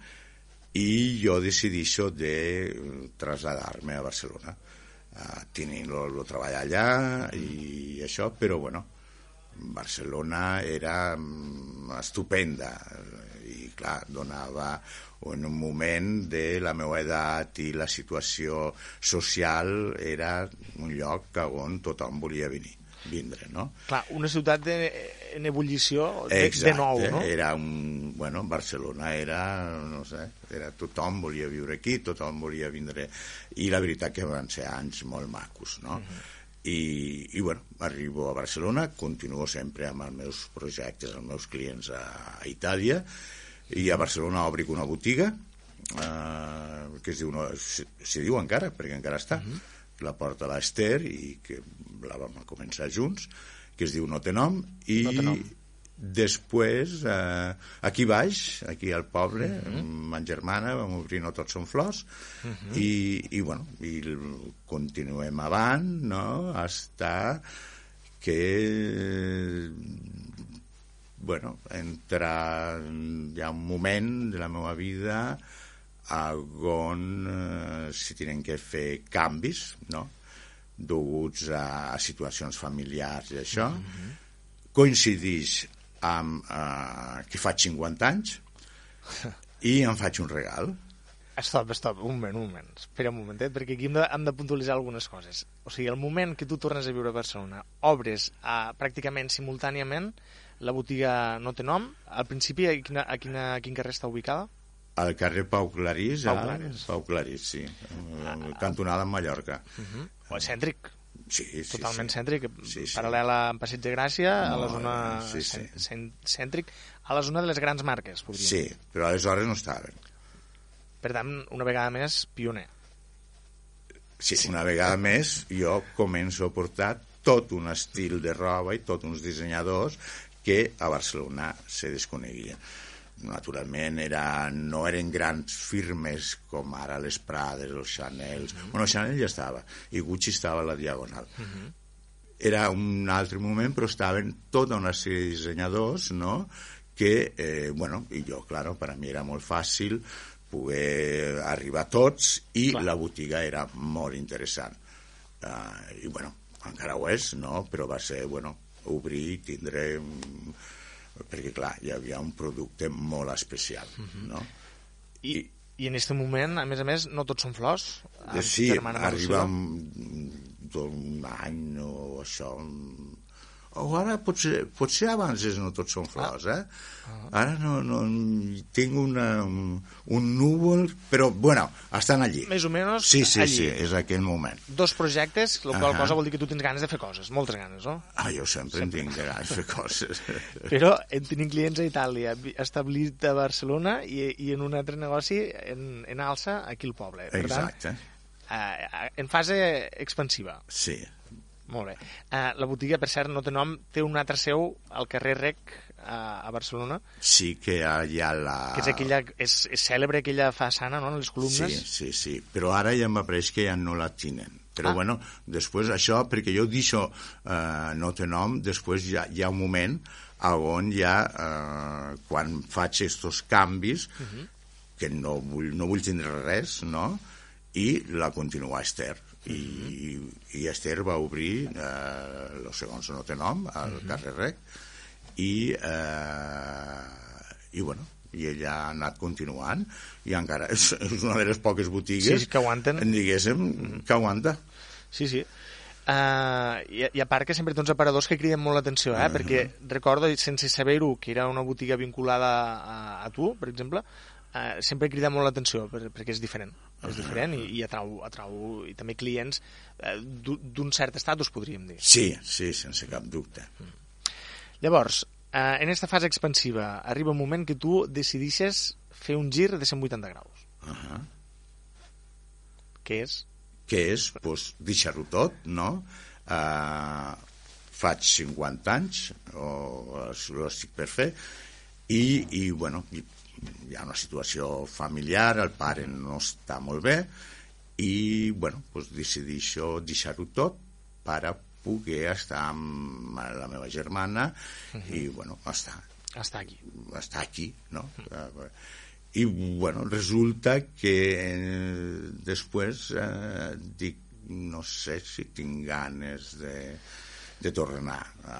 i 0.80 1.20
jo 1.20 1.42
decidixo 1.44 2.08
de 2.16 2.38
traslladar-me 3.20 3.98
a 3.98 4.06
Barcelona. 4.08 4.56
Uh, 5.18 5.40
tenint 5.52 5.90
el 5.98 6.20
treball 6.30 6.54
allà 6.60 6.88
i 7.34 8.04
això, 8.06 8.30
però 8.38 8.60
bueno, 8.62 8.84
Barcelona 9.60 10.62
era 10.62 11.16
mm, 11.18 11.92
estupenda 12.00 12.72
i 13.48 13.70
clar, 13.76 14.02
donava 14.12 14.76
en 15.32 15.46
un 15.46 15.56
moment 15.58 16.28
de 16.30 16.60
la 16.62 16.74
meva 16.78 17.00
edat 17.02 17.62
i 17.64 17.72
la 17.74 17.88
situació 17.90 18.68
social 19.00 19.96
era 20.00 20.44
un 20.78 20.92
lloc 20.94 21.40
on 21.48 21.80
tothom 21.84 22.20
volia 22.22 22.50
venir, 22.52 22.76
vindre, 23.10 23.48
no? 23.54 23.72
Clar, 23.88 24.04
una 24.18 24.30
ciutat 24.30 24.62
de, 24.68 24.78
en 25.38 25.50
ebullició 25.50 26.28
de, 26.30 26.44
de 26.52 26.74
nou, 26.78 27.02
no? 27.12 27.24
Era 27.26 27.54
un... 27.58 28.14
Bueno, 28.18 28.44
Barcelona 28.44 29.14
era, 29.16 29.42
no 29.90 30.04
sé, 30.06 30.24
era, 30.54 30.72
tothom 30.72 31.22
volia 31.26 31.50
viure 31.52 31.80
aquí, 31.80 32.00
tothom 32.06 32.42
volia 32.46 32.72
vindre... 32.74 33.10
I 33.58 33.72
la 33.74 33.82
veritat 33.82 34.14
que 34.14 34.26
van 34.28 34.52
ser 34.54 34.68
anys 34.70 35.02
molt 35.10 35.32
macos, 35.34 35.80
no? 35.82 35.98
Mhm. 35.98 36.26
I, 36.64 37.30
I, 37.38 37.42
bueno, 37.42 37.62
arribo 37.80 38.30
a 38.30 38.34
Barcelona, 38.34 38.90
continuo 38.98 39.46
sempre 39.48 39.88
amb 39.88 40.04
els 40.08 40.16
meus 40.18 40.40
projectes, 40.54 41.14
els 41.16 41.24
meus 41.26 41.48
clients 41.48 41.90
a, 41.96 42.02
a 42.42 42.48
Itàlia, 42.50 43.04
i 43.78 43.90
a 43.92 43.98
Barcelona 44.00 44.46
obric 44.48 44.70
una 44.74 44.84
botiga, 44.88 45.30
eh, 45.32 47.00
que 47.04 47.12
es 47.14 47.22
diu, 47.22 47.32
no, 47.32 47.46
se, 47.56 47.86
se 48.04 48.24
diu 48.26 48.38
encara, 48.40 48.72
perquè 48.76 48.96
encara 48.98 49.20
està, 49.22 49.40
Mhm. 49.44 49.60
la 50.06 50.14
porta 50.18 50.48
l'Ester, 50.48 51.02
i 51.06 51.40
que 51.42 51.62
la 52.04 52.18
vam 52.18 52.36
començar 52.46 52.90
junts, 52.92 53.30
que 53.78 53.86
es 53.86 53.94
diu 53.94 54.06
No 54.08 54.20
té 54.22 54.32
nom, 54.34 54.60
i 54.88 55.04
No 55.04 55.12
té 55.12 55.24
nom. 55.24 55.40
Després, 55.98 57.02
eh, 57.10 57.54
aquí 57.82 58.06
baix, 58.06 58.64
aquí 58.70 58.92
al 58.94 59.06
poble, 59.10 59.48
uh 59.50 59.74
-huh. 59.74 59.84
ma 59.84 60.22
germana, 60.24 60.76
vam 60.76 60.94
obrir 61.00 61.22
No 61.22 61.32
tots 61.32 61.54
són 61.54 61.66
flors, 61.66 62.06
uh 62.44 62.50
-huh. 62.50 62.78
i, 62.78 63.24
i, 63.32 63.42
bueno, 63.42 63.66
i 63.82 64.02
continuem 64.66 65.40
avant, 65.40 66.04
no?, 66.04 66.54
hasta 66.54 67.42
que 68.20 69.72
bueno, 71.20 71.60
entra 71.72 72.80
hi 72.80 73.42
ha 73.42 73.50
un 73.50 73.66
moment 73.68 74.32
de 74.32 74.38
la 74.38 74.48
meva 74.48 74.74
vida 74.76 75.38
on 76.64 77.28
eh, 77.28 77.94
si 77.94 78.14
tenen 78.16 78.44
que 78.44 78.58
fer 78.58 79.04
canvis, 79.10 79.76
no?, 79.90 80.10
deguts 80.78 81.50
a, 81.50 81.94
a 81.94 81.98
situacions 81.98 82.58
familiars 82.58 83.32
i 83.32 83.40
això, 83.42 83.72
coincideix 84.72 85.68
amb 86.02 86.44
eh, 86.52 87.24
que 87.30 87.40
faig 87.42 87.68
50 87.70 88.08
anys 88.08 88.38
i 89.66 89.80
em 89.88 89.96
faig 89.98 90.20
un 90.24 90.30
regal. 90.30 90.76
Stop, 91.38 91.70
stop, 91.78 92.00
un 92.02 92.16
moment, 92.18 92.34
un 92.40 92.48
moment. 92.50 92.70
Espera 92.82 93.12
un 93.12 93.20
momentet, 93.20 93.52
perquè 93.54 93.76
aquí 93.78 93.86
hem 93.86 93.94
de, 93.94 94.06
hem 94.10 94.24
de 94.26 94.32
puntualitzar 94.34 94.74
algunes 94.74 95.06
coses. 95.10 95.44
O 95.66 95.70
sigui, 95.70 95.86
el 95.92 96.00
moment 96.02 96.34
que 96.36 96.48
tu 96.50 96.58
tornes 96.58 96.88
a 96.90 96.94
viure 96.96 97.12
a 97.12 97.14
Barcelona, 97.14 97.60
obres 97.86 98.32
a, 98.42 98.74
pràcticament 98.74 99.30
simultàniament 99.30 100.10
la 100.66 100.74
botiga 100.74 101.38
No 101.38 101.54
té 101.54 101.62
nom. 101.62 101.86
Al 102.10 102.26
principi, 102.26 102.66
a, 102.66 102.74
quina, 102.82 103.04
a, 103.06 103.20
quina, 103.22 103.44
a 103.54 103.62
quin 103.62 103.78
carrer 103.78 103.94
està 103.94 104.10
ubicada? 104.10 104.48
Al 104.98 105.14
carrer 105.14 105.44
Pau 105.46 105.70
Clarís, 105.70 106.24
Pau 106.26 106.40
a- 106.42 106.46
Clarís. 106.48 106.88
Pau 106.90 107.04
Clarís, 107.06 107.46
sí. 107.54 107.62
Eh, 107.62 108.54
Cantonada 108.60 109.06
amb 109.06 109.14
Mallorca. 109.14 109.60
O 110.34 110.40
cèntric, 110.42 110.90
Sí, 111.30 111.44
sí, 111.64 111.64
totalment 111.78 112.10
sí. 112.10 112.16
cèntric, 112.20 112.46
Sí, 112.64 112.86
sí. 112.88 112.96
paral·lel 112.96 113.30
a 113.30 113.40
Passeig 113.60 113.82
de 113.84 113.92
Gràcia, 113.92 114.32
a 114.48 114.56
la 114.56 114.68
No, 114.68 114.74
zona 114.78 114.94
sí, 115.28 115.42
sí. 115.44 115.58
cèn- 115.58 115.74
cèn- 115.76 116.12
cèntric, 116.24 116.72
a 117.04 117.14
la 117.14 117.22
zona 117.22 117.42
de 117.42 117.48
les 117.48 117.60
grans 117.60 117.84
marques, 117.84 118.24
podríem 118.24 118.48
Sí, 118.48 118.62
dir. 118.70 118.78
però 118.94 119.08
aleshores 119.10 119.46
no 119.46 119.54
estaven. 119.54 119.94
Per 121.02 121.12
tant, 121.14 121.34
una 121.52 121.64
vegada 121.68 121.90
més, 121.92 122.26
pioner. 122.34 122.68
Sí, 124.20 124.38
una 124.50 124.64
vegada 124.64 124.98
més 124.98 125.46
jo 125.52 125.84
començo 125.96 126.48
a 126.48 126.54
portar 126.54 126.96
tot 127.28 127.52
un 127.54 127.68
estil 127.70 128.22
de 128.24 128.34
roba 128.34 128.74
i 128.74 128.80
tots 128.80 129.04
uns 129.06 129.22
dissenyadors 129.22 130.00
que 130.44 130.72
a 130.80 130.88
Barcelona 130.90 131.52
se 131.68 131.92
desconeguien. 131.92 132.58
Naturalment 133.26 133.98
era, 134.04 134.50
no 134.54 134.84
eren 134.86 135.10
grans 135.10 135.56
firmes 135.66 136.36
com 136.52 136.76
ara 136.78 137.00
les 137.02 137.18
Prades, 137.18 137.72
els 137.74 137.90
Chanel... 137.98 138.46
Bueno, 138.70 138.86
Chanel 138.86 139.18
ja 139.18 139.26
estava, 139.26 139.64
i 139.92 140.04
Gucci 140.06 140.30
estava 140.36 140.62
a 140.62 140.68
la 140.68 140.76
Diagonal. 140.78 141.26
Era 142.38 142.68
un 142.70 143.10
altre 143.10 143.40
moment, 143.42 143.74
però 143.74 143.90
estaven 143.90 144.34
tota 144.54 144.78
una 144.78 144.94
sèrie 144.94 145.24
de 145.26 145.32
dissenyadors, 145.34 146.12
no?, 146.14 146.44
que, 146.98 147.34
eh, 147.38 147.70
bueno, 147.78 148.08
i 148.18 148.24
jo, 148.26 148.44
claro, 148.50 148.74
per 148.78 148.90
a 148.90 148.96
mi 148.98 149.10
era 149.10 149.22
molt 149.26 149.46
fàcil 149.46 150.00
poder 150.50 151.38
arribar 151.46 151.84
a 151.86 151.92
tots 151.94 152.32
i 152.58 152.72
Clar. 152.72 152.82
la 152.88 152.96
botiga 152.98 153.44
era 153.46 153.68
molt 153.74 154.18
interessant. 154.18 154.74
Uh, 155.38 155.94
I, 156.02 156.08
bueno, 156.10 156.34
encara 156.66 156.96
ho 156.98 157.06
és, 157.10 157.34
no?, 157.38 157.66
però 157.70 157.86
va 157.90 158.00
ser, 158.02 158.26
bueno, 158.30 158.56
obrir, 158.94 159.42
tindre... 159.46 159.94
mm, 160.00 160.58
Perquè, 161.26 161.54
clar, 161.56 161.74
hi 161.84 161.94
havia 161.96 162.20
un 162.24 162.34
producte 162.38 162.90
molt 162.94 163.34
especial, 163.34 163.90
no? 164.30 164.42
I, 165.26 165.40
i 165.78 165.90
en 165.90 165.98
aquest 165.98 166.14
moment, 166.18 166.58
a 166.62 166.66
més 166.70 166.82
a 166.82 166.86
més, 166.88 167.08
no 167.14 167.26
tots 167.28 167.48
són 167.48 167.56
flors. 167.58 167.88
Eh, 168.34 168.44
sí, 168.46 168.70
arriba 168.78 169.44
un, 169.46 169.66
un 170.84 171.28
any 171.34 171.64
o 171.84 172.22
això... 172.24 172.54
O 173.78 173.96
ara 174.00 174.18
potser, 174.24 174.66
potser 174.78 175.10
abans 175.14 175.44
és 175.46 175.58
no 175.62 175.70
tots 175.76 175.94
són 175.98 176.08
flors, 176.10 176.46
eh? 176.50 176.64
Ara 177.32 177.54
no, 177.62 177.78
no, 177.84 178.02
tinc 178.76 178.96
una, 179.00 179.44
un, 179.46 179.78
núvol, 180.38 180.86
però, 181.12 181.30
bueno, 181.32 181.66
estan 181.96 182.24
allí. 182.26 182.46
Més 182.52 182.66
o 182.68 182.72
menys 182.72 183.06
Sí, 183.08 183.22
sí, 183.28 183.40
allí. 183.44 183.56
sí, 183.56 183.68
és 183.86 183.94
aquell 183.96 184.24
moment. 184.26 184.60
Dos 184.68 184.94
projectes, 184.98 185.58
la 185.68 185.80
qual 185.80 185.96
cosa 186.00 186.16
vol 186.18 186.28
dir 186.28 186.34
que 186.36 186.42
tu 186.42 186.48
tens 186.52 186.64
ganes 186.64 186.84
de 186.84 186.90
fer 186.92 187.00
coses, 187.00 187.32
moltes 187.32 187.56
ganes, 187.60 187.86
no? 187.88 187.98
Ah, 188.16 188.28
jo 188.36 188.46
sempre, 188.48 188.84
en 188.84 188.92
tinc 188.92 189.16
ganes 189.16 189.52
de 189.54 189.60
fer 189.62 189.66
coses. 189.76 190.22
Però 190.68 190.96
en 191.10 191.28
tenim 191.32 191.52
clients 191.52 191.80
a 191.84 191.88
Itàlia, 191.88 192.36
establit 192.60 193.24
a 193.28 193.34
Barcelona 193.38 194.02
i, 194.04 194.34
i 194.44 194.52
en 194.56 194.64
un 194.68 194.76
altre 194.76 195.00
negoci 195.00 195.44
en, 195.68 196.04
en 196.08 196.24
alça 196.24 196.62
aquí 196.68 196.88
al 196.92 196.96
poble. 196.98 197.30
Per 197.32 197.44
Exacte, 197.46 197.94
tant, 197.94 198.02
eh, 198.52 199.12
en 199.20 199.28
fase 199.32 199.62
expansiva. 199.96 200.60
sí. 200.68 201.00
Molt 201.68 201.88
bé. 201.92 201.96
Eh, 202.32 202.54
la 202.56 202.66
botiga, 202.66 202.98
per 202.98 203.10
cert, 203.12 203.30
no 203.30 203.42
té 203.44 203.52
nom, 203.52 203.74
té 203.92 204.02
un 204.02 204.16
altre 204.18 204.38
seu 204.40 204.70
al 204.96 205.08
carrer 205.12 205.34
Rec, 205.38 205.58
a, 206.08 206.40
a 206.48 206.52
Barcelona, 206.56 207.02
Sí 207.20 207.56
que 207.60 207.80
hi 207.82 208.22
ha 208.22 208.30
la... 208.38 208.54
que 208.76 208.82
és 208.86 208.88
aquella, 208.94 209.18
és, 209.38 209.56
és 209.76 209.82
cèlebre 209.90 210.22
aquella 210.22 210.52
façana, 210.56 211.02
no?, 211.04 211.10
en 211.12 211.18
les 211.20 211.28
Sí, 211.28 211.34
columnes. 211.36 211.74
sí, 211.92 212.14
sí, 212.14 212.38
però 212.54 212.72
ara 212.78 212.94
ja 212.96 213.10
m'apareix 213.12 213.52
que 213.52 213.66
ja 213.68 213.76
no 213.76 213.96
la 214.00 214.08
tenen. 214.16 214.62
Però 214.78 214.92
Ah. 214.92 214.94
bueno, 214.94 215.20
després 215.46 215.90
això, 215.90 216.22
perquè 216.30 216.54
jo 216.56 216.68
deixo 216.70 217.12
eh, 217.44 217.94
no 217.98 218.14
té 218.14 218.28
nom, 218.30 218.62
després 218.62 219.04
ja 219.10 219.26
hi 219.28 219.44
ha 219.44 219.50
un 219.50 219.58
moment 219.60 220.00
on 220.46 220.92
ja, 220.94 221.16
eh, 221.28 222.16
quan 222.30 222.62
faig 222.70 223.02
aquests 223.02 223.42
canvis, 223.50 224.08
Mhm. 224.20 224.48
que 225.00 225.10
no 225.10 225.40
vull, 225.42 225.76
no 225.76 225.88
vull 225.88 226.02
tindre 226.02 226.30
res, 226.46 226.84
no?, 226.84 227.20
i 227.74 228.04
la 228.14 228.32
continua 228.32 228.82
Esther. 228.82 229.18
I, 229.48 230.20
i 230.60 230.68
Esther 230.68 231.04
va 231.08 231.16
obrir 231.22 231.70
eh, 231.74 232.62
los 232.66 232.78
segons 232.78 233.10
no 233.14 233.24
té 233.24 233.36
nom 233.36 233.66
al 233.74 233.94
Mhm. 234.02 234.08
carrer 234.08 234.34
Rec 234.36 234.56
i, 235.38 235.72
eh, 235.72 237.78
i 237.78 237.82
bueno 237.82 238.06
i 238.38 238.46
ella 238.52 238.74
ha 238.74 238.90
anat 238.92 239.16
continuant 239.18 239.86
i 240.28 240.36
encara 240.38 240.68
és, 240.76 240.90
és 241.00 241.24
una 241.24 241.38
de 241.40 241.46
les 241.52 241.60
poques 241.64 241.88
botigues 241.90 242.42
Sí, 242.44 242.48
que 242.52 242.58
aguanten. 242.60 243.00
diguéssim, 243.12 244.02
que 244.04 244.14
aguanta 244.14 244.58
Sí, 245.10 245.28
sí. 245.32 245.46
Uh, 246.08 246.80
i, 246.92 247.04
I 247.16 247.22
a 247.24 247.28
part 247.28 247.48
que 247.48 247.56
sempre 247.56 247.74
té 247.76 247.82
uns 247.84 247.90
aparadors 247.92 248.28
que 248.28 248.38
criden 248.40 248.60
molt 248.64 248.76
l'atenció, 248.78 249.14
eh? 249.20 249.26
perquè 249.32 249.62
recordo, 249.92 250.28
sense 250.40 250.70
saber-ho, 250.72 251.14
que 251.20 251.32
era 251.34 251.48
una 251.52 251.64
botiga 251.68 251.98
vinculada 252.00 252.50
a, 252.80 252.98
a 253.26 253.30
tu, 253.36 253.50
per 253.60 253.68
exemple, 253.72 254.00
uh, 254.00 254.78
sempre 254.80 255.10
crida 255.12 255.30
molt 255.32 255.44
l'atenció, 255.48 255.88
per, 255.92 256.06
perquè 256.16 256.32
és 256.36 256.40
diferent. 256.44 256.72
És 257.06 257.18
diferent 257.20 257.54
i, 257.54 257.64
i 257.78 257.84
atrau, 257.86 258.18
atrau 258.26 258.54
i 258.90 258.96
també 258.98 259.14
clients 259.20 259.62
uh, 259.62 260.18
d'un 260.18 260.92
cert 260.96 261.20
estatus, 261.20 261.52
podríem 261.54 261.86
dir. 261.92 261.98
sí, 262.02 262.32
sí, 262.42 262.72
sense 262.74 263.06
cap 263.12 263.26
dubte 263.30 263.66
Llavors, 264.82 265.24
uh, 265.26 265.78
en 265.78 265.90
aquesta 265.90 266.10
fase 266.10 266.30
expansiva, 266.30 267.00
arriba 267.06 267.34
un 267.34 267.40
moment 267.42 267.66
que 267.66 267.78
tu 267.78 268.04
decidixes 268.10 268.98
fer 269.14 269.38
un 269.38 269.52
gir 269.54 269.72
de 269.78 269.86
180 269.86 270.34
graus. 270.34 270.66
uh 270.86 270.94
-huh. 270.94 271.22
que 273.04 273.22
és... 273.24 273.46
que 273.88 274.14
és 274.14 274.32
pues, 274.42 274.76
deixar-ho 274.80 275.24
tot 275.30 275.54
no? 275.66 276.04
Uh, 276.48 277.34
faig 277.98 278.22
50 278.22 278.94
anys 278.94 279.32
o 279.54 279.70
ho 280.30 280.68
estic 280.68 280.92
per 280.96 281.08
fer 281.08 281.34
i, 282.08 282.46
i 282.52 282.72
bueno 282.72 283.04
hi, 283.62 283.96
ha 283.96 284.04
una 284.06 284.16
situació 284.18 284.86
familiar 284.90 285.58
el 285.64 285.72
pare 285.78 286.08
no 286.08 286.38
està 286.42 286.80
molt 286.84 287.04
bé 287.06 287.18
i 288.04 288.52
bueno, 288.52 288.84
pues, 288.94 289.10
decidixo 289.16 289.98
deixar-ho 290.06 290.46
tot 290.54 290.78
per 291.26 291.40
a 291.50 291.56
poder 291.88 292.28
estar 292.34 292.68
amb 292.70 293.40
la 293.40 293.68
meva 293.72 293.88
germana 293.90 294.50
i 295.10 295.28
bueno, 295.32 295.58
estar 295.66 295.96
Està 296.38 296.60
aquí. 296.62 296.76
està 297.18 297.42
aquí, 297.42 297.72
no? 297.96 298.04
Eh, 298.30 298.68
I, 299.42 299.46
bueno, 299.80 300.04
resulta 300.10 300.76
que 301.00 301.14
eh, 301.40 302.30
després 302.46 303.08
eh, 303.18 303.72
dic, 303.98 304.20
no 304.50 304.84
sé 304.86 305.18
si 305.24 305.48
tinc 305.56 305.86
ganes 305.88 306.54
de, 306.60 306.76
de 307.60 307.72
tornar 307.76 308.20
a, 308.46 308.60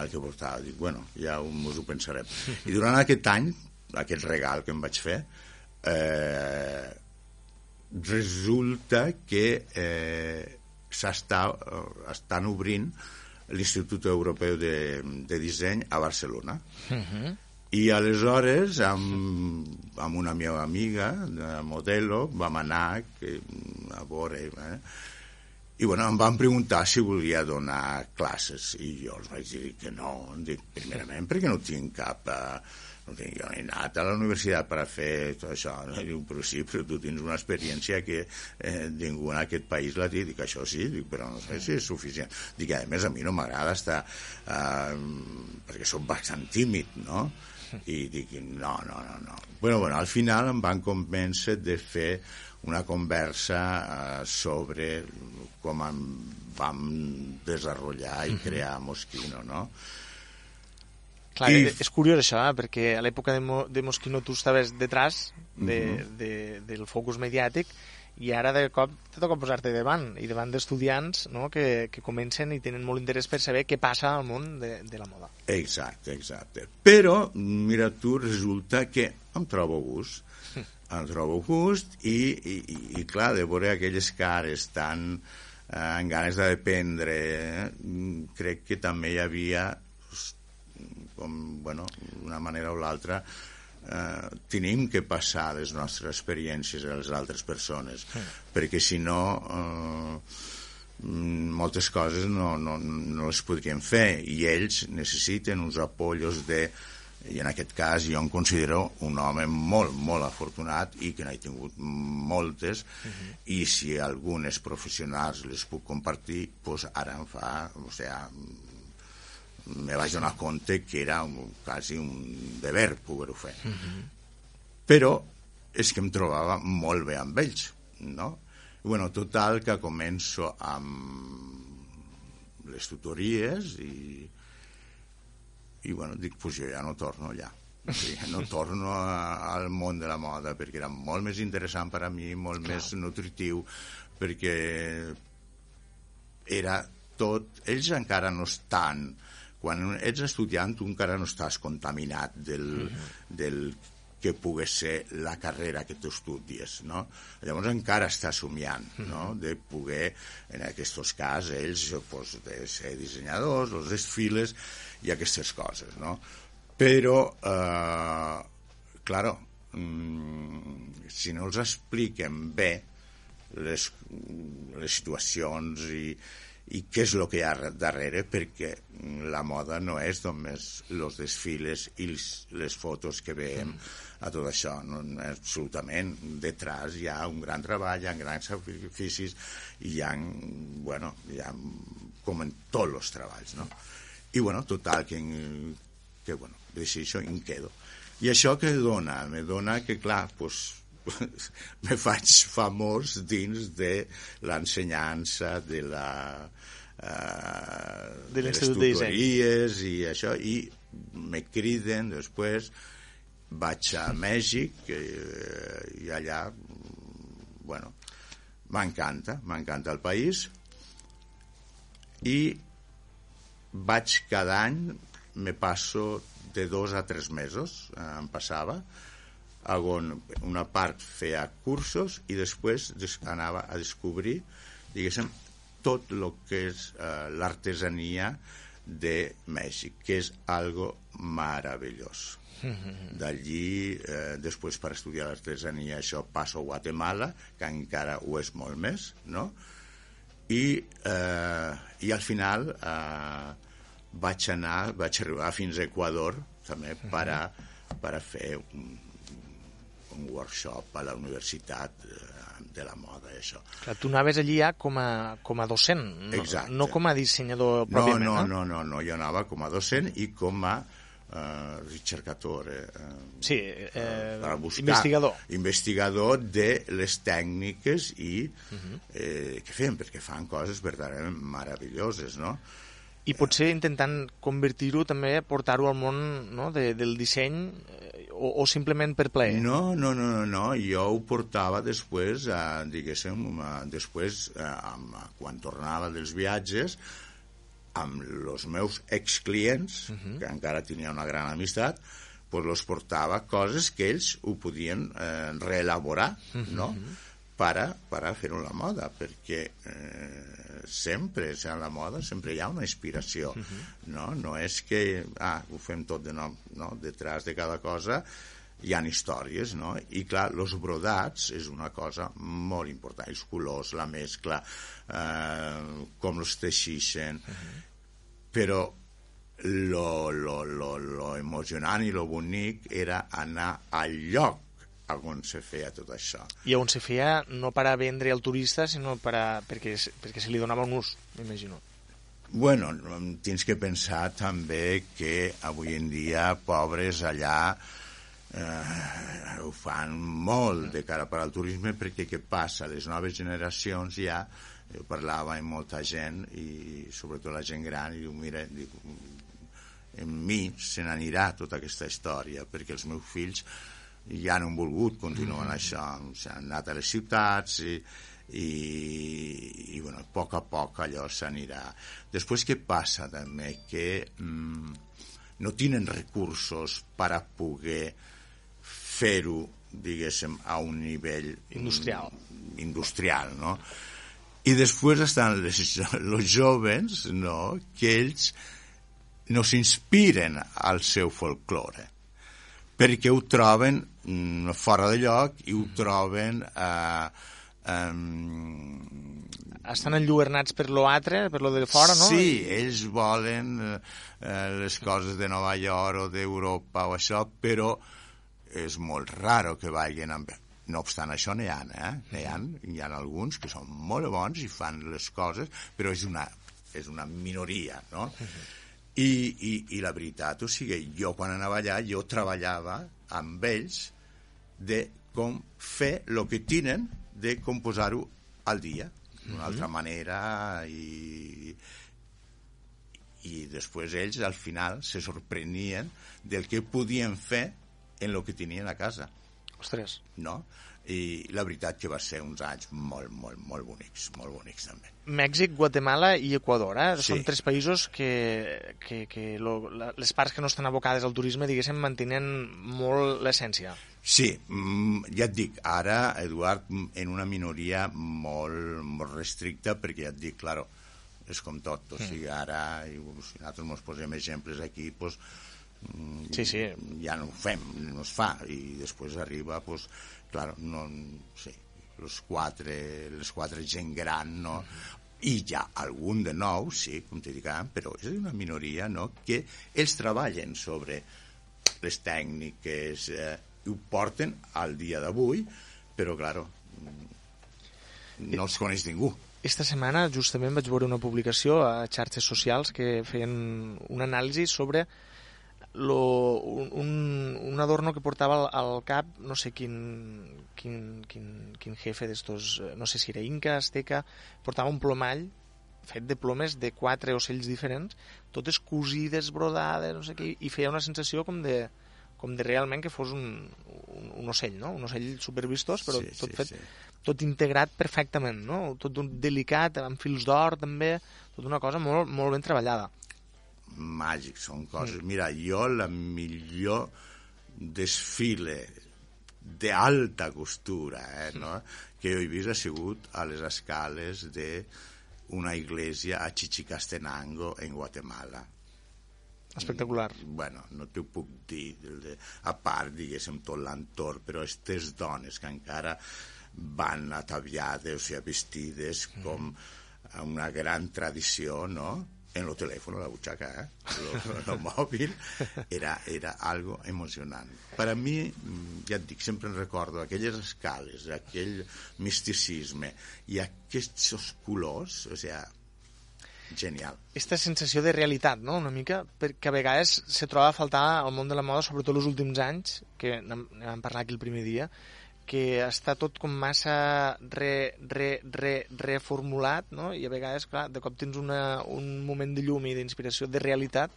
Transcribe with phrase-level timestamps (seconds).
[0.00, 0.60] al que portava.
[0.64, 2.28] Dic, bueno, ja ho, mos ho pensarem.
[2.66, 3.48] I durant aquest any,
[3.94, 5.18] aquest regal que em vaig fer,
[5.88, 6.88] eh,
[8.04, 10.58] resulta que eh,
[10.90, 12.88] s'està, eh, estan obrint
[13.48, 16.58] l'Institut Europeu de, de Disseny a Barcelona.
[17.68, 19.68] I aleshores, amb,
[20.00, 23.38] amb una meva amiga, de Modelo, vam anar que,
[23.92, 24.48] a veure...
[24.48, 24.76] Eh?
[25.78, 29.92] I bueno, em van preguntar si volia donar classes i jo els vaig dir que
[29.94, 30.34] no.
[30.42, 32.56] Dic, primerament perquè no tinc cap, eh,
[33.08, 35.74] no tinc, jo he anat a la universitat per a fer tot això.
[35.88, 35.96] No?
[36.04, 40.10] Diu, però sí, però tu tens una experiència que eh, ningú en aquest país la
[40.12, 40.26] té.
[40.28, 42.32] Dic, això sí, dic, però no sé si és suficient.
[42.58, 44.02] Dic, a més, a mi no m'agrada estar...
[44.46, 44.98] Eh,
[45.68, 47.28] perquè sóc bastant tímid, no?
[47.92, 49.40] I dic, no, no, no, no.
[49.60, 52.12] Bueno, bueno, al final em van convèncer de fer
[52.68, 55.04] una conversa eh, sobre
[55.62, 56.02] com em
[56.58, 56.82] vam
[57.46, 59.68] desenvolupar i crear Mosquino, no?
[61.38, 62.54] Clar, I- és curiós això, eh?
[62.58, 66.16] perquè a l'època de, Mo de Mosquino tu estaves detrás de, Mhm.
[66.18, 66.32] de,
[66.66, 67.66] del focus mediàtic
[68.18, 71.46] i ara de cop te toca posar-te davant i davant d'estudiants no?
[71.54, 74.98] que, que comencen i tenen molt interès per saber què passa al món de, de
[74.98, 75.28] la moda.
[75.46, 76.66] Exacte, exacte.
[76.82, 80.24] Però, mira tu, resulta que em trobo gust.
[80.90, 85.20] Em trobo gust i, i, i, i clar, de veure aquelles cares tan
[85.70, 89.68] eh, amb ganes d'aprendre, eh, mm, crec que també hi havia,
[91.16, 91.86] com, bueno,
[92.20, 93.22] d'una manera o l'altra,
[93.88, 98.06] eh, tenim que passar les nostres experiències a les altres persones,
[98.54, 99.20] perquè si no...
[99.58, 100.54] Eh,
[100.98, 106.64] moltes coses no, no, no les podríem fer i ells necessiten uns apoyos de
[107.28, 111.36] i en aquest cas jo em considero un home molt, molt afortunat i que n'he
[111.42, 112.84] tingut moltes
[113.54, 118.67] i si algunes professionals les puc compartir doncs ara em fa o sigui,
[119.76, 123.54] me vaig donar compte que era un, quasi un deber poder-ho fer
[124.88, 125.12] però
[125.78, 127.68] és que em trobava molt bé amb ells,
[128.00, 128.28] no?
[128.80, 131.58] I, bueno, total, que començo amb
[132.72, 134.28] les tutories i,
[135.84, 137.50] i bueno, dic, pues jo ja no torno allà.
[137.88, 142.02] Sí, no torno a, al món de la moda perquè era molt més interessant per
[142.04, 142.74] a mi, molt Clar.
[142.74, 143.62] més nutritiu,
[144.18, 144.54] perquè
[146.58, 146.82] era
[147.20, 147.62] tot...
[147.68, 149.08] Ells encara no estan...
[149.62, 153.38] Quan ets estudiant, tu encara no estàs contaminat del, mm -hmm.
[153.40, 153.62] del
[154.20, 157.04] que pogués ser la carrera que tu estudies, no?
[157.46, 160.10] Llavors encara està somiant, no?, de poder,
[160.50, 164.54] en aquests casos, ells, pues, de ser dissenyadors, els desfiles
[165.06, 166.18] i aquestes coses, no?
[166.78, 167.18] Però,
[167.52, 168.42] eh,
[169.04, 169.38] claro,
[169.72, 172.72] mm, si no els expliquem bé
[173.54, 173.88] les,
[174.78, 176.04] les situacions i,
[176.76, 178.74] i què és el que hi ha darrere, perquè
[179.32, 183.72] la moda no és només els desfiles i les, fotos que veiem
[184.26, 186.14] a tot això, no, absolutament.
[186.42, 189.36] Detrás hi ha un gran treball, hi ha grans sacrificis
[189.80, 190.12] i hi ha,
[190.84, 191.52] bueno, hi ha,
[192.26, 193.68] com en tots els treballs, no?
[194.34, 195.22] I, bueno, total, que,
[196.26, 197.70] que bueno, d'així això em quedo.
[198.20, 199.22] I això que dona?
[199.30, 200.77] Me dona que, clar, pues,
[201.86, 203.94] me faig famós dins de
[204.48, 206.08] l'ensenyança, de la...
[206.98, 210.56] Uh, De les tutories i això, i
[211.14, 212.72] me criden després,
[213.50, 216.40] vaig a Mèxic eh, i allà,
[217.68, 217.94] bueno,
[218.74, 220.44] m'encanta, m'encanta el país
[222.28, 222.40] i
[223.72, 224.80] vaig cada any,
[225.38, 226.20] me passo
[226.54, 228.80] de dos a tres mesos, eh, em passava,
[229.76, 234.38] on una part feia cursos i després des- anava a descobrir,
[234.94, 235.28] diguéssim,
[235.84, 238.32] tot el que és eh, l'artesania
[238.86, 242.38] de Mèxic, que és algo meravellós.
[243.20, 248.76] D'allí, eh, després per estudiar l'artesania, això passo a Guatemala, que encara ho és molt
[248.76, 249.52] més, no?
[250.48, 251.72] I, eh,
[252.08, 253.52] i al final eh,
[254.18, 257.42] vaig anar, vaig arribar fins a Equador, també, per a,
[258.00, 258.96] per a fer un,
[260.18, 262.20] un workshop a la universitat eh,
[262.74, 263.60] de la moda, i això.
[263.84, 266.70] Clar, tu anaves allí ja com a, com a docent, no, Exacte.
[266.74, 270.10] no com a dissenyador No, pròpiament, no, no, no, no, jo anava com a docent
[270.16, 270.76] i com a
[271.28, 272.76] eh, ricercatore.
[272.88, 275.34] Eh, Sí, eh, per buscar- investigador.
[275.54, 279.00] Investigador de les tècniques i Mhm.
[279.14, 282.58] eh, que fem, perquè fan coses verdaderament meravelloses, no?
[283.28, 288.66] I potser intentant convertir-ho també, portar-ho al món no, de, del disseny eh, o, o
[288.70, 289.58] simplement per plaer.
[289.62, 292.60] No, no, no, no, no, jo ho portava després, eh,
[292.92, 296.98] diguéssim, eh, després, eh, amb, quan tornava dels viatges,
[297.98, 300.38] amb els meus exclients, uh -huh.
[300.38, 302.00] que encara tenia una gran amistat,
[302.50, 306.70] pues los portava coses que ells ho podien eh, reelaborar, uh -huh.
[306.72, 307.27] no?, per a,
[307.58, 312.68] per a fer-ho a la moda, perquè eh, sempre, en la moda sempre hi ha
[312.70, 313.80] una inspiració, uh -huh.
[314.14, 314.34] no?
[314.34, 316.96] No és que, ah, ho fem tot de nou, no?
[317.02, 318.22] Detrás de cada cosa
[318.82, 319.96] hi han històries, no?
[320.10, 324.62] I clar, els brodats és una cosa molt important, els colors, la mescla,
[325.08, 327.82] eh, com els teixixen, uh -huh.
[328.52, 328.92] però
[329.62, 334.67] lo, lo, lo, lo emocionant i lo bonic era anar al lloc
[335.16, 336.44] on se feia tot això.
[336.68, 340.42] I on se feia no per a vendre al turista, sinó per a, perquè, perquè
[340.42, 341.80] se li donava un ús, m'imagino.
[342.50, 342.90] Bueno,
[343.44, 347.76] tens que pensar també que avui en dia, pobres allà,
[348.56, 352.88] eh, ho fan molt de cara per al turisme perquè què passa?
[352.88, 354.40] Les noves generacions ja,
[354.94, 358.96] jo parlava amb molta gent i sobretot la gent gran i diu, mira, dic,
[360.18, 363.64] en mi se n'anirà tota aquesta història perquè els meus fills
[364.30, 365.74] ja no han volgut continuar mm.
[365.74, 366.04] això,
[366.36, 367.94] s'han anat a les ciutats i,
[368.60, 368.68] i,
[369.96, 371.82] i bueno, a poc a poc allò s'anirà.
[372.32, 373.74] Després què passa també?
[373.88, 374.92] Que mm,
[375.64, 378.12] no tenen recursos per a poder
[378.88, 381.54] fer-ho, diguéssim, a un nivell...
[381.80, 382.28] Industrial.
[382.32, 383.78] Mm, industrial, no?
[384.68, 385.80] I després estan les,
[386.18, 388.52] els joves, no?, que ells
[389.48, 392.10] no s'inspiren al seu folklore
[392.98, 394.00] perquè ho troben
[394.74, 397.28] fora de lloc i ho troben eh,
[397.94, 399.38] um,
[399.88, 402.28] estan enlluernats per lo altre, per lo de fora, no?
[402.28, 407.94] Sí, ells volen eh, les coses de Nova York o d'Europa o això, però
[408.68, 410.56] és molt raro que vagin amb...
[410.88, 412.12] No obstant això, n'hi ha, eh?
[412.32, 412.54] N'hi ha,
[412.88, 416.46] hi ha alguns que són molt bons i fan les coses, però és una,
[416.96, 418.24] és una minoria, no?
[418.24, 418.62] Uh -huh.
[419.20, 419.28] I,
[419.68, 423.02] i, I la veritat, o sigui, jo quan anava allà, jo treballava
[423.36, 424.12] amb ells
[424.78, 425.04] de
[425.34, 427.06] com fer el que tenen
[427.38, 428.24] de com posar-ho
[428.70, 429.08] al dia
[429.44, 430.38] d'una altra manera
[430.90, 431.74] i,
[433.48, 436.10] i després ells al final se sorprenien
[436.44, 437.68] del que podien fer
[438.20, 439.28] en el que tenien a casa
[439.78, 440.20] Ostres.
[440.36, 440.62] no?
[441.08, 445.12] i la veritat que va ser uns anys molt, molt, molt bonics, molt bonics també.
[445.40, 447.08] Mèxic, Guatemala i Equador, eh?
[447.16, 447.30] Sí.
[447.30, 448.28] Són tres països que,
[449.00, 452.48] que, que lo, la, les parts que no estan abocades al turisme, diguéssim, mantenen
[452.98, 453.94] molt l'essència.
[454.28, 460.26] Sí, mm, ja et dic, ara, Eduard, mm, en una minoria molt, molt restricta, perquè
[460.26, 460.84] ja et dic, claro,
[461.48, 465.38] és com tot, o sigui, ara, i si nosaltres ens posem exemples aquí, doncs,
[466.12, 466.82] mm, Sí, sí.
[467.24, 467.80] ja no ho fem,
[468.12, 470.04] no es fa, i després arriba, doncs,
[470.52, 471.06] claro, no,
[471.56, 471.72] sí,
[472.20, 472.98] els quatre,
[473.32, 474.82] les quatre gent gran, no?
[475.40, 479.30] I hi ha algun de nou, sí, com te dic, però és una minoria, no?,
[479.46, 479.62] que
[479.94, 481.22] ells treballen sobre
[482.02, 483.56] les tècniques, eh,
[483.88, 485.64] ho porten al dia d'avui,
[486.16, 486.66] però, claro,
[487.00, 487.28] mm,
[488.54, 489.32] no els coneix ningú.
[489.66, 493.52] Esta setmana justament vaig veure una publicació a xarxes socials que feien
[494.08, 495.06] un anàlisi sobre
[495.94, 499.96] lo, un, un, adorno que portava al, al cap no sé quin,
[500.78, 501.48] quin, quin,
[501.82, 504.22] quin jefe d'estos, eh, no sé si era Inca, Azteca,
[504.62, 505.48] portava un plomall
[506.08, 508.16] fet de plomes de quatre ocells diferents,
[508.54, 511.88] totes cosides, brodades, no sé què, i feia una sensació com de,
[512.38, 513.44] com de realment que fos un,
[514.14, 514.94] un, un ocell, no?
[514.96, 516.80] Un ocell supervistós, però Sí, tot sí, fet, sí.
[517.26, 518.80] tot integrat perfectament, no?
[519.02, 521.16] Tot un delicat, amb fils d'or també,
[521.56, 523.10] tota una cosa molt, molt ben treballada.
[523.98, 525.22] màgic, són coses...
[525.26, 527.08] Mira, jo la millor
[527.78, 528.78] desfile
[529.60, 531.82] d'alta costura eh, no?
[532.20, 534.84] que jo he vist ha sigut a les escales de
[535.56, 538.62] una iglesia a Chichicastenango, en Guatemala.
[539.78, 540.30] Espectacular.
[540.44, 542.38] bueno, no t'ho puc dir, el de-
[542.70, 546.16] a part, diguéssim, tot l'entorn, però aquestes dones que encara
[546.98, 549.72] van ataviades, o sigui, vestides com
[550.44, 552.10] una gran tradició, no?,
[552.58, 554.12] en el telèfon, a la butxaca, eh?
[554.72, 555.30] el mòbil,
[555.94, 557.68] era, era algo emocionant.
[557.94, 561.84] Per a mi, mm, ja et dic, sempre en recordo aquelles escales, aquell
[562.24, 563.12] misticisme
[563.54, 565.60] i aquests colors, o sigui,
[566.76, 567.16] genial.
[567.30, 571.32] Aquesta sensació de realitat, no?, una mica, perquè a vegades se troba a faltar al
[571.32, 574.90] món de la moda, sobretot els últims anys, que vam parlar aquí el primer dia,
[575.48, 580.10] que està tot com massa re, re, re, reformulat, no?
[580.12, 583.62] I a vegades, clar, de cop tens una, un moment de llum i d'inspiració de
[583.64, 584.12] realitat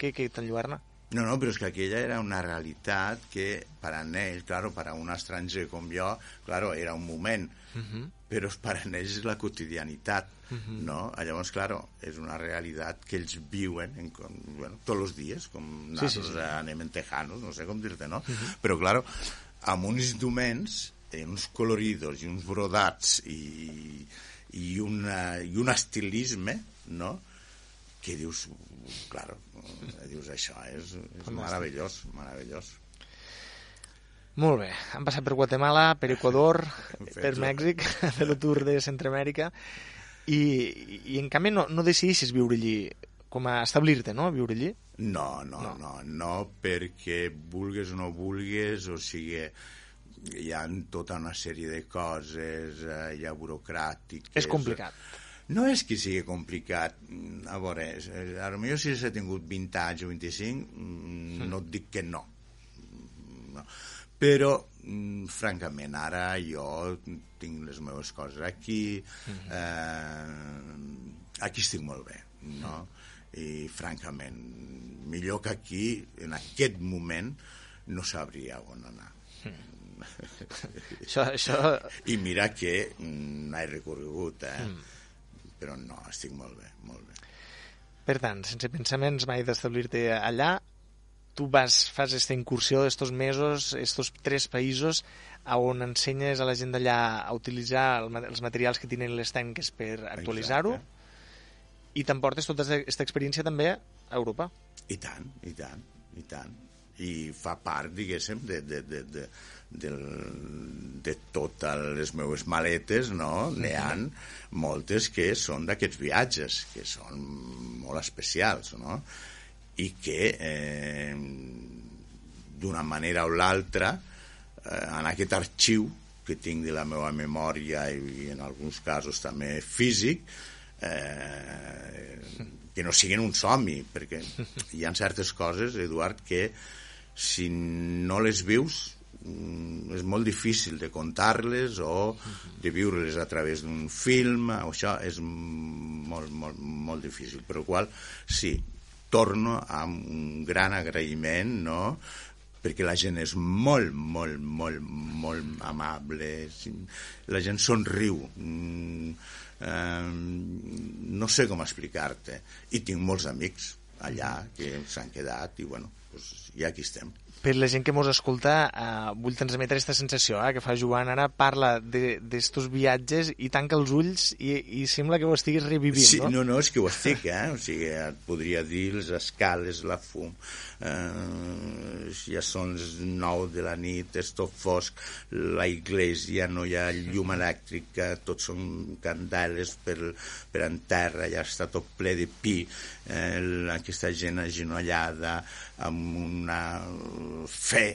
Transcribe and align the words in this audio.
que, 0.00 0.14
que 0.16 0.30
t'enlluerna. 0.32 0.80
No, 1.12 1.26
no, 1.28 1.36
però 1.36 1.52
és 1.52 1.58
que 1.60 1.68
aquella 1.68 2.00
era 2.00 2.22
una 2.24 2.40
realitat 2.40 3.20
que 3.32 3.46
per 3.82 3.92
a 3.98 4.00
ell, 4.00 4.40
claro, 4.48 4.72
per 4.72 4.86
a 4.88 4.94
un 4.96 5.12
estranger 5.12 5.66
com 5.68 5.90
jo, 5.92 6.08
claro, 6.46 6.72
era 6.72 6.94
un 6.96 7.04
moment, 7.04 7.50
uh 7.76 7.82
-huh. 7.82 8.06
Però 8.32 8.48
per 8.64 8.78
a 8.78 8.84
ells 8.88 9.18
és 9.18 9.26
la 9.28 9.36
quotidianitat, 9.40 10.30
uh 10.48 10.56
-huh. 10.56 10.78
no? 10.88 11.00
Llavors, 11.18 11.50
claro, 11.52 11.78
és 12.00 12.18
una 12.18 12.38
realitat 12.38 13.04
que 13.04 13.16
ells 13.16 13.38
viuen 13.50 13.98
en, 13.98 14.10
com, 14.10 14.32
bueno, 14.56 14.78
tots 14.84 15.00
els 15.00 15.16
dies, 15.16 15.48
com 15.48 15.64
Sí, 15.64 15.92
nosaltres 15.92 16.26
sí, 16.26 16.32
sí. 16.32 16.38
anem 16.38 16.80
en 16.80 16.90
tejanos, 16.90 17.42
no 17.42 17.52
sé 17.52 17.66
com 17.66 17.80
dir-te, 17.80 18.08
no? 18.08 18.18
Uh 18.18 18.28
-huh. 18.28 18.56
Però, 18.62 18.78
claro, 18.78 19.04
amb 19.60 19.84
uns 19.84 20.12
induments, 20.12 20.92
eh, 21.12 21.24
uns 21.26 21.48
coloridos 21.52 22.22
i 22.22 22.26
uns 22.26 22.44
brodats 22.44 23.22
i, 23.26 24.06
i, 24.52 24.78
una, 24.80 25.38
i 25.40 25.56
un 25.56 25.68
estilisme, 25.68 26.64
no?, 26.86 27.20
que 28.02 28.16
dius, 28.16 28.48
claro, 29.08 29.36
dius 30.08 30.28
això 30.28 30.56
és, 30.66 30.96
és 31.20 31.28
meravellós, 31.30 32.02
meravellós. 32.12 32.81
Molt 34.40 34.62
bé, 34.62 34.70
han 34.96 35.04
passat 35.04 35.24
per 35.26 35.34
Guatemala, 35.36 35.90
per 36.00 36.08
Equador, 36.14 36.62
fet 37.12 37.18
per 37.20 37.34
Mèxic, 37.42 37.82
a 38.06 38.12
fer 38.16 38.28
el 38.30 38.38
tour 38.40 38.62
de 38.64 38.78
Centroamèrica, 38.80 39.50
i, 40.32 40.38
i 41.12 41.18
en 41.20 41.28
canvi 41.32 41.50
no, 41.52 41.66
no 41.68 41.84
decideixes 41.84 42.32
viure 42.32 42.56
allí 42.56 42.76
com 43.32 43.48
a 43.50 43.58
establir-te, 43.66 44.14
no?, 44.16 44.28
a 44.30 44.32
viure 44.34 44.56
allí. 44.56 44.70
No, 45.02 45.42
no, 45.44 45.60
no, 45.64 45.74
no, 45.80 45.92
no, 46.04 46.32
perquè 46.62 47.26
vulgues 47.32 47.92
o 47.92 47.96
no 48.00 48.10
vulgues, 48.14 48.88
o 48.92 48.96
sigui, 49.00 49.40
hi 50.38 50.50
ha 50.54 50.62
tota 50.92 51.16
una 51.20 51.32
sèrie 51.34 51.68
de 51.72 51.80
coses, 51.90 52.82
eh, 52.84 53.14
hi 53.18 53.24
ha 53.26 53.32
burocràtiques... 53.36 54.36
És 54.38 54.48
complicat. 54.48 54.94
No 55.52 55.64
és 55.68 55.82
que 55.84 55.96
sigui 56.00 56.22
complicat, 56.28 57.00
a 57.50 57.56
veure, 57.60 57.88
és- 57.98 58.08
a 58.40 58.48
lo 58.52 58.60
millor 58.62 58.78
si 58.80 58.94
s'ha 58.96 59.10
tingut 59.12 59.44
20 59.48 59.80
anys 59.82 60.04
o 60.06 60.12
25, 60.12 60.68
mm, 60.72 61.48
no 61.50 61.60
et 61.64 61.72
dic 61.74 61.88
que 61.98 62.04
no. 62.06 62.22
No. 63.52 63.64
Però, 64.22 64.52
mm, 64.86 65.26
francament, 65.26 65.96
ara 65.98 66.26
jo 66.38 66.64
tinc 67.42 67.64
les 67.66 67.80
meves 67.82 68.12
coses 68.14 68.44
aquí, 68.46 69.02
eh, 69.50 70.26
aquí 71.42 71.64
estic 71.64 71.82
molt 71.82 72.06
bé, 72.06 72.20
no? 72.62 72.76
I, 73.34 73.66
francament, 73.72 74.38
millor 75.10 75.40
que 75.42 75.56
aquí, 75.56 75.86
en 76.22 76.36
aquest 76.38 76.78
moment, 76.78 77.32
no 77.90 78.06
sabria 78.06 78.60
on 78.70 78.86
anar. 78.92 79.10
Això, 81.02 81.22
això... 81.30 81.56
I 82.10 82.16
mira 82.18 82.48
que 82.54 82.72
mm, 82.90 83.54
he 83.54 83.66
recorregut, 83.70 84.46
eh? 84.46 84.64
Però 85.58 85.76
no, 85.78 85.98
estic 86.10 86.34
molt 86.34 86.58
bé, 86.58 86.70
molt 86.86 87.06
bé. 87.06 87.30
Per 88.06 88.16
tant, 88.22 88.42
sense 88.46 88.70
pensaments 88.70 89.26
mai 89.30 89.44
d'establir-te 89.46 90.08
allà, 90.16 90.56
tu 91.38 91.48
vas, 91.52 91.76
fas 91.90 92.12
aquesta 92.12 92.36
incursió 92.36 92.82
d'estos 92.84 93.12
mesos, 93.12 93.72
estos 93.78 94.12
tres 94.22 94.48
països, 94.52 95.02
a 95.44 95.58
on 95.58 95.82
ensenyes 95.82 96.40
a 96.40 96.46
la 96.46 96.54
gent 96.58 96.74
d'allà 96.74 96.96
a 97.24 97.32
utilitzar 97.34 97.86
el, 98.02 98.10
els 98.22 98.42
materials 98.44 98.78
que 98.78 98.90
tenen 98.90 99.16
les 99.18 99.32
tècniques 99.34 99.72
per 99.74 99.94
actualitzar-ho, 100.12 100.76
i 101.98 102.04
t'emportes 102.08 102.48
tota 102.48 102.66
aquesta 102.78 103.04
experiència 103.04 103.44
també 103.44 103.72
a 103.72 103.80
Europa. 104.20 104.48
I 104.92 104.98
tant, 105.00 105.32
i 105.48 105.56
tant, 105.56 105.82
i 106.16 106.26
tant. 106.28 106.54
I 107.02 107.32
fa 107.34 107.56
part, 107.58 107.90
diguéssim, 107.96 108.44
de, 108.46 108.60
de, 108.68 108.82
de, 108.86 109.00
de, 109.10 109.26
del, 109.82 109.98
de 111.02 111.14
totes 111.34 111.80
les 111.96 112.12
meves 112.14 112.44
maletes, 112.46 113.10
no? 113.16 113.48
N'hi 113.56 113.72
ha 113.80 113.90
moltes 114.62 115.08
que 115.10 115.32
són 115.38 115.66
d'aquests 115.66 115.98
viatges, 115.98 116.58
que 116.74 116.84
són 116.86 117.24
molt 117.82 117.98
especials, 118.02 118.74
no? 118.78 119.00
I 119.80 119.88
que, 119.96 120.36
eh, 120.36 121.14
d'una 122.62 122.82
manera 122.82 123.24
o 123.24 123.32
l'altra, 123.32 123.94
eh, 123.96 124.86
en 124.98 125.08
aquest 125.10 125.32
arxiu 125.38 125.88
que 126.22 126.36
tinc 126.38 126.64
de 126.66 126.74
la 126.74 126.84
meva 126.86 127.10
memòria 127.14 127.88
i, 127.90 128.26
i 128.26 128.30
en 128.34 128.42
alguns 128.44 128.78
casos 128.84 129.18
també 129.22 129.56
físic, 129.64 130.22
eh, 130.82 132.18
que 132.74 132.84
no 132.84 132.92
siguin 132.96 133.20
un 133.20 133.34
somni, 133.36 133.82
perquè 133.84 134.22
hi 134.72 134.84
ha 134.84 134.94
certes 134.96 135.32
coses, 135.36 135.76
Eduard, 135.76 136.22
que 136.24 136.50
si 137.14 137.48
no 137.52 138.20
les 138.24 138.40
vius 138.48 138.78
mm, 139.20 139.92
és 139.98 140.04
molt 140.08 140.24
difícil 140.24 140.78
de 140.80 140.88
contar-les 140.94 141.82
o 141.84 142.14
de 142.62 142.72
viure-les 142.72 143.18
a 143.20 143.28
través 143.28 143.66
d'un 143.66 143.88
film, 143.92 144.54
o 144.54 144.72
això 144.72 144.96
és 145.04 145.20
molt, 145.20 146.30
molt, 146.32 146.58
molt 146.58 147.04
difícil. 147.04 147.44
Per 147.44 147.60
qual, 147.66 147.90
sí, 148.24 148.54
torno 149.12 149.58
amb 149.68 150.08
un 150.08 150.26
gran 150.48 150.76
agraïment, 150.76 151.56
no?, 151.68 151.82
perquè 152.62 152.84
la 152.86 152.94
gent 152.94 153.18
és 153.18 153.34
molt, 153.34 153.90
molt, 153.90 154.38
molt, 154.38 154.82
molt 155.22 155.64
amable, 155.66 156.28
la 157.34 157.40
gent 157.42 157.58
somriu, 157.58 158.20
mm, 158.36 159.08
eh, 159.66 160.12
no 161.18 161.28
sé 161.28 161.48
com 161.50 161.64
explicar-te, 161.64 162.38
i 162.78 162.84
tinc 162.86 163.02
molts 163.02 163.26
amics 163.32 163.72
allà 164.06 164.36
que 164.54 164.76
s'han 164.86 165.10
quedat 165.14 165.58
i 165.58 165.66
bueno, 165.66 165.90
pues, 166.12 166.30
ja 166.54 166.70
aquí 166.70 166.86
estem. 166.86 167.10
Per 167.42 167.56
la 167.58 167.66
gent 167.66 167.82
que 167.82 167.90
mos 167.94 168.06
escolta, 168.06 168.52
eh, 168.70 169.12
vull 169.18 169.34
transmetre 169.34 169.74
aquesta 169.74 169.96
sensació 169.98 170.38
eh, 170.38 170.52
que 170.54 170.62
fa 170.62 170.76
Joan 170.78 171.08
ara, 171.10 171.24
parla 171.26 171.72
d'estos 171.82 172.68
viatges 172.70 173.32
i 173.42 173.48
tanca 173.50 173.74
els 173.74 173.90
ulls 173.90 174.28
i, 174.38 174.52
i 174.78 174.84
sembla 174.86 175.18
que 175.18 175.26
ho 175.26 175.34
estiguis 175.34 175.66
revivint, 175.66 176.06
Sí, 176.06 176.20
no? 176.22 176.30
no, 176.30 176.44
no, 176.46 176.60
és 176.62 176.70
que 176.70 176.78
ho 176.78 176.86
estic, 176.86 177.26
eh? 177.26 177.50
O 177.50 177.58
sigui, 177.58 177.88
et 177.90 178.20
podria 178.28 178.62
dir 178.66 178.92
les 178.94 179.10
escales, 179.18 179.82
la 179.90 179.98
fum, 179.98 180.30
eh, 180.86 182.12
ja 182.30 182.44
són 182.46 182.76
les 182.76 182.94
9 183.02 183.50
de 183.56 183.66
la 183.66 183.74
nit, 183.80 184.14
és 184.22 184.32
tot 184.38 184.54
fosc, 184.54 185.02
la 185.32 185.66
iglesia, 185.70 186.46
no 186.46 186.62
hi 186.68 186.76
ha 186.78 186.86
llum 186.94 187.34
elèctrica, 187.34 188.12
tot 188.22 188.42
són 188.44 188.96
candeles 189.02 189.74
per, 189.82 189.98
per 190.52 190.66
en 190.68 190.78
terra, 190.86 191.26
ja 191.32 191.42
està 191.42 191.66
tot 191.66 191.90
ple 191.98 192.14
de 192.22 192.28
pi, 192.30 192.60
eh, 193.10 193.66
aquesta 193.74 194.12
gent 194.14 194.38
agenollada 194.46 195.40
amb 195.82 196.18
una 196.22 196.60
fe 197.48 197.86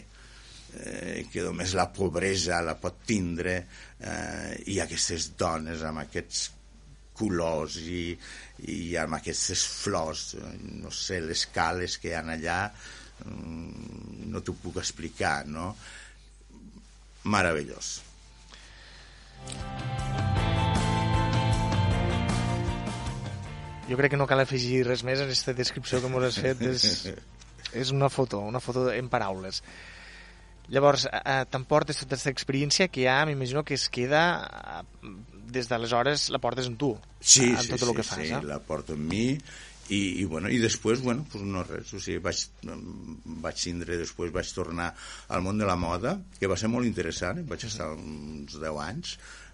eh, 0.73 1.25
que 1.31 1.43
només 1.45 1.75
la 1.77 1.87
pobresa 1.93 2.61
la 2.65 2.77
pot 2.79 3.01
tindre 3.07 3.57
eh, 3.61 4.53
i 4.73 4.79
aquestes 4.83 5.31
dones 5.39 5.83
amb 5.87 6.03
aquests 6.05 6.47
colors 7.17 7.79
i, 7.81 8.11
i 8.69 8.95
amb 9.01 9.17
aquestes 9.17 9.63
flors, 9.81 10.35
no 10.83 10.91
sé, 10.93 11.21
les 11.25 11.47
cales 11.53 11.97
que 12.01 12.11
hi 12.11 12.17
ha 12.17 12.21
allà, 12.21 12.59
mm, 13.25 14.27
no 14.33 14.43
t'ho 14.45 14.53
puc 14.61 14.77
explicar, 14.83 15.39
no? 15.49 15.71
Meravellós. 17.27 17.97
Jo 23.87 23.95
crec 23.95 24.11
que 24.13 24.19
no 24.19 24.27
cal 24.27 24.43
afegir 24.43 24.83
res 24.85 25.01
més 25.07 25.21
en 25.23 25.29
aquesta 25.29 25.55
descripció 25.55 26.01
que 26.03 26.11
mos 26.11 26.25
has 26.27 26.37
fet. 26.43 26.61
És, 26.69 26.85
és 27.77 27.91
una 27.95 28.09
foto, 28.13 28.39
una 28.43 28.59
foto 28.63 28.87
en 28.93 29.09
paraules. 29.09 29.61
Llavors, 30.67 31.05
eh, 31.07 31.45
t'emportes 31.49 32.01
tota 32.01 32.17
aquesta 32.17 32.31
experiència 32.33 32.89
que 32.91 33.05
ja 33.05 33.21
m'imagino 33.29 33.63
que 33.63 33.77
es 33.79 33.85
queda 33.93 34.23
eh, 34.43 35.13
des 35.47 35.69
d'aleshores 35.71 36.27
la 36.33 36.41
portes 36.43 36.67
en 36.67 36.75
tu, 36.75 36.89
Sí, 37.21 37.45
en 37.53 37.61
sí, 37.63 37.69
tot 37.71 37.79
sí, 37.79 37.85
el 37.87 37.95
que 37.95 38.03
fas. 38.03 38.19
sí, 38.19 38.33
eh? 38.35 38.41
la 38.43 38.59
porto 38.59 38.97
amb 38.97 39.07
mi 39.07 39.29
i, 39.87 39.99
i, 40.19 40.25
bueno, 40.27 40.49
i 40.51 40.57
després, 40.59 40.99
bueno, 40.99 41.23
pues 41.31 41.45
no 41.47 41.61
res, 41.63 41.93
o 41.95 42.01
sigui, 42.03 42.19
vaig, 42.19 42.41
vaig 43.45 43.61
tindre, 43.61 43.95
després 44.01 44.33
vaig 44.35 44.49
tornar 44.51 44.89
al 45.31 45.45
món 45.45 45.57
de 45.61 45.69
la 45.69 45.77
moda, 45.79 46.17
que 46.41 46.49
va 46.51 46.57
ser 46.59 46.67
molt 46.67 46.83
interessant, 46.89 47.39
vaig 47.47 47.63
estar 47.63 47.87
uns 47.95 48.57
10 48.59 48.81
anys 48.83 49.13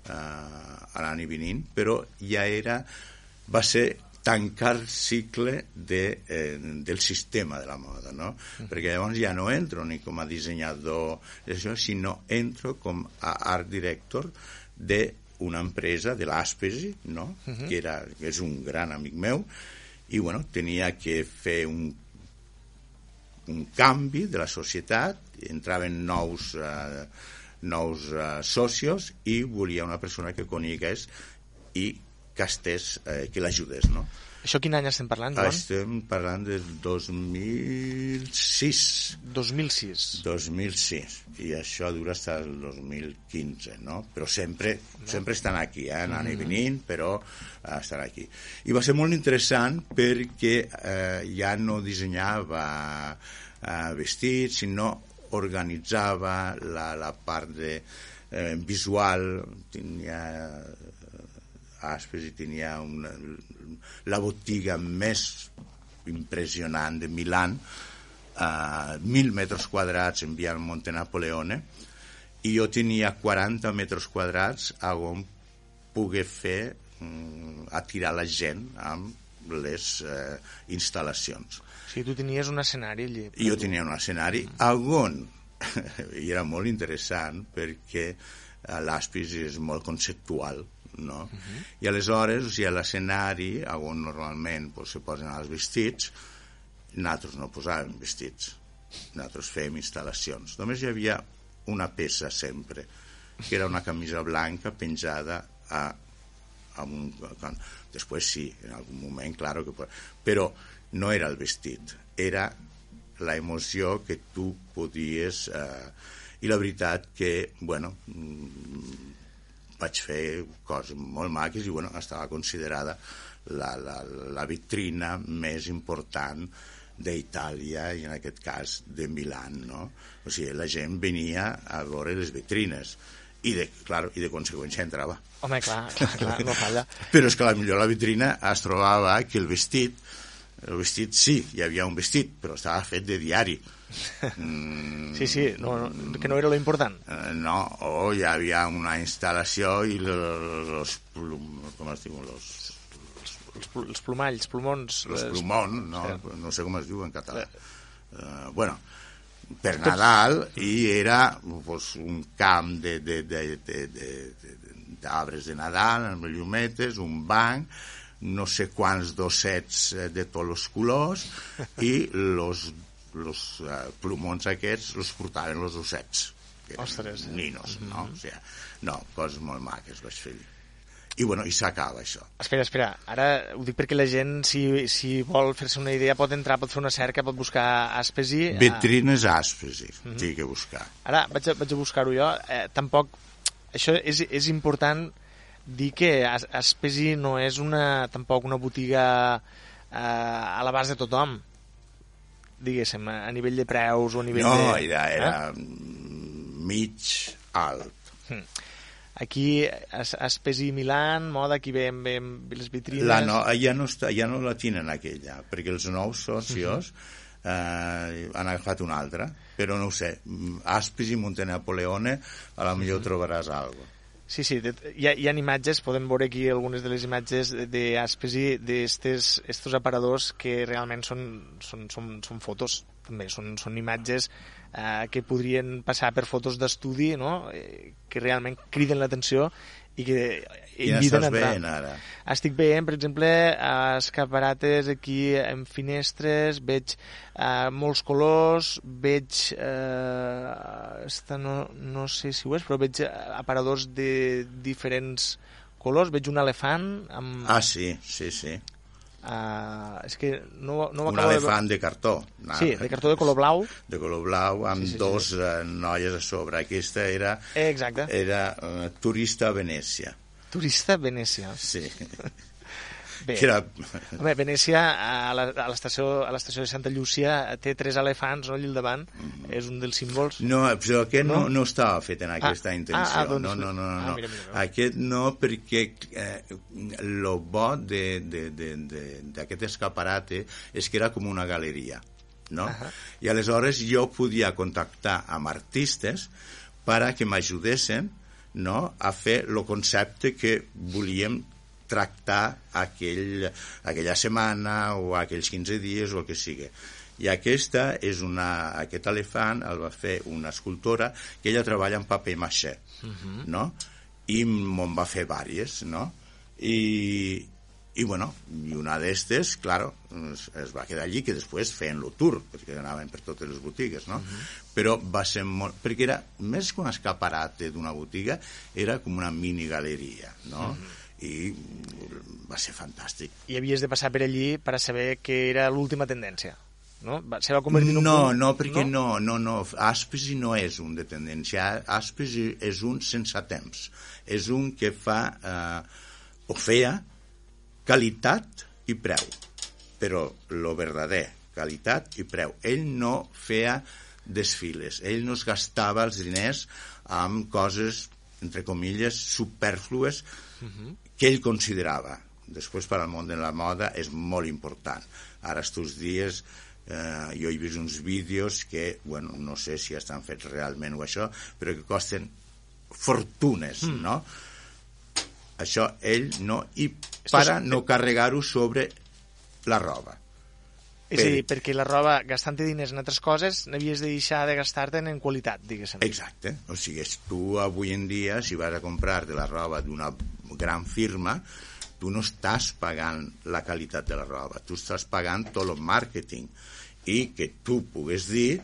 eh, 0.10 0.98
anant 0.98 1.22
i 1.22 1.30
venint, 1.30 1.62
però 1.78 2.00
ja 2.26 2.48
era, 2.50 2.80
va 3.54 3.62
ser 3.62 3.86
tancar 4.24 4.78
cicle 4.88 5.66
de, 5.76 6.24
eh, 6.28 6.58
del 6.58 7.00
sistema 7.00 7.60
de 7.60 7.68
la 7.68 7.78
moda, 7.78 8.14
no? 8.16 8.32
Perquè 8.70 8.94
llavors 8.94 9.20
ja 9.20 9.34
no 9.36 9.50
entro 9.52 9.84
ni 9.86 10.00
com 10.00 10.22
a 10.24 10.28
dissenyador, 10.30 11.20
això, 11.46 11.76
sinó 11.76 12.22
entro 12.32 12.78
com 12.80 13.04
a 13.20 13.34
art 13.52 13.68
director 13.68 14.32
de 14.76 15.02
una 15.44 15.60
empresa 15.60 16.16
de 16.16 16.26
l'Aspesi, 16.26 16.94
no? 17.12 17.34
que, 17.44 17.76
era, 17.78 17.98
que 18.20 18.30
és 18.32 18.40
un 18.40 18.62
gran 18.64 18.94
amic 18.96 19.18
meu, 19.20 19.44
i 20.16 20.22
bueno, 20.24 20.44
tenia 20.56 20.94
que 20.96 21.24
fer 21.28 21.66
un, 21.68 21.90
un 23.52 23.62
canvi 23.76 24.26
de 24.32 24.40
la 24.40 24.48
societat, 24.48 25.20
entraven 25.52 26.00
nous, 26.08 26.54
eh, 26.56 27.04
nous 27.68 28.08
eh, 28.14 28.30
socios 28.48 29.12
i 29.28 29.42
volia 29.44 29.88
una 29.88 30.00
persona 30.00 30.32
que 30.38 30.48
conegués 30.48 31.08
i 31.80 31.90
que 32.36 32.44
estés, 32.44 33.00
eh, 33.06 33.30
que 33.34 33.42
l'ajudés, 33.42 33.90
no? 33.94 34.08
Això 34.44 34.60
quin 34.60 34.76
any 34.76 34.88
estem 34.90 35.08
parlant, 35.08 35.38
Joan? 35.40 35.54
Estem 35.56 36.02
parlant 36.10 36.44
del 36.44 36.66
2006. 36.84 38.80
2006. 39.38 40.22
2006 40.26 41.24
i 41.42 41.54
això 41.58 41.90
dura 41.96 42.14
fins 42.14 42.28
al 42.30 42.50
2015 42.62 43.78
no? 43.88 44.04
però 44.14 44.28
sempre, 44.30 44.80
sempre 45.06 45.34
estan 45.34 45.56
aquí 45.58 45.88
eh? 45.88 46.04
anant 46.04 46.30
i 46.30 46.36
venint 46.38 46.84
però 46.86 47.16
eh, 47.18 47.80
estan 47.80 48.04
aquí 48.04 48.28
i 48.70 48.72
va 48.76 48.84
ser 48.86 48.94
molt 48.98 49.14
interessant 49.16 49.82
perquè 49.96 50.56
eh, 50.68 51.22
ja 51.34 51.56
no 51.58 51.80
dissenyava 51.82 52.64
eh, 53.16 53.92
vestits 53.98 54.62
sinó 54.62 54.92
organitzava 55.34 56.54
la, 56.62 56.94
la 57.00 57.14
part 57.16 57.50
de, 57.58 57.82
eh, 58.30 58.56
visual 58.58 59.42
tenia 59.74 60.22
Aspes 61.92 62.28
i 62.28 62.34
tenia 62.38 62.76
una, 62.82 63.12
la 64.10 64.20
botiga 64.24 64.78
més 64.82 65.26
impressionant 66.12 67.00
de 67.00 67.08
Milan 67.08 67.58
a 68.44 68.98
mil 69.04 69.32
metres 69.36 69.68
quadrats 69.70 70.24
en 70.26 70.36
via 70.36 70.56
Monte 70.58 70.92
Napoleone 70.92 71.60
i 72.44 72.56
jo 72.58 72.68
tenia 72.68 73.14
40 73.22 73.72
metres 73.78 74.08
quadrats 74.12 74.72
on 74.84 75.24
poder 75.94 76.26
fer 76.28 76.74
mm, 77.00 77.70
atirar 77.78 78.14
la 78.18 78.26
gent 78.26 78.66
amb 78.82 79.52
les 79.54 79.86
eh, 80.08 80.36
instal·lacions. 80.76 81.60
O 81.62 81.92
sigui, 81.92 82.06
tu 82.10 82.16
tenies 82.18 82.50
un 82.50 82.60
escenari 82.64 83.08
allí. 83.10 83.26
I 83.38 83.50
jo 83.52 83.58
tenia 83.60 83.84
un 83.86 83.94
escenari 83.96 84.44
on 84.64 85.20
i 86.24 86.30
era 86.30 86.44
molt 86.44 86.68
interessant 86.68 87.44
perquè 87.56 88.08
eh, 88.12 88.80
l'Aspis 88.84 89.36
és 89.46 89.60
molt 89.60 89.86
conceptual 89.86 90.64
no? 91.02 91.30
I 91.82 91.90
aleshores, 91.90 92.48
o 92.48 92.52
sigui, 92.52 92.68
a 92.70 92.74
l'escenari, 92.74 93.52
on 93.74 94.04
normalment 94.06 94.72
pues, 94.76 94.96
se 94.96 95.02
posen 95.06 95.32
els 95.34 95.50
vestits, 95.52 96.12
nosaltres 96.96 97.38
no 97.40 97.50
posàvem 97.54 97.96
vestits, 98.02 98.54
nosaltres 99.16 99.50
fèiem 99.56 99.80
instal·lacions. 99.82 100.58
Només 100.60 100.84
hi 100.84 100.92
havia 100.92 101.18
una 101.74 101.90
peça 101.96 102.30
sempre, 102.32 102.86
que 103.42 103.56
era 103.56 103.68
una 103.68 103.84
camisa 103.84 104.22
blanca 104.22 104.72
penjada 104.72 105.42
a, 105.70 105.88
a 106.76 106.84
un... 106.84 107.10
Con... 107.42 107.58
Després 107.94 108.30
sí, 108.36 108.48
en 108.66 108.74
algun 108.74 109.02
moment, 109.06 109.36
claro 109.38 109.66
que... 109.66 109.88
Però 110.26 110.48
no 110.98 111.12
era 111.14 111.30
el 111.30 111.38
vestit, 111.38 111.96
era 112.18 112.48
la 113.20 113.38
emoció 113.38 114.00
que 114.06 114.20
tu 114.34 114.52
podies... 114.76 115.48
Eh, 115.50 116.12
I 116.44 116.50
la 116.52 116.58
veritat 116.60 117.06
que, 117.16 117.54
bueno, 117.64 117.94
mm, 118.12 119.12
vaig 119.84 120.04
fer 120.08 120.24
coses 120.68 120.98
molt 120.98 121.32
maques 121.34 121.68
i, 121.68 121.74
bueno, 121.74 121.92
estava 122.00 122.30
considerada 122.32 122.98
la, 123.52 123.74
la, 123.78 123.98
la 124.36 124.46
vitrina 124.50 125.18
més 125.20 125.68
important 125.72 126.48
d'Itàlia 127.04 127.90
i 127.98 128.06
en 128.08 128.14
aquest 128.16 128.40
cas 128.44 128.78
de 128.86 129.08
Milan, 129.10 129.60
no? 129.68 129.90
O 130.24 130.32
sigui, 130.32 130.54
la 130.56 130.70
gent 130.70 131.00
venia 131.02 131.50
a 131.66 131.82
veure 131.88 132.16
les 132.16 132.32
vitrines 132.34 132.96
i 133.44 133.54
de, 133.58 133.68
claro, 133.84 134.12
i 134.16 134.24
de 134.24 134.30
conseqüència 134.32 134.86
entrava. 134.86 135.18
Home, 135.44 135.60
clar, 135.64 135.82
clar, 135.98 136.12
clar 136.20 136.38
no 136.48 136.56
falla. 136.56 136.86
Però 137.12 137.28
és 137.28 137.38
que 137.38 137.48
la 137.48 137.56
millor 137.60 137.82
la 137.82 137.90
vitrina 137.92 138.36
es 138.52 138.64
trobava 138.64 139.18
que 139.28 139.42
el 139.42 139.50
vestit, 139.50 139.98
el 140.70 140.80
vestit 140.80 141.18
sí, 141.18 141.40
hi 141.58 141.66
havia 141.66 141.88
un 141.90 141.98
vestit, 141.98 142.32
però 142.40 142.56
estava 142.60 142.86
fet 142.88 143.08
de 143.10 143.20
diari. 143.20 143.58
Mm, 144.38 145.14
sí, 145.18 145.28
sí, 145.28 145.46
no, 145.60 145.90
no, 145.90 146.20
que 146.20 146.28
no 146.28 146.38
era 146.38 146.50
lo 146.50 146.56
important. 146.56 146.96
Eh, 147.08 147.34
no, 147.36 147.58
o 147.88 148.14
hi 148.14 148.24
havia 148.28 148.66
una 148.68 148.96
instal·lació 149.02 149.84
i 149.90 150.00
los, 150.02 150.98
plum, 151.14 151.62
com 151.78 151.92
es 151.94 152.04
diuen, 152.08 152.26
los 152.30 152.50
els, 153.54 153.70
els 153.86 154.02
plomalls, 154.02 154.48
plomons... 154.50 155.04
Los 155.12 155.24
les- 155.28 155.32
plumons, 155.38 155.84
no, 155.92 156.04
Sí. 156.10 156.38
no 156.42 156.52
sé 156.52 156.64
com 156.66 156.80
es 156.82 156.88
diu 156.90 157.04
en 157.06 157.12
català. 157.14 157.46
Uh, 158.14 158.52
bueno, 158.54 158.78
per 159.62 159.76
Nadal 159.82 160.40
i 160.62 160.74
era 160.94 161.38
pues, 161.66 161.94
un 162.02 162.24
camp 162.38 162.76
de, 162.82 163.00
de, 163.06 163.22
de, 163.30 163.42
de, 163.66 163.80
de, 163.88 164.12
de, 164.42 164.56
d'arbres 165.04 165.46
de 165.50 165.56
Nadal, 165.60 166.06
amb 166.14 166.26
llumetes, 166.32 166.98
un 167.02 167.24
banc, 167.28 167.68
no 168.24 168.46
sé 168.48 168.70
quants 168.72 169.14
dossets 169.18 169.80
eh, 170.00 170.06
de 170.16 170.24
tots 170.32 170.54
els 170.56 170.68
colors 170.72 171.26
i 171.90 172.08
los, 172.14 172.70
los 173.14 173.62
uh, 173.62 173.90
plomons 174.02 174.48
aquests 174.50 174.96
els 174.98 175.12
portaven 175.18 175.62
els 175.64 175.76
ossets. 175.80 176.32
que 176.68 176.74
eren 176.74 176.84
Ostres. 176.84 177.28
Ninos, 177.28 177.78
no? 177.90 178.08
O 178.08 178.18
sigui, 178.18 178.36
no, 178.88 179.00
coses 179.16 179.42
molt 179.44 179.64
maques 179.64 180.02
vaig 180.04 180.20
fer. 180.26 180.34
I 181.14 181.26
bueno, 181.30 181.44
i 181.46 181.52
s'acaba 181.54 182.02
això. 182.02 182.24
Espera, 182.42 182.64
espera, 182.66 182.88
ara 183.14 183.26
ho 183.54 183.62
dic 183.68 183.76
perquè 183.78 183.94
la 183.94 184.08
gent, 184.10 184.40
si, 184.50 184.64
si 184.90 185.20
vol 185.28 185.52
fer-se 185.58 185.78
una 185.82 185.94
idea, 185.94 186.16
pot 186.18 186.32
entrar, 186.34 186.58
pot 186.62 186.72
fer 186.74 186.82
una 186.82 186.90
cerca, 186.94 187.26
pot 187.26 187.38
buscar 187.38 187.66
Aspesi. 188.00 188.48
Ah, 188.50 188.58
Vitrines 188.62 189.28
àspers, 189.30 189.84
mm 189.84 190.16
-hmm. 190.16 190.36
que 190.36 190.44
buscar. 190.44 190.88
Ara 191.04 191.28
vaig 191.30 191.50
a, 191.50 191.54
vaig 191.54 191.74
a 191.74 191.76
buscar-ho 191.76 192.14
jo. 192.14 192.32
Eh, 192.50 192.68
tampoc... 192.74 193.10
Això 193.74 193.94
és, 194.04 194.22
és 194.30 194.48
important 194.48 195.12
dir 195.66 195.92
que 195.94 196.26
As- 196.26 196.48
Aspesi 196.52 197.16
no 197.16 197.40
és 197.40 197.58
una, 197.58 198.08
tampoc 198.08 198.44
una 198.44 198.58
botiga 198.58 199.42
eh, 199.92 199.98
a 199.98 200.62
l'abast 200.64 200.90
de 200.90 200.96
tothom 200.96 201.42
diguéssim, 202.64 203.08
a 203.12 203.32
nivell 203.36 203.56
de 203.60 203.66
preus 203.70 204.16
o 204.16 204.22
a 204.24 204.28
nivell 204.28 204.44
No, 204.48 204.56
de... 204.74 204.86
era, 204.88 205.04
era 205.14 205.32
Eh? 205.50 205.60
mm, 205.60 206.66
mig 206.68 207.12
alt. 207.54 207.92
Aquí, 209.16 209.68
As- 209.94 210.16
Aspesi 210.20 210.72
Milan, 210.74 211.28
moda, 211.32 211.60
aquí 211.62 211.72
veiem, 211.72 212.00
veiem 212.04 212.30
les 212.50 212.72
vitrines... 212.74 213.06
La 213.06 213.20
no, 213.22 213.44
ja, 213.54 213.76
no 213.78 213.86
està, 213.86 214.10
ja 214.10 214.26
no 214.28 214.40
la 214.42 214.56
tenen 214.58 214.90
aquella, 214.90 215.36
perquè 215.52 215.70
els 215.70 215.86
nous 215.94 216.24
socios 216.32 216.90
eh, 217.46 218.30
han 218.34 218.48
agafat 218.50 218.82
una 218.82 218.98
altra, 218.98 219.28
però 219.58 219.78
no 219.78 219.92
ho 219.92 219.94
sé. 219.94 220.16
mm, 220.26 220.64
Aspis 220.66 221.12
i 221.14 221.20
Montenapoleone, 221.22 222.16
a 222.58 222.66
la 222.66 222.74
millor 222.80 223.04
trobaràs 223.06 223.52
alguna 223.54 223.92
Sí, 224.34 224.44
sí, 224.44 224.56
de, 224.66 224.72
hi, 224.96 225.06
ha, 225.06 225.12
hi 225.14 225.28
ha 225.30 225.34
imatges, 225.38 225.78
podem 225.86 226.08
veure 226.10 226.26
aquí 226.26 226.48
algunes 226.50 226.82
de 226.82 226.90
les 226.90 227.04
imatges 227.06 227.52
d'Aspesi, 227.70 228.46
estos 229.54 229.76
aparadors 229.78 230.32
que 230.42 230.56
realment 230.66 231.04
són, 231.06 231.22
són, 231.62 231.84
són, 231.94 232.08
són 232.26 232.42
fotos, 232.42 232.80
també, 233.06 233.28
són, 233.30 233.52
són 233.62 233.78
imatges 233.78 234.32
eh, 234.32 235.06
que 235.14 235.22
podrien 235.22 235.84
passar 235.86 236.10
per 236.18 236.26
fotos 236.26 236.58
d'estudi, 236.58 237.12
no? 237.22 237.52
eh, 237.54 237.94
que 238.10 238.26
realment 238.26 238.58
criden 238.74 239.04
l'atenció 239.04 239.52
i 239.98 240.06
que 240.08 240.20
inviten 240.78 241.04
estàs 241.04 241.24
a 241.24 241.30
entrar. 241.30 241.50
veient 241.52 241.68
ara? 241.70 241.94
Estic 242.34 242.56
veient, 242.58 242.86
per 242.88 242.96
exemple, 242.96 243.30
escaparates 244.00 244.90
aquí 244.94 245.36
en 245.38 245.66
finestres, 245.70 246.62
veig 246.66 246.96
eh, 246.96 247.70
molts 247.70 248.04
colors, 248.08 248.78
veig... 249.06 249.40
Eh, 249.58 251.06
esta 251.06 251.38
no, 251.38 251.68
no 251.74 252.08
sé 252.08 252.32
si 252.34 252.48
ho 252.48 252.56
és, 252.58 252.66
però 252.66 252.80
veig 252.82 253.04
eh, 253.04 253.12
aparadors 253.38 253.90
de 253.94 254.46
diferents 254.66 255.34
colors. 255.84 256.14
Veig 256.14 256.32
un 256.32 256.40
elefant 256.42 256.88
amb... 257.12 257.44
Ah, 257.52 257.62
sí, 257.62 257.94
sí, 258.08 258.32
sí. 258.32 258.58
Eh, 259.24 260.00
és 260.06 260.18
que 260.20 260.30
no, 260.60 260.90
no 260.92 261.04
ho 261.06 261.10
Un 261.10 261.16
acabo 261.16 261.30
de 261.32 261.38
elefant 261.38 261.70
de 261.70 261.80
cartó. 261.80 262.26
veure. 262.40 262.58
Sí, 262.60 262.76
de 262.76 262.90
cartó 262.90 263.10
de 263.10 263.16
color 263.16 263.36
blau. 263.36 263.66
de 263.88 264.00
color 264.00 264.22
blau, 264.26 264.66
amb 264.68 264.82
Sí, 264.84 264.88
sí, 264.88 264.92
sí, 264.94 264.98
dos 265.00 265.32
eh, 265.34 265.64
noies 265.66 266.14
a 266.14 266.20
sobre. 266.22 266.60
Aquesta 266.66 267.08
era, 267.08 267.40
Eh, 267.56 267.70
exacte. 267.70 268.06
era 268.10 268.56
eh, 268.62 268.90
turista 269.00 269.48
a 269.48 269.52
Venècia. 269.52 270.16
Turista 270.52 270.98
Venècia. 270.98 271.56
Sí. 271.58 271.88
Bé, 273.26 273.36
Que 273.40 273.46
era... 273.46 273.60
Home, 274.20 274.34
Venècia, 274.36 274.80
a 275.30 275.34
l'estació 275.70 276.24
a 276.28 276.32
l'estació 276.36 276.64
de 276.66 276.68
Santa 276.72 276.90
Llúcia, 276.92 277.36
té 277.64 277.74
tres 277.80 277.96
elefants 278.02 278.50
no, 278.50 278.56
allà 278.58 278.68
al 278.68 278.74
davant. 278.76 279.06
És 279.50 279.68
un 279.72 279.80
dels 279.80 279.96
símbols. 280.02 280.42
No, 280.44 280.64
però 280.84 281.04
aquest 281.06 281.28
no, 281.30 281.44
No? 281.44 281.50
no 281.50 281.64
estava 281.64 282.02
fet 282.04 282.22
en 282.28 282.32
aquesta 282.36 282.70
Ah, 282.72 282.76
intenció. 282.76 283.04
ah, 283.04 283.22
ah, 283.22 283.26
doncs- 283.30 283.44
no, 283.48 283.56
no, 283.56 283.72
no, 283.74 283.84
no. 283.84 284.00
ah, 284.00 284.08
no. 284.10 284.16
mira, 284.16 284.28
mira, 284.28 284.44
mira. 284.50 284.62
Aquest 284.66 284.96
no, 285.00 285.24
perquè 285.40 285.84
eh, 286.12 286.44
lo 287.04 287.38
bo 287.40 287.76
d'aquest 287.78 289.64
escaparate 289.70 290.44
és 290.74 290.90
que 290.90 290.98
era 291.00 291.12
com 291.14 291.28
una 291.30 291.46
galeria. 291.50 292.02
No? 292.54 292.68
Ahà. 292.68 292.90
I 293.24 293.30
aleshores 293.32 293.80
jo 293.88 294.08
podia 294.14 294.52
contactar 294.56 295.24
amb 295.32 295.48
artistes 295.50 296.28
para 296.86 297.14
que 297.16 297.26
m'ajudessin 297.26 298.12
no, 298.54 298.94
a 299.00 299.12
fer 299.16 299.46
el 299.48 299.64
concepte 299.66 300.36
que 300.38 300.68
volíem 300.76 301.40
tractar 301.94 302.42
aquell, 302.82 303.48
aquella 303.86 304.18
setmana 304.20 304.98
o 304.98 305.16
aquells 305.22 305.54
15 305.54 305.80
dies 305.84 306.14
o 306.14 306.22
el 306.24 306.28
que 306.28 306.38
sigui. 306.38 306.70
I 307.22 307.30
aquesta 307.30 307.94
és 308.02 308.24
una, 308.26 308.74
aquest 308.82 309.08
elefant 309.12 309.62
el 309.70 309.82
va 309.84 309.92
fer 309.94 310.18
una 310.34 310.50
escultora 310.50 311.12
que 311.14 311.52
ella 311.52 311.66
treballa 311.66 312.00
en 312.02 312.10
paper 312.10 312.38
maché, 312.42 312.78
no? 313.54 313.68
I 314.34 314.44
me'n 314.50 314.96
va 314.98 315.06
fer 315.10 315.28
vàries, 315.30 315.84
no? 315.86 316.08
I, 316.64 316.78
i 317.94 318.06
bueno, 318.10 318.32
i 318.66 318.74
una 318.80 318.96
d'estes, 318.98 319.58
claro, 319.62 319.92
es, 320.32 320.48
es 320.58 320.74
va 320.74 320.88
quedar 320.90 321.06
allí, 321.06 321.22
que 321.22 321.36
després 321.38 321.74
feien 321.78 322.02
el 322.02 322.16
tour, 322.18 322.40
perquè 322.50 322.80
anaven 322.80 323.12
per 323.14 323.22
totes 323.22 323.52
les 323.52 323.62
botigues, 323.62 324.08
no? 324.10 324.18
Però 324.74 324.98
va 324.98 325.22
ser 325.28 325.44
molt... 325.46 325.78
Perquè 325.84 326.08
era, 326.08 326.18
més 326.40 326.74
que 326.74 326.82
un 326.82 326.90
escaparate 326.90 327.70
d'una 327.76 327.94
botiga, 327.94 328.40
era 328.74 328.98
com 329.04 329.22
una 329.22 329.30
mini 329.36 329.70
galeria, 329.70 330.34
no? 330.50 330.72
I 331.24 331.54
va 332.50 332.60
ser 332.60 332.76
fantàstic. 332.76 333.32
I 333.50 333.58
havies 333.60 333.82
de 333.84 333.90
passar 333.92 334.12
per 334.14 334.24
allí 334.26 334.58
per 334.62 334.76
a 334.78 334.82
saber 334.82 335.18
que 335.24 335.48
era 335.50 335.70
l'última 335.74 336.08
tendència. 336.10 336.56
No? 337.04 337.20
Se 337.44 337.52
va 337.52 337.62
convertir 337.64 337.92
en 337.92 338.00
un 338.00 338.06
No, 338.08 338.16
punt... 338.30 338.40
no, 338.40 338.52
perquè 338.60 338.86
no, 338.88 339.20
no, 339.20 339.38
no. 339.42 339.58
Aspesi 339.88 340.38
no 340.40 340.54
és 340.56 340.80
un 340.84 340.94
de 340.96 341.04
tendència. 341.08 341.66
Aspesi 341.98 342.46
és 342.64 342.84
un 342.88 343.02
sense 343.04 343.42
temps. 343.50 343.90
És 344.26 344.48
un 344.54 344.72
que 344.80 344.94
fa, 344.96 345.20
eh, 345.36 345.82
o 346.48 346.56
feia, 346.56 346.94
qualitat 347.88 348.64
i 348.88 348.96
preu. 348.96 349.28
Però 350.00 350.24
lo 350.56 350.74
verdader, 350.80 351.26
qualitat 351.56 352.18
i 352.24 352.28
preu. 352.28 352.56
Ell 352.64 352.88
no 352.88 353.16
feia 353.36 353.82
desfiles. 354.24 355.02
Ell 355.04 355.26
no 355.28 355.36
es 355.36 355.44
gastava 355.48 356.08
els 356.08 356.22
diners 356.24 356.66
amb 357.12 357.50
coses, 357.52 358.06
entre 358.44 358.64
comilles, 358.68 359.20
superflues 359.36 360.24
que 361.24 361.30
ell 361.32 361.40
considerava. 361.40 362.18
Després, 362.52 362.84
per 362.92 362.98
al 363.00 363.08
món 363.08 363.30
de 363.30 363.38
la 363.40 363.54
moda, 363.56 363.94
és 363.96 364.10
molt 364.12 364.50
important. 364.50 365.04
Ara, 365.48 365.62
estos 365.64 365.94
dies, 365.96 366.42
eh, 366.92 367.30
jo 367.40 367.48
he 367.48 367.60
vist 367.62 367.80
uns 367.80 368.02
vídeos 368.04 368.66
que, 368.68 368.98
bueno, 369.08 369.32
no 369.40 369.56
sé 369.56 369.78
si 369.80 369.96
estan 369.96 370.26
fets 370.28 370.50
realment 370.52 370.98
o 371.00 371.06
això, 371.06 371.30
però 371.62 371.78
que 371.78 371.88
costen 371.88 372.28
fortunes, 372.92 373.86
mm. 373.88 374.04
no? 374.04 374.18
Això 375.64 375.88
ell 376.02 376.28
no... 376.44 376.60
I 376.76 376.90
para 377.32 377.62
no 377.64 377.86
carregar-ho 377.88 378.44
sobre 378.44 378.90
la 379.72 379.80
roba. 379.80 380.18
És 381.14 381.24
a 381.24 381.34
dir, 381.36 381.44
perquè 381.48 381.76
la 381.76 381.86
roba, 381.88 382.20
gastant 382.28 382.58
diners 382.60 382.94
en 382.94 383.02
altres 383.02 383.20
coses, 383.24 383.64
n'havies 383.72 384.02
de 384.04 384.12
deixar 384.14 384.44
de 384.50 384.58
gastar-te'n 384.60 385.12
en 385.12 385.20
qualitat, 385.24 385.62
diguéssim. 385.70 386.04
Exacte. 386.06 386.56
O 386.74 386.78
sigui, 386.80 387.06
tu 387.30 387.60
avui 387.62 387.94
en 387.94 388.08
dia, 388.10 388.42
si 388.42 388.58
vas 388.60 388.74
a 388.74 388.82
comprar-te 388.84 389.38
la 389.38 389.48
roba 389.50 389.82
d'una 389.86 390.12
gran 390.58 390.88
firma, 390.90 391.38
tu 392.00 392.12
no 392.12 392.20
estàs 392.26 392.74
pagant 392.82 393.24
la 393.48 393.64
qualitat 393.64 394.10
de 394.10 394.18
la 394.20 394.26
roba, 394.28 394.60
tu 394.60 394.76
estàs 394.76 395.06
pagant 395.08 395.46
tot 395.56 395.70
el 395.72 395.80
màrqueting 395.80 396.50
i 397.08 397.20
que 397.36 397.50
tu 397.64 397.80
pugues 397.94 398.28
dir 398.32 398.58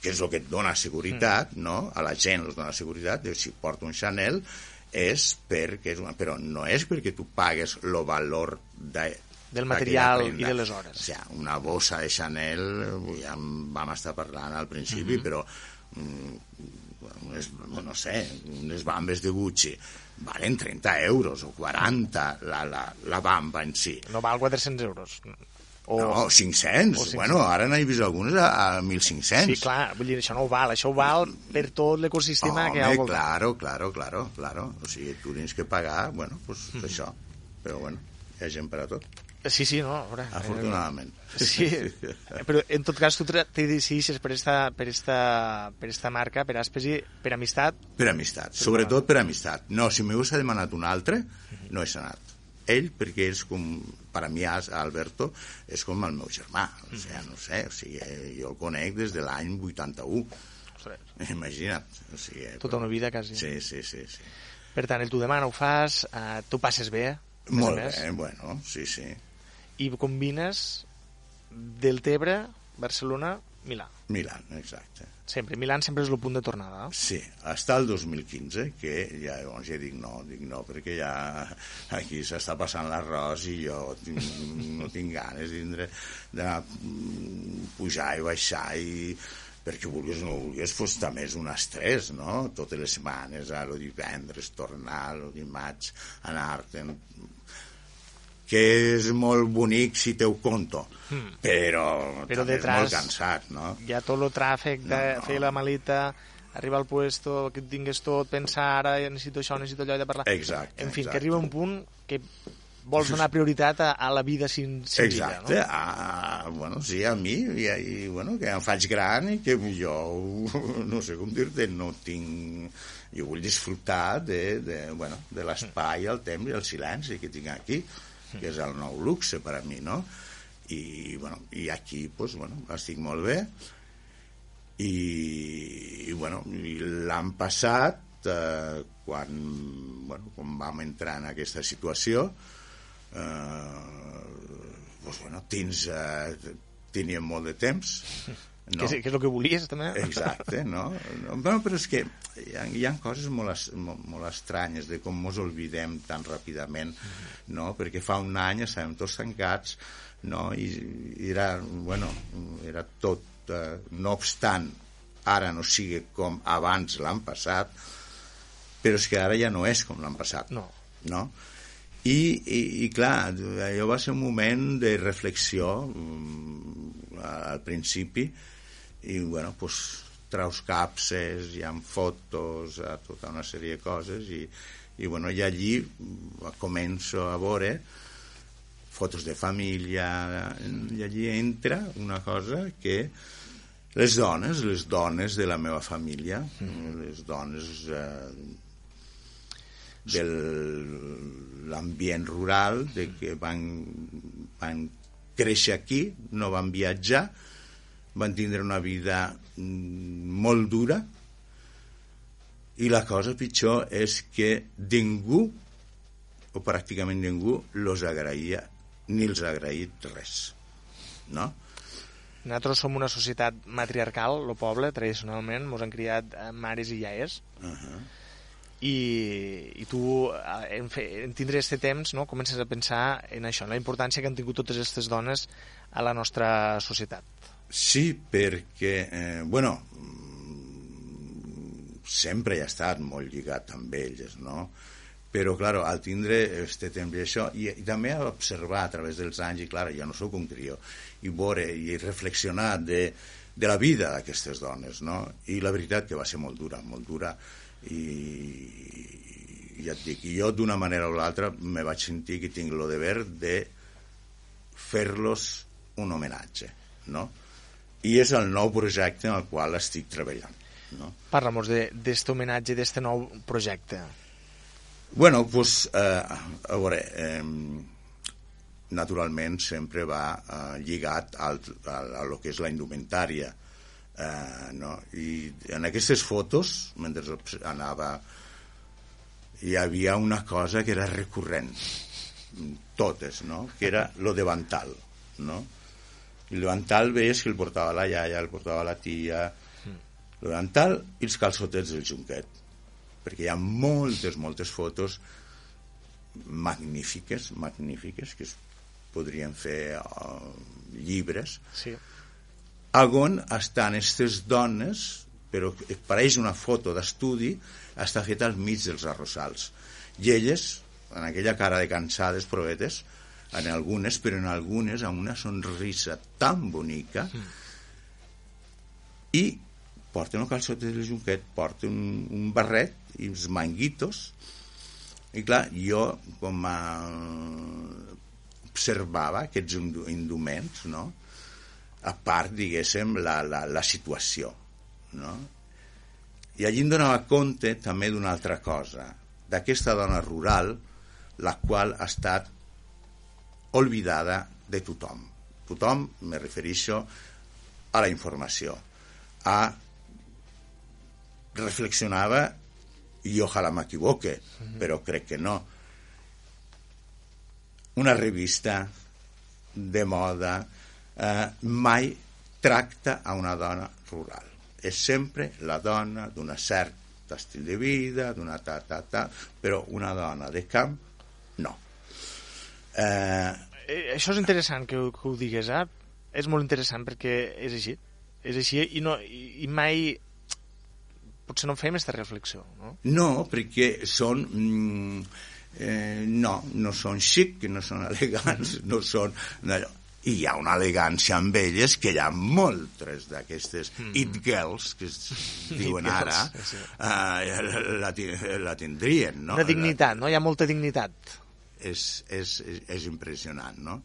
que 0.00 0.12
és 0.12 0.20
el 0.22 0.30
que 0.32 0.40
et 0.40 0.48
dona 0.48 0.74
seguretat, 0.78 1.52
mm. 1.52 1.62
no? 1.64 1.78
a 1.92 2.04
la 2.06 2.14
gent 2.14 2.46
els 2.46 2.56
dona 2.56 2.72
seguretat, 2.72 3.24
de 3.26 3.34
si 3.36 3.52
porta 3.52 3.88
un 3.88 3.96
Chanel 3.96 4.40
és 4.94 5.34
perquè 5.48 5.92
és 5.92 6.00
una... 6.00 6.14
però 6.16 6.38
no 6.40 6.64
és 6.64 6.86
perquè 6.88 7.12
tu 7.16 7.26
pagues 7.36 7.76
el 7.82 7.98
valor 8.08 8.56
de, 8.72 9.10
del 9.50 9.66
material 9.66 10.26
i 10.28 10.44
de 10.44 10.54
les 10.54 10.70
hores. 10.70 10.96
O 10.96 11.02
sigui, 11.02 11.38
una 11.40 11.58
bossa 11.62 12.00
de 12.02 12.08
Chanel, 12.12 12.64
ja 13.22 13.32
en 13.36 13.72
vam 13.74 13.94
estar 13.94 14.14
parlant 14.16 14.54
al 14.54 14.68
principi, 14.68 15.16
mm 15.16 15.18
-hmm. 15.18 15.22
però 15.22 15.44
mm, 15.96 16.36
unes, 17.28 17.50
no 17.84 17.94
sé, 17.94 18.26
unes 18.60 18.84
bambes 18.84 19.22
de 19.22 19.30
Gucci 19.30 19.76
valen 20.18 20.56
30 20.56 21.00
euros 21.02 21.44
o 21.44 21.52
40 21.52 22.38
la, 22.42 22.64
la, 22.64 22.94
la 23.06 23.20
bamba 23.20 23.62
en 23.62 23.74
si. 23.74 24.00
No 24.10 24.20
val 24.20 24.38
400 24.38 24.84
euros. 24.84 25.20
O... 25.86 26.00
No, 26.00 26.28
500. 26.28 27.00
O 27.00 27.04
500. 27.04 27.14
Bueno, 27.14 27.40
ara 27.46 27.68
n'he 27.68 27.84
vist 27.88 28.02
algunes 28.04 28.34
a, 28.34 28.48
a 28.78 28.82
1.500. 28.82 29.46
Sí, 29.46 29.56
clar, 29.62 29.94
vull 29.96 30.10
dir, 30.10 30.18
això 30.20 30.34
no 30.36 30.44
ho 30.44 30.50
val. 30.50 30.74
Això 30.74 30.90
ho 30.90 30.96
val 30.96 31.30
per 31.54 31.68
tot 31.70 32.02
l'ecosistema 32.02 32.66
que 32.72 32.82
hi 32.82 32.84
ha 32.84 32.90
al 32.90 33.06
claro, 33.06 33.54
claro, 33.56 33.92
claro, 33.94 34.26
claro. 34.36 34.66
O 34.82 34.90
sigui, 34.90 35.14
tu 35.22 35.32
tens 35.36 35.54
que 35.54 35.64
pagar, 35.64 36.10
bueno, 36.12 36.40
pues 36.46 36.68
mm 36.74 36.80
-hmm. 36.80 36.90
això. 36.90 37.08
Però 37.64 37.78
bueno, 37.78 37.98
hi 38.38 38.44
ha 38.44 38.50
gent 38.50 38.68
per 38.68 38.80
a 38.80 38.86
tot. 38.86 39.06
Sí, 39.44 39.64
sí, 39.64 39.80
no, 39.80 39.94
a 39.94 40.06
veure... 40.10 40.24
Afortunadament. 40.34 41.12
Eh, 41.38 41.44
sí, 41.46 41.66
però 42.46 42.58
en 42.74 42.84
tot 42.84 42.98
cas 42.98 43.14
tu 43.16 43.24
te 43.28 43.44
decideixes 43.54 44.18
per 44.18 44.32
esta, 44.34 44.56
per 44.74 44.88
esta, 44.90 45.18
per 45.78 45.90
esta 45.92 46.10
marca, 46.10 46.42
per 46.44 46.56
Aspesi, 46.58 46.96
per 47.22 47.36
amistat? 47.36 47.78
Per 48.00 48.08
amistat, 48.10 48.56
sobretot 48.58 49.06
per 49.06 49.20
amistat. 49.20 49.68
No, 49.70 49.86
si 49.94 50.02
m'hagués 50.02 50.34
demanat 50.34 50.74
un 50.74 50.88
altre, 50.88 51.20
no 51.70 51.84
he 51.84 51.92
anat. 52.00 52.34
Ell, 52.68 52.90
perquè 52.98 53.28
és 53.32 53.44
com, 53.48 53.62
per 54.12 54.24
a 54.26 54.32
mi, 54.32 54.42
Alberto, 54.44 55.30
és 55.70 55.86
com 55.86 56.02
el 56.04 56.18
meu 56.18 56.28
germà. 56.34 56.66
O 56.90 56.98
sigui, 56.98 57.22
no 57.30 57.38
sé, 57.40 57.62
o 57.70 57.72
sigui, 57.72 58.02
jo 58.40 58.50
el 58.50 58.58
conec 58.60 58.98
des 58.98 59.14
de 59.14 59.22
l'any 59.24 59.54
81. 59.70 60.26
Ostres. 60.74 61.14
Imagina't. 61.30 62.02
O 62.12 62.20
sigui, 62.20 62.50
Tota 62.60 62.82
una 62.82 62.90
vida, 62.90 63.12
quasi. 63.14 63.38
Sí, 63.38 63.54
sí, 63.62 63.80
sí. 63.86 64.02
sí. 64.04 64.28
Per 64.74 64.84
tant, 64.90 65.00
el 65.00 65.14
tu 65.14 65.22
demà 65.22 65.40
ho 65.46 65.54
fas, 65.54 66.02
eh, 66.10 66.42
tu 66.50 66.60
passes 66.60 66.90
bé, 66.92 67.06
Molt 67.48 67.78
bé, 67.80 68.10
bueno, 68.12 68.58
sí, 68.60 68.84
sí 68.84 69.06
i 69.78 69.90
combines 69.96 70.64
del 71.50 72.02
Tebre, 72.02 72.40
Barcelona, 72.78 73.36
Milà. 73.68 73.86
Milà, 74.14 74.36
exacte. 74.56 75.06
Sempre, 75.28 75.58
Milà 75.60 75.76
sempre 75.84 76.04
és 76.06 76.08
el 76.08 76.16
punt 76.22 76.38
de 76.38 76.42
tornada. 76.44 76.86
Eh? 76.86 76.96
Sí, 76.96 77.18
hasta 77.50 77.76
el 77.76 77.86
2015, 77.90 78.64
que 78.80 78.94
ja, 79.20 79.36
llavors 79.42 79.68
ja 79.68 79.76
dic 79.80 79.98
no, 80.00 80.22
dic 80.28 80.44
no, 80.48 80.62
perquè 80.64 80.96
ja 81.02 81.10
aquí 81.98 82.22
s'està 82.24 82.56
passant 82.60 82.88
l'arròs 82.88 83.44
i 83.52 83.58
jo 83.66 83.82
tinc, 84.00 84.30
no 84.78 84.88
tinc 84.94 85.12
ganes 85.18 85.52
d'anar 86.32 86.62
pujar 87.76 88.14
i 88.16 88.24
baixar 88.30 88.70
i 88.80 89.12
perquè 89.68 89.90
vulguis 89.92 90.22
o 90.24 90.30
no 90.30 90.38
vulguis, 90.46 90.72
fos 90.72 90.94
també 91.02 91.26
és 91.28 91.36
un 91.36 91.50
estrès, 91.52 92.08
no? 92.16 92.46
Totes 92.56 92.80
les 92.80 92.94
setmanes, 92.96 93.52
el 93.52 93.74
divendres, 93.82 94.54
tornar, 94.56 95.02
el 95.18 95.28
dimarts, 95.34 95.92
anar-te'n 96.30 96.94
que 98.48 98.62
és 98.94 99.10
molt 99.12 99.50
bonic 99.52 99.98
si 100.00 100.14
te 100.18 100.24
ho 100.24 100.38
conto, 100.42 100.86
mm. 101.10 101.40
però, 101.44 101.88
però 102.24 102.42
també 102.44 102.56
detrás, 102.56 102.78
és 102.78 102.82
molt 102.86 102.96
cansat, 102.96 103.50
no? 103.54 103.74
Hi 103.84 103.92
ha 103.92 104.00
tot 104.04 104.24
el 104.24 104.32
tràfic 104.34 104.86
de 104.86 104.96
no, 104.96 105.18
no. 105.18 105.26
fer 105.26 105.40
la 105.44 105.52
maleta, 105.52 105.98
arribar 106.54 106.80
al 106.80 106.88
puesto, 106.88 107.50
que 107.54 107.62
tingues 107.62 108.00
tot, 108.04 108.30
pensar, 108.30 108.70
ara 108.80 108.96
necessito 109.12 109.44
això, 109.44 109.60
necessito 109.60 109.84
allò, 109.84 109.98
de 110.00 110.08
parlar... 110.08 110.24
Exacte. 110.32 110.80
En 110.82 110.94
fi, 110.94 111.04
exacte. 111.04 111.12
que 111.12 111.20
arriba 111.20 111.42
un 111.42 111.52
punt 111.52 111.76
que 112.08 112.22
vols 112.88 113.12
donar 113.12 113.28
prioritat 113.28 113.82
a, 113.84 113.90
a 114.00 114.08
la 114.16 114.24
vida 114.24 114.48
sin, 114.48 114.80
senzilla, 114.88 115.28
Exacte, 115.28 115.54
no? 115.54 115.66
a, 115.68 116.48
bueno, 116.48 116.80
sí, 116.82 117.02
a 117.04 117.14
mi, 117.14 117.36
i, 117.60 117.68
i, 117.68 117.96
bueno, 118.08 118.38
que 118.40 118.48
em 118.48 118.64
faig 118.64 118.88
gran 118.88 119.28
i 119.34 119.38
que 119.44 119.58
jo, 119.76 119.94
no 120.92 121.02
sé 121.04 121.18
com 121.20 121.34
dir-te, 121.34 121.68
no 121.68 121.92
tinc... 122.04 122.86
Jo 123.08 123.24
vull 123.24 123.40
disfrutar 123.40 124.20
de, 124.20 124.58
de, 124.60 124.74
bueno, 124.92 125.16
de 125.32 125.44
l'espai, 125.48 126.04
el 126.12 126.18
temps 126.26 126.50
i 126.50 126.52
el 126.52 126.64
silenci 126.64 127.16
que 127.16 127.30
tinc 127.32 127.48
aquí 127.54 127.78
que 128.36 128.48
és 128.50 128.58
el 128.62 128.76
nou 128.78 128.98
luxe 129.04 129.40
per 129.44 129.56
a 129.58 129.62
mi, 129.66 129.80
no? 129.84 130.02
I, 130.74 131.16
bueno, 131.16 131.40
i 131.56 131.68
aquí, 131.72 132.06
pues, 132.12 132.36
bueno, 132.36 132.60
estic 132.74 132.98
molt 133.00 133.24
bé 133.24 133.38
i, 134.84 134.92
i 136.10 136.12
bueno, 136.12 136.42
l'any 137.08 137.32
passat 137.40 138.28
eh, 138.28 138.82
quan, 139.06 139.40
bueno, 140.10 140.34
quan 140.36 140.58
vam 140.60 140.84
entrar 140.84 141.16
en 141.22 141.30
aquesta 141.30 141.64
situació 141.64 142.28
eh, 143.16 144.28
pues, 145.02 145.22
bueno, 145.24 145.42
tens, 145.48 145.86
eh, 145.88 146.54
teníem 146.92 147.24
molt 147.24 147.48
de 147.48 147.56
temps 147.58 147.96
no. 148.74 148.80
Que, 148.80 148.86
és, 148.88 149.02
que 149.02 149.10
és 149.10 149.16
el 149.16 149.22
que 149.22 149.30
volies, 149.32 149.66
també. 149.70 149.90
Exacte, 150.02 150.62
no? 150.64 150.88
no 151.22 151.36
bueno, 151.36 151.60
però 151.64 151.78
és 151.78 151.86
que 151.90 152.02
hi 152.42 152.56
ha, 152.56 152.66
hi 152.68 152.84
ha 152.88 152.94
coses 153.02 153.30
molt, 153.32 153.68
molt, 153.76 154.04
molt 154.12 154.28
estranyes 154.28 154.90
de 154.90 155.00
com 155.04 155.18
ens 155.26 155.40
oblidem 155.42 155.98
tan 156.08 156.26
ràpidament, 156.26 156.92
no? 157.56 157.70
Perquè 157.78 158.02
fa 158.04 158.18
un 158.24 158.36
any 158.40 158.64
estàvem 158.66 158.96
tots 159.00 159.16
tancats, 159.20 159.78
no? 160.28 160.50
I, 160.52 160.68
i 161.16 161.32
era, 161.34 161.54
bueno, 161.62 162.10
era 162.68 162.84
tot... 163.00 163.24
Eh, 163.48 163.78
no 163.96 164.12
obstant, 164.12 164.66
ara 165.28 165.52
no 165.56 165.62
sigui 165.64 166.02
com 166.16 166.40
abans 166.44 166.98
l'han 167.00 167.22
passat, 167.24 167.70
però 168.82 168.98
és 169.00 169.06
que 169.08 169.20
ara 169.20 169.38
ja 169.40 169.48
no 169.52 169.64
és 169.68 169.84
com 169.88 170.02
l'han 170.02 170.18
passat. 170.18 170.52
No. 170.54 170.66
No? 171.08 171.28
I, 172.08 172.18
i, 172.44 172.60
i 172.84 172.90
clar, 172.94 173.32
allò 173.32 173.88
va 173.90 173.98
ser 174.00 174.12
un 174.14 174.20
moment 174.20 174.76
de 174.82 174.94
reflexió 175.00 175.72
mm, 175.88 177.18
al 177.24 177.60
principi 177.66 178.28
i 179.08 179.18
bueno, 179.24 179.54
pues, 179.58 180.04
traus 180.28 180.60
capses, 180.66 181.54
hi 181.56 181.64
ha 181.64 181.72
fotos, 181.80 182.78
a 182.84 182.98
tota 183.00 183.32
una 183.32 183.44
sèrie 183.46 183.76
de 183.76 183.82
coses 183.82 184.28
i, 184.28 184.42
i, 184.98 185.08
bueno, 185.08 185.32
i 185.32 185.40
allí 185.42 185.78
començo 186.60 187.30
a 187.32 187.38
veure 187.40 187.78
fotos 188.98 189.24
de 189.24 189.34
família 189.38 190.08
i 190.90 191.04
allí 191.06 191.28
entra 191.30 191.78
una 192.02 192.18
cosa 192.24 192.64
que 192.82 192.98
les 193.98 194.14
dones, 194.18 194.62
les 194.66 194.84
dones 194.86 195.36
de 195.38 195.46
la 195.48 195.56
meva 195.58 195.80
família, 195.80 196.42
mm. 196.42 196.98
les 197.00 197.24
dones 197.26 197.70
eh, 197.88 198.28
de 200.12 200.22
l'ambient 201.72 202.26
rural, 202.28 202.84
de 202.94 203.08
que 203.18 203.34
van, 203.40 203.64
van 204.60 204.84
créixer 205.38 205.74
aquí, 205.78 206.02
no 206.36 206.52
van 206.54 206.70
viatjar, 206.74 207.24
van 208.18 208.34
tindre 208.34 208.64
una 208.64 208.80
vida 208.82 209.22
mm, 209.56 210.34
molt 210.44 210.68
dura 210.72 210.98
i 212.78 212.90
la 212.90 213.04
cosa 213.06 213.34
pitjor 213.38 213.88
és 213.94 214.20
que 214.34 214.50
ningú 214.78 215.46
o 216.54 216.62
pràcticament 216.64 217.20
ningú 217.22 217.58
los 217.78 218.04
agraïa 218.06 218.62
ni 219.08 219.26
els 219.26 219.42
ha 219.42 219.54
agraït 219.54 220.06
res 220.12 220.36
no? 221.34 221.48
Nosaltres 222.48 222.80
som 222.80 222.96
una 222.96 223.08
societat 223.12 223.56
matriarcal, 223.66 224.38
el 224.40 224.56
poble, 224.56 224.92
tradicionalment, 224.96 225.66
ens 225.68 225.84
han 225.84 225.92
criat 225.92 226.36
mares 226.54 226.92
i 226.94 227.02
iaies, 227.02 227.42
uh 227.60 227.72
-huh. 227.72 227.98
i, 228.80 228.96
i 229.82 229.84
tu, 229.90 230.30
eh, 230.32 230.78
en, 230.78 230.88
fe, 230.88 231.24
en 231.24 231.34
tindre 231.34 231.58
aquest 231.58 231.82
temps, 231.82 232.14
no, 232.14 232.26
comences 232.26 232.58
a 232.58 232.64
pensar 232.64 233.24
en 233.30 233.44
això, 233.44 233.64
en 233.64 233.70
la 233.70 233.76
importància 233.76 234.22
que 234.22 234.28
han 234.28 234.36
tingut 234.36 234.56
totes 234.56 234.76
aquestes 234.76 235.08
dones 235.08 235.48
a 235.90 236.02
la 236.02 236.14
nostra 236.14 236.80
societat. 236.80 237.24
Sí, 237.68 238.14
perquè, 238.16 238.94
eh, 239.12 239.42
bueno, 239.44 239.74
sempre 242.08 242.56
he 242.56 242.64
estat 242.64 243.00
molt 243.04 243.28
lligat 243.28 243.74
amb 243.76 243.92
ells, 243.94 244.38
no? 244.40 244.70
Però, 245.28 245.52
clar, 245.60 245.74
al 245.84 246.00
tindre 246.00 246.38
este 246.62 246.88
temps 246.88 247.12
i 247.12 247.20
això, 247.20 247.50
i, 247.52 247.68
i 247.68 247.84
també 247.84 248.14
observar 248.16 248.86
a 248.86 248.92
través 248.94 249.18
dels 249.20 249.40
anys, 249.44 249.66
i 249.66 249.68
clar, 249.68 249.90
ja 249.92 250.06
no 250.08 250.16
sóc 250.16 250.38
un 250.38 250.46
crió, 250.48 250.78
i 251.20 251.28
veure 251.28 251.66
i 251.68 251.98
reflexionar 252.00 252.78
de, 252.80 253.02
de 253.52 253.68
la 253.68 253.76
vida 253.76 254.14
d'aquestes 254.14 254.62
dones, 254.64 255.02
no? 255.04 255.20
I 255.52 255.60
la 255.60 255.72
veritat 255.74 256.08
que 256.08 256.16
va 256.16 256.24
ser 256.24 256.40
molt 256.40 256.56
dura, 256.56 256.80
molt 256.80 257.04
dura, 257.04 257.34
i, 257.92 258.00
i 259.76 259.84
ja 259.84 259.92
et 259.92 260.06
dic, 260.06 260.24
jo 260.32 260.48
d'una 260.56 260.78
manera 260.80 261.10
o 261.10 261.12
l'altra 261.12 261.52
me 261.60 261.84
vaig 261.84 262.00
sentir 262.08 262.40
que 262.40 262.50
tinc 262.54 262.72
el 262.72 262.86
deber 262.88 263.18
de 263.28 263.58
fer-los 264.88 265.44
un 266.00 266.16
homenatge, 266.16 266.72
no? 267.12 267.28
I 268.06 268.18
és 268.22 268.32
el 268.36 268.50
nou 268.52 268.70
projecte 268.74 269.28
en 269.28 269.36
el 269.38 269.46
qual 269.50 269.74
estic 269.78 270.08
treballant. 270.12 270.54
No? 270.98 271.12
Parla'm 271.32 271.60
d'aquest 271.66 272.32
homenatge, 272.32 272.76
d'aquest 272.78 273.00
nou 273.04 273.26
projecte. 273.46 274.00
Bueno, 275.10 275.46
pues, 275.46 275.88
eh, 275.92 276.22
a 276.22 276.76
veure, 276.76 277.00
eh, 277.16 277.42
naturalment 278.90 279.58
sempre 279.60 280.04
va 280.08 280.22
eh, 280.38 280.82
lligat 280.84 281.36
al, 281.40 281.60
a, 281.86 281.98
a 282.22 282.24
lo 282.28 282.38
que 282.40 282.52
és 282.52 282.60
la 282.60 282.70
indumentària. 282.72 283.52
Eh, 284.18 284.72
no? 284.76 284.96
I 285.14 285.52
en 285.76 285.88
aquestes 285.88 286.22
fotos, 286.24 286.92
mentre 286.96 287.38
anava, 287.68 288.14
hi 289.62 289.76
havia 289.76 290.16
una 290.16 290.44
cosa 290.46 290.84
que 290.84 290.94
era 290.94 291.06
recurrent, 291.06 291.72
totes, 292.96 293.42
no? 293.44 293.68
que 293.78 293.88
era 293.90 294.08
lo 294.18 294.34
davantal. 294.34 294.94
No? 295.38 295.64
I 296.50 296.56
el 296.56 296.64
davantal 296.64 297.12
veies 297.12 297.42
que 297.42 297.50
el 297.52 297.56
portava 297.58 297.92
la 297.96 298.06
iaia, 298.08 298.40
el 298.40 298.48
portava 298.52 298.84
la 298.86 298.96
tia, 298.96 299.46
el 299.88 300.46
davantal 300.48 300.96
i 301.20 301.28
els 301.28 301.36
calçotets 301.40 301.92
del 301.94 302.06
junquet, 302.08 302.46
perquè 303.24 303.44
hi 303.46 303.50
ha 303.52 303.58
moltes, 303.58 304.38
moltes 304.40 304.70
fotos 304.72 305.18
magnífiques, 306.46 307.50
magnífiques, 307.56 308.34
que 308.38 308.46
es 308.46 308.54
podrien 309.12 309.54
fer 309.54 309.98
uh, 309.98 310.52
llibres, 310.94 311.58
Sí. 311.74 311.96
on 312.92 313.38
estan 313.54 313.94
aquestes 313.98 314.42
dones, 314.48 315.26
però 315.52 315.72
pareix 316.06 316.36
una 316.38 316.54
foto 316.54 316.94
d'estudi, 316.94 317.54
està 317.96 318.22
feta 318.24 318.46
al 318.46 318.56
mig 318.56 318.82
dels 318.84 319.04
arrossals. 319.08 319.72
I 320.20 320.32
elles, 320.34 320.82
en 321.14 321.24
aquella 321.24 321.56
cara 321.56 321.78
de 321.78 321.88
cansades, 321.88 322.46
provetes, 322.46 323.02
en 323.56 323.68
algunes, 323.72 324.18
però 324.20 324.36
en 324.36 324.48
algunes 324.50 325.04
amb 325.06 325.22
una 325.22 325.36
sonrisa 325.36 326.18
tan 326.38 326.68
bonica, 326.72 327.28
i 329.32 329.44
porten 330.12 330.42
el 330.42 330.50
calçot 330.50 330.80
del 330.82 331.00
junquet, 331.04 331.44
porten 331.56 331.92
un, 331.92 332.26
un 332.34 332.50
barret 332.52 333.16
i 333.18 333.28
uns 333.32 333.46
manguitos, 333.52 334.22
i 335.36 335.44
clar, 335.44 335.66
jo, 335.72 336.18
com 336.40 336.64
a... 336.68 336.76
observava 338.68 339.46
aquests 339.48 339.78
indu- 339.80 340.08
induments, 340.12 340.84
no?, 340.92 341.08
a 342.08 342.12
part, 342.14 342.52
diguéssim, 342.54 343.16
la, 343.24 343.40
la, 343.42 343.64
la 343.66 343.82
situació, 343.82 344.52
no? 345.18 345.32
I 346.58 346.66
allí 346.68 346.84
em 346.84 346.92
donava 346.92 347.24
compte 347.30 347.72
també 347.82 348.08
d'una 348.10 348.30
altra 348.30 348.60
cosa, 348.62 349.08
d'aquesta 349.50 349.96
dona 349.98 350.20
rural, 350.22 350.70
la 351.42 351.56
qual 351.58 351.96
ha 351.98 352.06
estat 352.06 352.48
olvidada 353.72 354.46
de 354.68 354.80
tothom. 354.80 355.24
Tothom, 355.68 356.06
me 356.20 356.38
refereixo 356.38 357.02
a 357.92 358.00
la 358.00 358.08
informació, 358.08 358.76
a 359.44 359.58
reflexionava 361.58 362.46
i 363.28 363.40
ojalà 363.42 363.72
m'equivoque, 363.74 364.38
però 364.78 365.00
crec 365.04 365.26
que 365.32 365.38
no. 365.38 365.56
Una 367.98 368.14
revista 368.14 368.86
de 369.74 370.04
moda 370.04 370.54
eh, 371.14 371.48
mai 371.60 372.16
tracta 372.60 373.20
a 373.22 373.34
una 373.34 373.54
dona 373.54 373.88
rural. 374.10 374.46
És 374.78 374.94
sempre 375.02 375.52
la 375.66 375.78
dona 375.82 376.28
d'una 376.30 376.56
certa 376.56 377.34
estil 377.34 377.64
de 377.66 377.76
vida, 377.76 378.32
d'una 378.32 378.58
ta, 378.62 378.78
ta, 378.80 379.02
ta, 379.02 379.26
però 379.60 379.84
una 379.94 380.14
dona 380.14 380.50
de 380.54 380.64
camp. 380.66 380.96
Eh, 382.98 383.50
això 384.14 384.34
és 384.34 384.40
interessant 384.42 384.86
que, 384.88 384.98
ho- 384.98 385.12
que 385.14 385.28
ho 385.28 385.34
digues, 385.38 385.68
eh? 385.70 385.84
És 386.38 386.48
molt 386.50 386.64
interessant 386.66 387.06
perquè 387.06 387.34
és 387.66 387.76
així. 387.78 387.94
És 388.44 388.58
així 388.60 388.82
i, 388.82 389.02
no, 389.04 389.16
i, 389.22 389.66
mai 389.68 390.16
potser 391.48 391.68
no 391.70 391.76
fem 391.78 391.96
aquesta 391.96 392.14
reflexió, 392.16 392.64
no? 392.80 392.96
No, 393.08 393.28
perquè 393.50 394.06
són... 394.06 394.44
Mm, 394.52 395.22
eh, 395.78 396.24
no, 396.26 396.58
no 396.74 396.92
són 396.96 397.22
xic, 397.22 397.64
no 397.72 397.82
són 397.84 398.04
elegants, 398.10 398.78
no 398.88 399.00
són... 399.04 399.34
allò. 399.68 399.94
I 400.28 400.32
hi 400.40 400.46
ha 400.50 400.56
una 400.58 400.74
elegància 400.76 401.36
amb 401.38 401.54
elles 401.56 401.94
que 402.02 402.10
hi 402.12 402.18
ha 402.20 402.26
moltes 402.34 403.28
d'aquestes 403.30 403.92
mm 403.94 404.08
-hmm. 404.08 404.16
it 404.18 404.40
girls, 404.44 404.94
que 404.98 405.06
es 405.06 405.18
diuen 405.80 406.06
ara, 406.10 406.50
sí. 406.52 406.76
eh, 406.76 407.62
la, 408.02 408.12
la 408.66 408.74
tindrien, 408.76 409.46
no? 409.46 409.54
Una 409.54 409.64
dignitat, 409.64 410.18
no? 410.18 410.28
Hi 410.28 410.34
ha 410.34 410.40
molta 410.40 410.66
dignitat. 410.66 411.12
És, 411.80 412.24
és, 412.28 412.58
és, 412.86 413.06
impressionant, 413.06 413.78
no? 413.78 414.00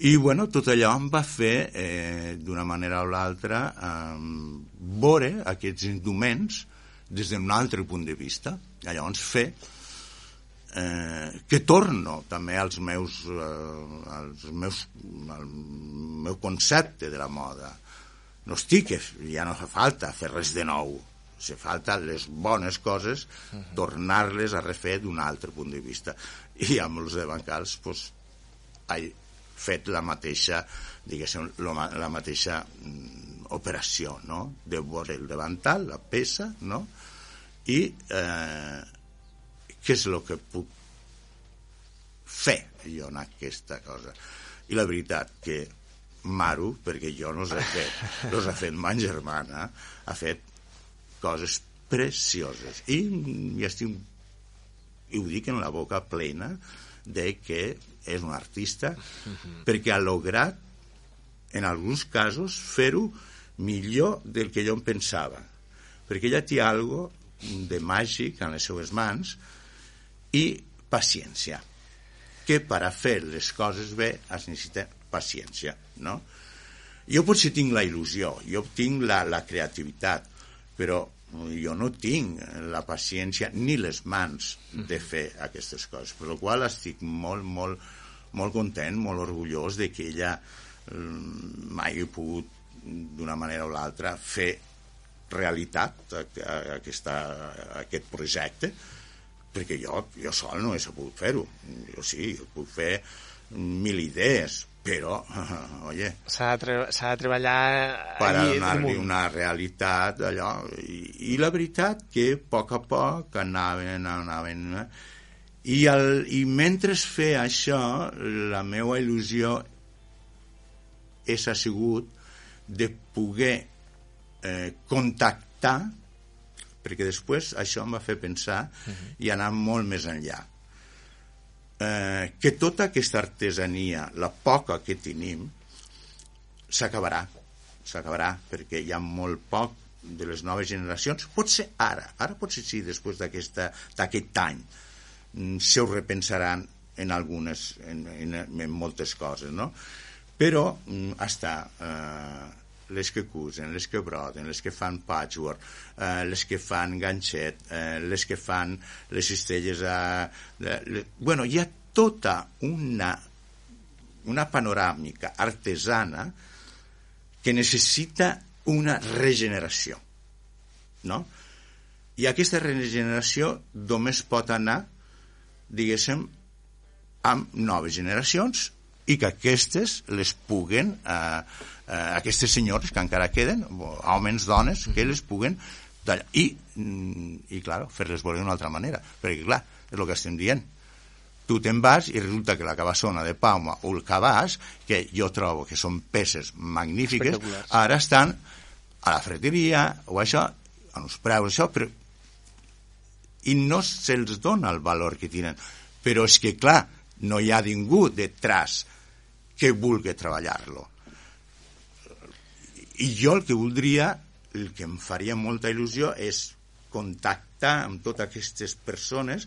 I, 0.00 0.14
bueno, 0.16 0.46
tot 0.48 0.70
allò 0.72 0.94
em 0.96 1.10
va 1.12 1.20
fer, 1.26 1.70
eh, 1.76 2.36
d'una 2.40 2.64
manera 2.64 3.02
o 3.04 3.08
l'altra, 3.10 3.66
eh, 3.76 4.78
veure 5.02 5.34
aquests 5.52 5.84
induments 5.90 6.62
des 7.10 7.34
d'un 7.34 7.50
altre 7.50 7.84
punt 7.84 8.06
de 8.06 8.14
vista. 8.16 8.54
Llavors 8.86 9.20
fer 9.20 9.50
eh, 9.50 11.42
que 11.46 11.60
torno 11.66 12.22
també 12.28 12.56
als 12.56 12.78
meus, 12.78 13.24
eh, 13.26 14.10
als 14.16 14.44
meus, 14.52 14.86
al 15.28 15.46
meu 15.46 16.38
concepte 16.40 17.10
de 17.10 17.18
la 17.18 17.28
moda. 17.28 17.74
No 18.46 18.56
estic, 18.56 18.94
ja 19.28 19.44
no 19.44 19.54
fa 19.58 19.68
falta 19.68 20.14
fer 20.16 20.32
res 20.32 20.54
de 20.56 20.64
nou. 20.64 20.96
Se 21.40 21.56
falta 21.56 21.96
les 22.00 22.26
bones 22.28 22.78
coses, 22.84 23.26
tornar-les 23.76 24.54
a 24.54 24.60
refer 24.64 24.98
d'un 25.00 25.20
altre 25.24 25.52
punt 25.56 25.72
de 25.72 25.80
vista. 25.80 26.14
I 26.68 26.78
amb 26.84 27.00
els 27.04 27.16
de 27.16 27.24
bancals, 27.28 27.78
doncs, 27.84 28.06
he 28.92 29.08
fet 29.60 29.88
la 29.92 30.02
mateixa, 30.04 30.60
diguéssim, 31.06 31.48
la 31.64 32.08
mateixa 32.12 32.60
mm, 32.64 33.46
operació, 33.56 34.18
no? 34.28 34.42
De 34.64 34.80
veure 34.80 35.16
el 35.16 35.26
davantal, 35.30 35.88
la 35.90 35.98
peça, 36.00 36.50
no? 36.68 36.84
I 37.70 37.80
eh, 37.88 38.80
què 39.80 39.96
és 39.96 40.06
el 40.08 40.20
que 40.26 40.38
puc 40.52 40.78
fer 42.30 42.60
jo 42.86 43.10
en 43.10 43.20
aquesta 43.20 43.80
cosa. 43.84 44.14
I 44.70 44.78
la 44.78 44.86
veritat 44.88 45.36
que 45.44 45.60
Maru, 46.40 46.74
perquè 46.84 47.12
jo 47.16 47.32
no 47.32 47.46
els 47.46 47.54
he 47.56 47.64
fet, 47.72 48.00
no 48.30 48.40
els 48.40 48.48
ha 48.50 48.56
fet 48.56 48.76
ma 48.76 48.92
germana, 48.96 49.66
ha 50.04 50.16
fet 50.16 50.49
coses 51.22 51.60
precioses. 51.90 52.82
I, 52.88 53.02
i 53.60 53.66
estic, 53.66 53.94
i 55.10 55.18
ho 55.18 55.26
dic 55.28 55.50
en 55.50 55.60
la 55.60 55.70
boca 55.74 56.00
plena 56.06 56.54
de 57.04 57.32
que 57.42 57.62
és 58.08 58.22
un 58.22 58.32
artista 58.34 58.94
perquè 59.66 59.94
ha 59.94 60.00
lograt 60.02 60.56
en 61.56 61.66
alguns 61.66 62.04
casos 62.08 62.56
fer-ho 62.56 63.08
millor 63.66 64.20
del 64.24 64.50
que 64.54 64.64
jo 64.66 64.76
em 64.78 64.84
pensava 64.84 65.40
perquè 66.08 66.30
ella 66.30 66.44
té 66.46 66.60
algo 66.64 67.08
de 67.40 67.80
màgic 67.80 68.40
en 68.44 68.54
les 68.54 68.68
seues 68.68 68.92
mans 68.96 69.34
i 70.36 70.44
paciència 70.92 71.60
que 72.46 72.60
per 72.66 72.82
a 72.86 72.92
fer 72.94 73.20
les 73.26 73.50
coses 73.56 73.94
bé 73.98 74.12
es 74.36 74.48
necessita 74.48 74.86
paciència 75.10 75.74
no? 76.06 76.20
jo 77.10 77.24
potser 77.26 77.52
tinc 77.56 77.74
la 77.74 77.84
il·lusió 77.86 78.36
jo 78.46 78.64
tinc 78.76 79.04
la, 79.08 79.22
la 79.24 79.42
creativitat 79.46 80.29
però 80.80 81.02
jo 81.52 81.74
no 81.76 81.90
tinc 81.92 82.40
la 82.72 82.80
paciència 82.88 83.50
ni 83.54 83.76
les 83.78 84.00
mans 84.08 84.54
de 84.72 84.98
fer 84.98 85.26
aquestes 85.46 85.84
coses, 85.92 86.14
per 86.16 86.30
la 86.30 86.38
qual 86.40 86.64
estic 86.66 87.04
molt, 87.04 87.44
molt, 87.44 87.84
molt 88.40 88.56
content, 88.56 88.96
molt 88.96 89.26
orgullós 89.26 89.76
de 89.78 89.90
que 89.92 90.08
ella 90.08 90.32
mm, 90.40 91.68
mai 91.76 92.00
he 92.00 92.08
pogut 92.08 92.56
d'una 92.80 93.36
manera 93.36 93.68
o 93.68 93.74
l'altra 93.74 94.16
fer 94.16 94.54
realitat 95.30 96.16
aquesta, 96.16 97.18
aquest 97.84 98.08
projecte 98.10 98.72
perquè 99.54 99.76
jo, 99.82 100.06
jo 100.16 100.32
sol 100.34 100.62
no 100.62 100.74
he 100.74 100.80
sabut 100.82 101.14
fer-ho. 101.18 101.42
Jo 101.90 102.04
sí, 102.06 102.32
he 102.32 102.48
pogut 102.54 102.70
fer 102.70 102.92
mil 103.58 103.98
idees 104.02 104.62
però, 104.82 105.20
oye, 105.90 106.10
S'ha 106.30 106.54
de, 106.60 106.76
de 106.88 107.12
treballar 107.20 108.16
per 108.18 108.30
donar-li 108.38 108.96
una 109.00 109.26
realitat 109.28 110.22
allò, 110.30 110.52
i, 110.80 111.32
i 111.34 111.38
la 111.40 111.50
veritat 111.52 112.06
que 112.12 112.30
a 112.34 112.40
poc 112.54 112.76
a 112.76 112.80
poc 112.88 113.40
anaven, 113.42 114.08
anaven? 114.08 114.64
I, 115.68 115.82
el, 115.92 116.24
i 116.32 116.44
mentre 116.48 116.96
es 116.96 117.04
feia 117.04 117.44
això 117.44 117.80
la 118.52 118.62
meva 118.64 118.96
il·lusió 119.00 119.58
és 121.30 121.46
ha 121.48 121.54
sigut 121.54 122.08
de 122.66 122.88
poder 123.14 123.56
eh, 124.46 124.68
contactar 124.88 125.78
perquè 126.80 127.04
després 127.04 127.52
això 127.60 127.84
em 127.84 127.98
va 127.98 128.00
fer 128.00 128.16
pensar 128.22 128.62
i 129.20 129.28
anar 129.34 129.50
molt 129.52 129.84
més 129.90 130.06
enllà 130.08 130.40
eh, 131.80 132.32
que 132.40 132.52
tota 132.60 132.88
aquesta 132.90 133.18
artesania, 133.22 134.06
la 134.20 134.30
poca 134.30 134.80
que 134.84 134.98
tenim, 135.00 135.46
s'acabarà. 136.70 137.24
S'acabarà 137.90 138.34
perquè 138.50 138.82
hi 138.84 138.92
ha 138.92 139.00
molt 139.02 139.40
poc 139.50 139.74
de 140.02 140.28
les 140.28 140.44
noves 140.46 140.68
generacions. 140.70 141.26
Pot 141.34 141.50
ser 141.50 141.70
ara, 141.80 142.06
ara 142.18 142.36
pot 142.38 142.52
ser 142.52 142.64
sí, 142.66 142.82
després 142.86 143.18
d'aquest 143.20 144.38
any. 144.44 144.60
Mm, 145.32 145.58
Se 145.58 145.80
ho 145.80 145.88
repensaran 145.90 146.66
en 147.00 147.12
algunes, 147.16 147.74
en, 147.88 148.06
en, 148.12 148.34
en 148.44 148.70
moltes 148.70 149.14
coses, 149.16 149.52
no? 149.52 149.70
Però 150.40 150.64
mm, 150.86 151.16
està 151.24 151.54
eh, 151.80 152.59
les 152.96 153.10
que 153.14 153.24
cusen, 153.30 153.72
les 153.74 153.86
que 153.90 154.02
broden, 154.04 154.48
les 154.50 154.60
que 154.62 154.72
fan 154.74 155.00
patchwork, 155.06 155.62
eh, 155.96 156.24
les 156.28 156.44
que 156.48 156.58
fan 156.58 156.98
ganxet, 157.00 157.66
eh, 157.70 157.98
les 158.02 158.26
que 158.26 158.38
fan 158.40 158.76
les 159.14 159.26
cistelles 159.32 159.82
a... 159.86 159.98
Le, 160.60 160.78
le, 160.86 161.04
bueno, 161.18 161.46
hi 161.46 161.60
ha 161.60 161.68
tota 161.94 162.42
una 162.66 163.14
una 164.30 164.44
panoràmica 164.52 165.32
artesana 165.40 166.26
que 167.40 167.52
necessita 167.56 168.34
una 168.68 168.98
regeneració, 169.00 169.96
no? 171.08 171.22
I 172.20 172.26
aquesta 172.28 172.60
regeneració 172.60 173.54
només 173.72 174.20
pot 174.28 174.52
anar, 174.52 174.82
diguéssim, 175.72 176.26
amb 177.30 177.56
noves 177.56 177.96
generacions 177.96 178.68
i 179.10 179.18
que 179.18 179.30
aquestes 179.32 180.00
les 180.14 180.32
puguen, 180.46 180.94
eh, 181.04 181.40
eh, 181.88 182.08
aquestes 182.20 182.52
senyores 182.54 182.92
que 182.94 183.02
encara 183.02 183.30
queden, 183.34 183.64
homes, 184.04 184.46
dones, 184.46 184.86
que 184.94 185.06
les 185.06 185.22
puguen 185.26 185.58
tallar. 186.04 186.26
I, 186.32 186.46
mm, 186.76 187.50
i 187.56 187.62
clar, 187.64 187.86
fer-les 187.90 188.22
veure 188.22 188.38
d'una 188.38 188.54
altra 188.54 188.70
manera. 188.70 189.00
Perquè, 189.22 189.42
clar, 189.44 189.64
és 189.90 189.98
el 189.98 190.06
que 190.06 190.16
estem 190.16 190.36
dient. 190.38 190.62
Tu 191.50 191.58
te'n 191.58 191.80
vas 191.82 192.06
i 192.12 192.20
resulta 192.20 192.54
que 192.56 192.66
la 192.66 192.76
cabassona 192.78 193.24
de 193.26 193.34
Palma 193.34 193.74
o 193.82 193.94
el 193.96 194.04
cabàs, 194.06 194.60
que 194.86 195.02
jo 195.10 195.32
trobo 195.34 195.66
que 195.66 195.76
són 195.76 195.98
peces 196.00 196.52
magnífiques, 196.54 197.40
ara 197.74 197.98
estan 197.98 198.36
a 199.00 199.16
la 199.16 199.24
freteria 199.24 199.88
o 200.06 200.20
això, 200.22 200.44
a 200.46 201.02
uns 201.02 201.18
preus, 201.18 201.50
això, 201.50 201.66
però 201.74 201.88
i 203.50 203.56
no 203.56 203.80
se'ls 203.82 204.38
dona 204.38 204.70
el 204.70 204.78
valor 204.84 205.16
que 205.18 205.30
tenen. 205.32 205.58
Però 206.04 206.24
és 206.28 206.38
que, 206.38 206.54
clar, 206.60 206.84
no 207.26 207.40
hi 207.40 207.50
ha 207.50 207.60
ningú 207.64 208.08
detrás 208.14 208.84
que 209.60 209.74
vulgui 209.76 210.14
treballar-lo. 210.16 210.86
I 213.00 213.08
jo 213.16 213.36
el 213.36 213.44
que 213.44 213.56
voldria, 213.56 214.14
el 214.56 214.72
que 214.76 214.86
em 214.88 214.96
faria 215.00 215.36
molta 215.36 215.70
il·lusió 215.72 216.14
és 216.16 216.50
contactar 216.92 217.74
amb 217.84 218.00
totes 218.04 218.26
aquestes 218.26 218.74
persones 218.74 219.46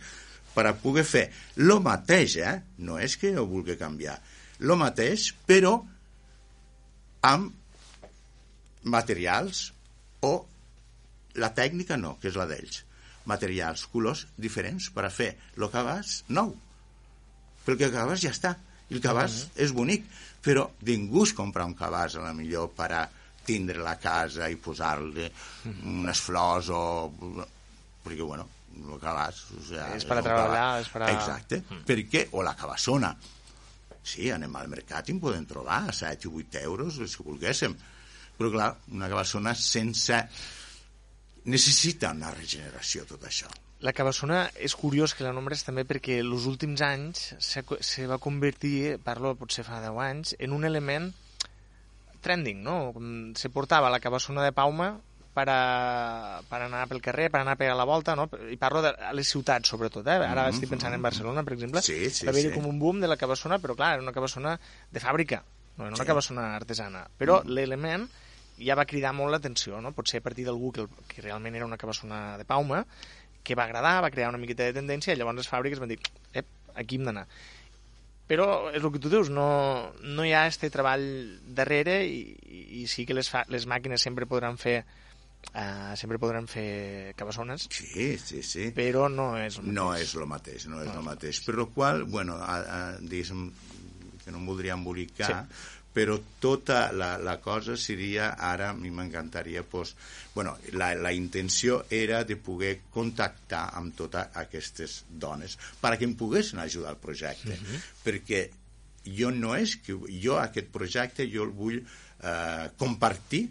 per 0.54 0.68
a 0.70 0.76
poder 0.78 1.04
fer 1.06 1.26
lo 1.66 1.80
mateix, 1.82 2.38
eh? 2.38 2.56
no 2.86 3.00
és 3.02 3.18
que 3.18 3.34
ho 3.34 3.46
vulgui 3.50 3.76
canviar, 3.80 4.16
lo 4.62 4.78
mateix, 4.80 5.32
però 5.50 5.76
amb 7.26 7.52
materials 8.84 9.72
o 10.22 10.34
la 11.42 11.50
tècnica 11.58 11.98
no, 11.98 12.18
que 12.22 12.30
és 12.30 12.38
la 12.38 12.46
d'ells 12.50 12.84
materials, 13.30 13.88
colors 13.90 14.28
diferents 14.38 14.90
per 14.94 15.08
a 15.08 15.12
fer 15.14 15.32
el 15.56 15.70
cabàs 15.72 16.22
nou 16.36 16.52
perquè 17.64 17.88
el 17.88 17.94
cabàs 17.96 18.22
ja 18.26 18.34
està 18.36 18.52
i 18.94 19.00
el 19.00 19.04
cabàs 19.04 19.32
uh 19.32 19.44
-huh. 19.50 19.64
és 19.66 19.74
bonic 19.74 20.06
però 20.44 20.70
ningú 20.88 21.24
es 21.24 21.34
compra 21.34 21.66
un 21.66 21.76
cabàs 21.76 22.18
a 22.18 22.24
la 22.24 22.34
millor 22.34 22.70
per 22.78 22.92
a 22.92 23.04
tindre 23.46 23.82
la 23.84 23.98
casa 24.00 24.50
i 24.50 24.56
posar-li 24.56 25.26
uh 25.26 25.32
-huh. 25.72 26.00
unes 26.00 26.20
flors 26.20 26.70
o 26.70 27.12
perquè 28.04 28.26
bueno 28.26 28.48
el 28.74 29.00
cabàs 29.00 29.36
o 29.54 29.64
sea, 29.68 29.96
És 29.96 30.06
per 30.06 30.18
a 30.18 30.22
treballar, 30.22 30.80
cabàs. 30.80 30.82
és 30.82 30.90
per 30.90 31.02
a- 31.04 31.12
exacte, 31.12 31.56
uh 31.58 31.64
-huh. 31.70 31.84
perquè 31.86 32.28
o 32.32 32.42
la 32.42 32.56
cabassona 32.56 33.16
sí, 34.04 34.30
anem 34.32 34.56
al 34.56 34.68
mercat 34.68 35.10
i 35.10 35.12
en 35.12 35.20
podem 35.20 35.46
trobar 35.46 35.90
a 35.90 35.92
7 35.92 36.28
o 36.28 36.32
8 36.32 36.60
euros 36.62 36.96
si 36.96 37.24
volguéssim 37.24 37.76
però 38.38 38.52
clar, 38.52 38.76
una 38.92 39.08
cabassona 39.08 39.54
sense 39.56 40.28
necessita 41.46 42.12
una 42.12 42.32
regeneració 42.32 43.06
tot 43.06 43.24
això 43.24 43.48
La 43.84 43.92
cabassona 43.92 44.46
és 44.56 44.76
curiós 44.80 45.12
que 45.14 45.26
la 45.26 45.34
nombres 45.36 45.66
també 45.68 45.84
perquè 45.84 46.22
els 46.24 46.46
últims 46.48 46.80
anys 46.86 47.34
se, 47.44 47.64
se 47.84 48.06
va 48.08 48.20
convertir, 48.24 48.98
parlo 49.04 49.34
potser 49.36 49.66
fa 49.68 49.82
10 49.84 49.98
anys, 50.06 50.36
en 50.40 50.54
un 50.56 50.64
element 50.70 51.10
trending, 52.24 52.62
no? 52.64 52.94
Se 53.36 53.50
portava 53.52 53.90
la 53.92 54.00
cabassona 54.00 54.44
de 54.46 54.54
Pauma 54.56 54.94
per, 55.36 55.48
a, 55.52 56.40
per 56.48 56.62
anar 56.64 56.86
pel 56.88 57.02
carrer, 57.04 57.28
per 57.34 57.42
anar 57.42 57.58
a 57.58 57.60
pegar 57.60 57.76
la 57.76 57.88
volta, 57.90 58.16
no? 58.16 58.30
I 58.48 58.56
parlo 58.62 58.84
de 58.86 58.94
a 58.96 59.12
les 59.18 59.28
ciutats, 59.28 59.68
sobretot, 59.74 60.08
eh? 60.08 60.20
Ara 60.24 60.46
Mhm, 60.48 60.54
estic 60.56 60.72
pensant 60.72 60.96
en 60.96 61.02
Barcelona, 61.04 61.44
per 61.44 61.58
exemple. 61.58 61.82
Sí, 61.84 62.10
sí, 62.10 62.26
va 62.26 62.32
haver-hi 62.32 62.54
sí. 62.54 62.56
com 62.56 62.70
un 62.70 62.80
boom 62.80 63.02
de 63.04 63.10
la 63.12 63.18
cabassona, 63.18 63.60
però 63.60 63.76
clar, 63.76 63.96
era 63.98 64.06
una 64.06 64.14
cabassona 64.16 64.56
de 64.92 65.00
fàbrica, 65.04 65.44
no 65.76 65.88
era 65.90 65.96
una 65.96 66.04
Sí. 66.04 66.08
cabassona 66.08 66.56
artesana. 66.56 67.08
Però 67.18 67.42
l'element 67.44 68.08
ja 68.64 68.76
va 68.80 68.86
cridar 68.86 69.12
molt 69.12 69.34
l'atenció, 69.34 69.82
no? 69.82 69.92
Potser 69.92 70.22
a 70.22 70.24
partir 70.24 70.46
d'algú 70.46 70.72
que, 70.72 70.88
que 71.10 71.22
realment 71.26 71.56
era 71.56 71.66
una 71.66 71.78
cabassona 71.82 72.38
de 72.38 72.46
Pauma, 72.46 72.86
que 73.44 73.58
va 73.60 73.68
agradar, 73.68 74.02
va 74.04 74.12
crear 74.14 74.32
una 74.32 74.42
miqueta 74.42 74.68
de 74.68 74.76
tendència 74.78 75.14
i 75.14 75.20
llavors 75.20 75.42
les 75.42 75.52
fàbriques 75.52 75.82
van 75.84 75.92
dir, 75.92 76.00
ep, 76.34 76.48
aquí 76.80 77.00
hem 77.00 77.10
d'anar. 77.10 77.28
Però 78.28 78.48
és 78.72 78.80
el 78.80 78.92
que 78.94 79.02
tu 79.04 79.12
dius, 79.12 79.30
no, 79.30 79.48
no 80.02 80.26
hi 80.26 80.32
ha 80.32 80.46
este 80.48 80.70
treball 80.72 81.04
darrere 81.56 82.00
i, 82.08 82.22
i, 82.80 82.86
sí 82.88 83.04
que 83.06 83.18
les, 83.18 83.30
fa, 83.30 83.44
les 83.52 83.68
màquines 83.68 84.02
sempre 84.02 84.26
podran 84.30 84.56
fer 84.58 84.78
uh, 85.52 85.92
sempre 86.00 86.20
podran 86.24 86.48
fer 86.48 87.14
cabassones, 87.20 87.68
sí, 87.68 88.16
sí, 88.18 88.42
sí 88.48 88.70
però 88.76 89.10
no 89.12 89.34
és 89.42 89.60
el 89.60 89.68
no 89.68 89.90
mateix. 89.92 90.08
és 90.08 90.16
el 90.16 90.28
mateix, 90.32 90.68
no 90.72 90.82
és 90.86 90.92
el 90.96 91.04
mateix. 91.06 91.44
Per 91.46 91.58
lo 91.60 91.68
qual, 91.76 92.06
bueno, 92.08 92.40
a, 92.40 92.58
a, 92.64 92.82
diguéssim, 93.02 93.50
que 94.24 94.32
no 94.32 94.40
em 94.40 94.48
voldria 94.48 94.80
embolicar, 94.80 95.44
sí. 95.44 95.83
Però 95.94 96.18
tota 96.42 96.88
la, 96.92 97.16
la 97.22 97.38
cosa 97.42 97.76
seria, 97.78 98.32
ara 98.34 98.72
a 98.72 98.78
mi 98.78 98.90
m'encantaria, 98.90 99.62
pues, 99.64 99.94
bueno, 100.34 100.56
la, 100.74 100.94
la 100.98 101.14
intenció 101.14 101.84
era 101.94 102.24
de 102.26 102.36
poder 102.36 102.80
contactar 102.94 103.68
amb 103.78 103.94
totes 103.98 104.34
aquestes 104.42 105.04
dones 105.08 105.60
perquè 105.82 106.10
em 106.10 106.18
poguessin 106.18 106.64
ajudar 106.64 106.96
al 106.96 107.02
projecte, 107.02 107.60
perquè 108.04 108.48
jo 109.06 109.32
no 109.32 109.56
és 109.56 109.78
que... 109.84 109.98
Jo 110.24 110.40
aquest 110.40 110.72
projecte 110.74 111.28
jo 111.30 111.44
el 111.46 111.54
vull 111.54 111.80
eh, 111.80 112.66
compartir 112.80 113.46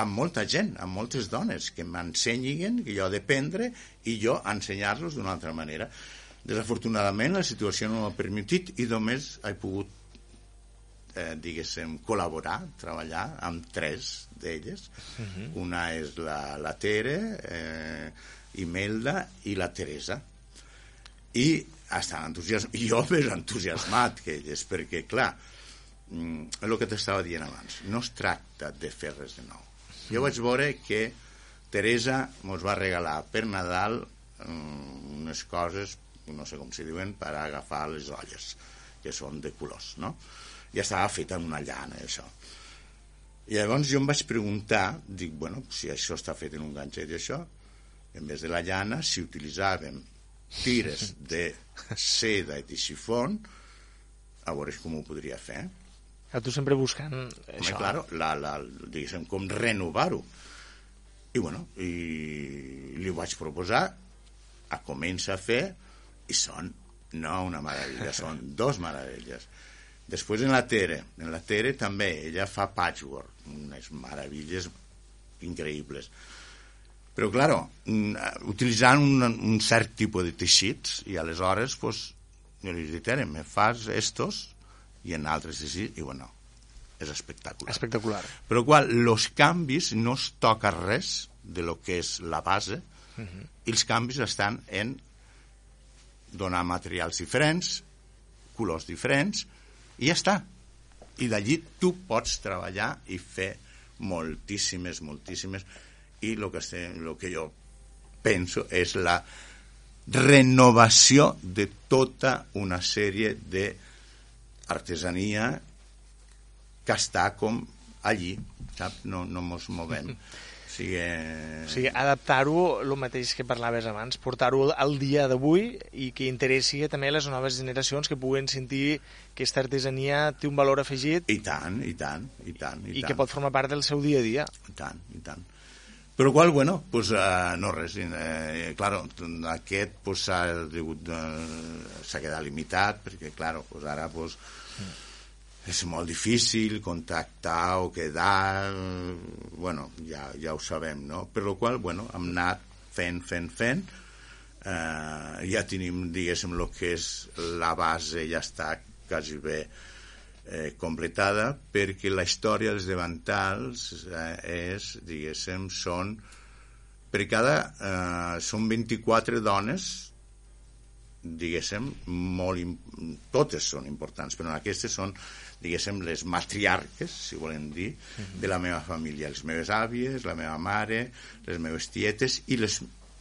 amb 0.00 0.14
molta 0.14 0.44
gent, 0.46 0.74
amb 0.78 0.94
moltes 0.94 1.28
dones 1.32 1.70
que 1.74 1.84
m'ensenyin, 1.84 2.82
que 2.84 2.94
jo 2.94 3.08
he 3.08 3.14
d'aprendre 3.16 3.70
i 4.06 4.18
jo 4.22 4.36
ensenyar-los 4.52 5.16
d'una 5.16 5.34
altra 5.34 5.54
manera. 5.56 5.88
Desafortunadament 6.44 7.34
la 7.36 7.44
situació 7.44 7.90
no 7.90 8.04
m'ha 8.04 8.16
permetit 8.16 8.76
i 8.80 8.86
només 8.88 9.32
he 9.44 9.56
pogut 9.60 9.99
eh, 11.20 11.36
diguéssim, 11.36 11.98
col·laborar, 12.06 12.58
treballar 12.80 13.26
amb 13.46 13.68
tres 13.72 14.28
d'elles. 14.40 14.88
Uh 15.18 15.26
-huh. 15.26 15.48
Una 15.64 15.92
és 15.94 16.16
la, 16.18 16.56
la 16.58 16.76
Tere, 16.78 17.18
eh, 17.44 18.12
Imelda 18.64 19.28
i 19.44 19.54
la 19.54 19.72
Teresa. 19.72 20.20
I 21.34 21.48
estan 21.98 22.30
entusiasmats, 22.30 22.84
jo 22.90 23.00
més 23.10 23.26
entusiasmat 23.32 24.20
que 24.24 24.36
elles, 24.38 24.66
perquè, 24.70 25.04
clar, 25.10 25.30
mm, 26.10 26.62
el 26.66 26.78
que 26.78 26.88
t'estava 26.90 27.22
dient 27.26 27.46
abans, 27.46 27.80
no 27.90 28.02
es 28.04 28.12
tracta 28.18 28.70
de 28.70 28.90
fer 28.90 29.14
res 29.16 29.36
de 29.36 29.46
nou. 29.48 29.62
Jo 30.10 30.22
vaig 30.22 30.38
veure 30.42 30.72
que 30.82 31.12
Teresa 31.70 32.24
mos 32.42 32.64
va 32.66 32.74
regalar 32.78 33.22
per 33.30 33.44
Nadal 33.46 34.00
mm, 34.00 35.20
unes 35.22 35.44
coses, 35.50 35.98
no 36.26 36.46
sé 36.46 36.58
com 36.58 36.70
se 36.72 36.86
diuen, 36.86 37.14
per 37.18 37.34
agafar 37.38 37.88
les 37.90 38.10
olles, 38.14 38.54
que 39.02 39.12
són 39.14 39.40
de 39.40 39.52
colors, 39.58 39.94
no? 39.98 40.16
I 40.74 40.82
estava 40.82 41.08
feta 41.10 41.38
en 41.40 41.48
una 41.48 41.60
llana, 41.64 41.98
això. 42.04 42.24
I 43.50 43.56
llavors 43.58 43.88
jo 43.90 43.98
em 43.98 44.06
vaig 44.06 44.22
preguntar, 44.28 44.84
dic, 45.06 45.32
bueno, 45.38 45.64
si 45.74 45.90
això 45.90 46.14
està 46.14 46.36
fet 46.38 46.54
en 46.54 46.62
un 46.68 46.74
ganxet 46.76 47.10
i 47.10 47.16
això, 47.18 47.40
en 48.14 48.26
vez 48.26 48.44
de 48.44 48.50
la 48.50 48.62
llana, 48.62 49.00
si 49.02 49.24
utilitzàvem 49.24 49.98
tires 50.62 51.14
de 51.18 51.48
seda 51.98 52.58
i 52.58 52.66
de 52.66 52.78
xifon, 52.78 53.36
a 54.46 54.54
veure 54.54 54.74
com 54.82 54.98
ho 54.98 55.02
podria 55.06 55.38
fer. 55.38 55.64
A 56.30 56.40
tu 56.42 56.52
sempre 56.54 56.76
buscant 56.78 57.14
Home, 57.14 57.30
això. 57.58 57.74
claro, 57.78 58.04
la, 58.14 58.34
la, 58.38 58.54
diguéssim, 58.62 59.26
com 59.30 59.48
renovar-ho. 59.50 60.20
I, 61.34 61.38
bueno, 61.38 61.64
i 61.78 61.90
li 62.98 63.14
vaig 63.14 63.34
proposar, 63.38 63.82
a 64.70 64.78
comença 64.86 65.34
a 65.34 65.40
fer, 65.42 65.62
i 66.30 66.36
són, 66.38 66.70
no 67.18 67.34
una 67.48 67.62
meravella, 67.62 68.14
són 68.22 68.54
dos 68.58 68.78
meravelles. 68.82 69.46
Després 70.10 70.42
en 70.42 70.50
la 70.50 70.64
Tere, 70.66 71.00
en 71.22 71.30
la 71.30 71.40
Tere 71.46 71.74
també, 71.78 72.10
ella 72.28 72.48
fa 72.50 72.66
patchwork, 72.74 73.44
unes 73.52 73.90
meravilles 73.94 74.66
increïbles. 75.46 76.10
Però, 77.14 77.28
claro, 77.30 77.60
mm, 77.84 78.48
utilitzant 78.50 79.02
un, 79.02 79.22
un 79.52 79.60
cert 79.62 79.94
tipus 79.98 80.26
de 80.26 80.32
teixits, 80.40 81.02
i 81.10 81.18
aleshores, 81.20 81.76
pues, 81.78 82.08
jo 82.64 82.74
li 82.74 82.86
dic, 82.88 83.04
Tere, 83.06 83.26
me 83.26 83.44
fas 83.46 83.86
estos, 83.92 84.48
i 85.06 85.14
en 85.16 85.28
altres 85.30 85.62
teixits, 85.62 85.98
i 85.98 86.06
bueno, 86.06 86.28
és 87.00 87.10
espectacular. 87.12 87.72
Espectacular. 87.72 88.22
Però 88.48 88.64
qual, 88.66 88.90
los 89.06 89.28
canvis 89.36 89.92
no 89.96 90.16
es 90.18 90.30
toca 90.42 90.72
res 90.74 91.30
de 91.42 91.64
lo 91.66 91.78
que 91.80 92.00
és 92.02 92.18
la 92.20 92.42
base, 92.44 92.82
uh 93.16 93.22
-huh. 93.22 93.46
i 93.64 93.70
els 93.70 93.84
canvis 93.84 94.18
estan 94.18 94.60
en 94.68 94.98
donar 96.32 96.64
materials 96.64 97.18
diferents, 97.18 97.82
colors 98.56 98.86
diferents, 98.86 99.46
i 100.00 100.08
ja 100.08 100.16
està. 100.16 100.40
I 101.20 101.28
d'allí 101.28 101.58
tu 101.80 101.92
pots 102.08 102.38
treballar 102.40 102.94
i 103.12 103.18
fer 103.20 103.52
moltíssimes, 104.00 105.02
moltíssimes, 105.04 105.66
i 106.24 106.34
el 106.36 106.48
que, 106.52 106.60
estem, 106.60 107.00
lo 107.04 107.16
que 107.20 107.30
jo 107.32 107.46
penso 108.24 108.66
és 108.72 108.94
la 108.96 109.18
renovació 110.10 111.34
de 111.42 111.68
tota 111.88 112.34
una 112.60 112.80
sèrie 112.82 113.34
de 113.52 113.66
artesania 114.72 115.52
que 116.84 116.96
està 116.96 117.30
com 117.36 117.60
allí, 118.08 118.34
sap? 118.76 119.04
No, 119.04 119.24
no 119.28 119.44
mos 119.44 119.68
movem. 119.72 120.14
O 120.70 120.72
sigui, 120.72 121.00
O 121.66 121.68
sigui, 121.68 121.90
adaptar-ho 121.90 122.80
el 122.84 122.92
mateix 122.96 123.32
que 123.34 123.42
parlaves 123.44 123.88
abans, 123.90 124.16
portar-ho 124.22 124.68
al 124.70 124.94
dia 125.00 125.26
d'avui 125.28 125.74
i 125.92 126.12
que 126.14 126.28
interessi 126.30 126.84
també 126.88 127.10
a 127.10 127.16
les 127.16 127.26
noves 127.26 127.58
generacions 127.58 128.06
que 128.08 128.16
puguen 128.16 128.46
sentir 128.48 129.00
que 129.34 129.42
aquesta 129.42 129.64
artesania 129.64 130.28
té 130.38 130.46
un 130.46 130.54
valor 130.54 130.78
afegit 130.80 131.26
i 131.28 131.40
tant, 131.42 131.80
i 131.82 131.94
tant, 131.98 132.28
i 132.46 132.54
tant. 132.54 132.86
I, 132.86 132.94
i 132.94 133.00
tant. 133.02 133.08
que 133.10 133.18
pot 133.18 133.32
formar 133.34 133.50
part 133.50 133.68
del 133.74 133.82
seu 133.82 133.98
dia 134.00 134.22
a 134.22 134.22
dia. 134.22 134.46
I 134.70 134.76
tant, 134.78 135.02
i 135.10 135.18
tant. 135.26 135.42
Però 136.20 136.30
qual, 136.36 136.50
bueno, 136.54 136.84
pues, 136.92 137.10
uh, 137.16 137.56
no 137.58 137.72
res. 137.72 137.94
Eh, 137.96 138.74
claro, 138.76 139.02
aquest 139.54 139.94
pues, 140.04 140.26
s'ha 140.28 140.40
degut 140.70 141.02
de- 141.02 142.04
s'ha 142.04 142.20
quedat 142.20 142.44
limitat, 142.44 143.00
perquè, 143.06 143.32
claro, 143.34 143.64
pues, 143.70 143.86
ara 143.88 144.06
pues, 144.12 144.36
és 145.68 145.82
molt 145.84 146.08
difícil 146.08 146.80
contactar 146.80 147.80
o 147.84 147.90
quedar, 147.92 148.72
bueno, 149.60 149.90
ja, 150.08 150.30
ja 150.40 150.54
ho 150.54 150.60
sabem, 150.60 151.04
no? 151.06 151.26
Per 151.32 151.44
lo 151.44 151.56
qual, 151.60 151.76
bueno, 151.78 152.08
hem 152.16 152.30
anat 152.32 152.64
fent, 152.94 153.20
fent, 153.26 153.50
fent, 153.52 153.84
eh, 154.64 155.36
ja 155.52 155.64
tenim, 155.68 156.08
diguéssim, 156.14 156.56
el 156.56 156.66
que 156.72 156.94
és 156.96 157.06
la 157.60 157.74
base 157.78 158.24
ja 158.30 158.40
està 158.40 158.72
quasi 159.10 159.38
bé 159.42 159.60
eh, 159.64 160.74
completada 160.80 161.50
perquè 161.72 162.12
la 162.12 162.24
història 162.26 162.74
dels 162.74 162.88
davantals 162.88 163.88
eh, 164.08 164.74
és, 164.74 164.92
diguéssim, 165.06 165.68
són 165.70 166.14
per 167.10 167.26
cada 167.30 167.56
eh, 167.66 168.36
són 168.44 168.68
24 168.70 169.42
dones 169.44 169.90
diguéssim, 171.20 171.90
molt 172.08 173.26
totes 173.32 173.66
són 173.74 173.84
importants, 173.90 174.36
però 174.38 174.54
aquestes 174.54 174.94
són 174.96 175.12
diguéssim, 175.60 176.00
les 176.06 176.24
matriarques, 176.24 177.12
si 177.28 177.36
volem 177.36 177.68
dir, 177.74 177.90
de 178.40 178.48
la 178.48 178.58
meva 178.62 178.80
família, 178.84 179.28
les 179.28 179.44
meves 179.44 179.70
àvies, 179.74 180.24
la 180.24 180.36
meva 180.38 180.56
mare, 180.58 181.02
les 181.46 181.60
meves 181.60 181.90
tietes 181.92 182.40
i 182.48 182.56
les 182.60 182.80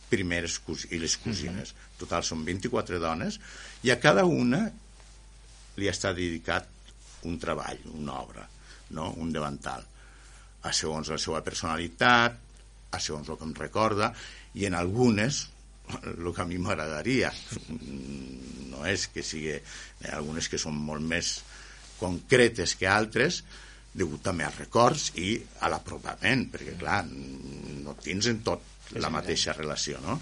primeres 0.10 0.58
cos 0.66 0.88
i 0.90 1.00
les 1.02 1.18
cosines. 1.22 1.76
Total, 2.00 2.24
són 2.26 2.46
24 2.48 3.00
dones, 3.04 3.40
i 3.84 3.92
a 3.92 4.00
cada 4.02 4.26
una 4.26 4.64
li 5.80 5.88
està 5.92 6.14
dedicat 6.16 6.68
un 7.28 7.38
treball, 7.40 7.84
una 8.00 8.20
obra, 8.24 8.48
no? 8.96 9.12
un 9.20 9.32
davantal, 9.36 9.84
a 10.64 10.72
segons 10.76 11.12
la 11.12 11.20
seva 11.20 11.44
personalitat, 11.44 12.40
a 12.90 13.00
segons 13.00 13.30
el 13.30 13.38
que 13.38 13.48
em 13.48 13.56
recorda, 13.58 14.14
i 14.56 14.66
en 14.66 14.76
algunes, 14.80 15.44
el 16.08 16.32
que 16.34 16.42
a 16.42 16.48
mi 16.48 16.58
m'agradaria, 16.62 17.32
no 18.72 18.86
és 18.88 19.10
que 19.14 19.26
sigui... 19.26 19.60
Algunes 20.16 20.48
que 20.48 20.56
són 20.56 20.78
molt 20.80 21.04
més 21.04 21.34
concretes 22.00 22.76
que 22.80 22.88
altres, 22.90 23.44
degut 23.94 24.22
també 24.24 24.46
als 24.46 24.60
records 24.62 25.10
i 25.20 25.34
a 25.66 25.70
l'apropament, 25.72 26.48
perquè, 26.54 26.76
clar, 26.80 27.04
no 27.10 27.96
tens 28.04 28.30
en 28.32 28.42
tot 28.46 28.96
la 28.98 29.12
mateixa 29.14 29.54
relació, 29.58 30.00
no? 30.06 30.20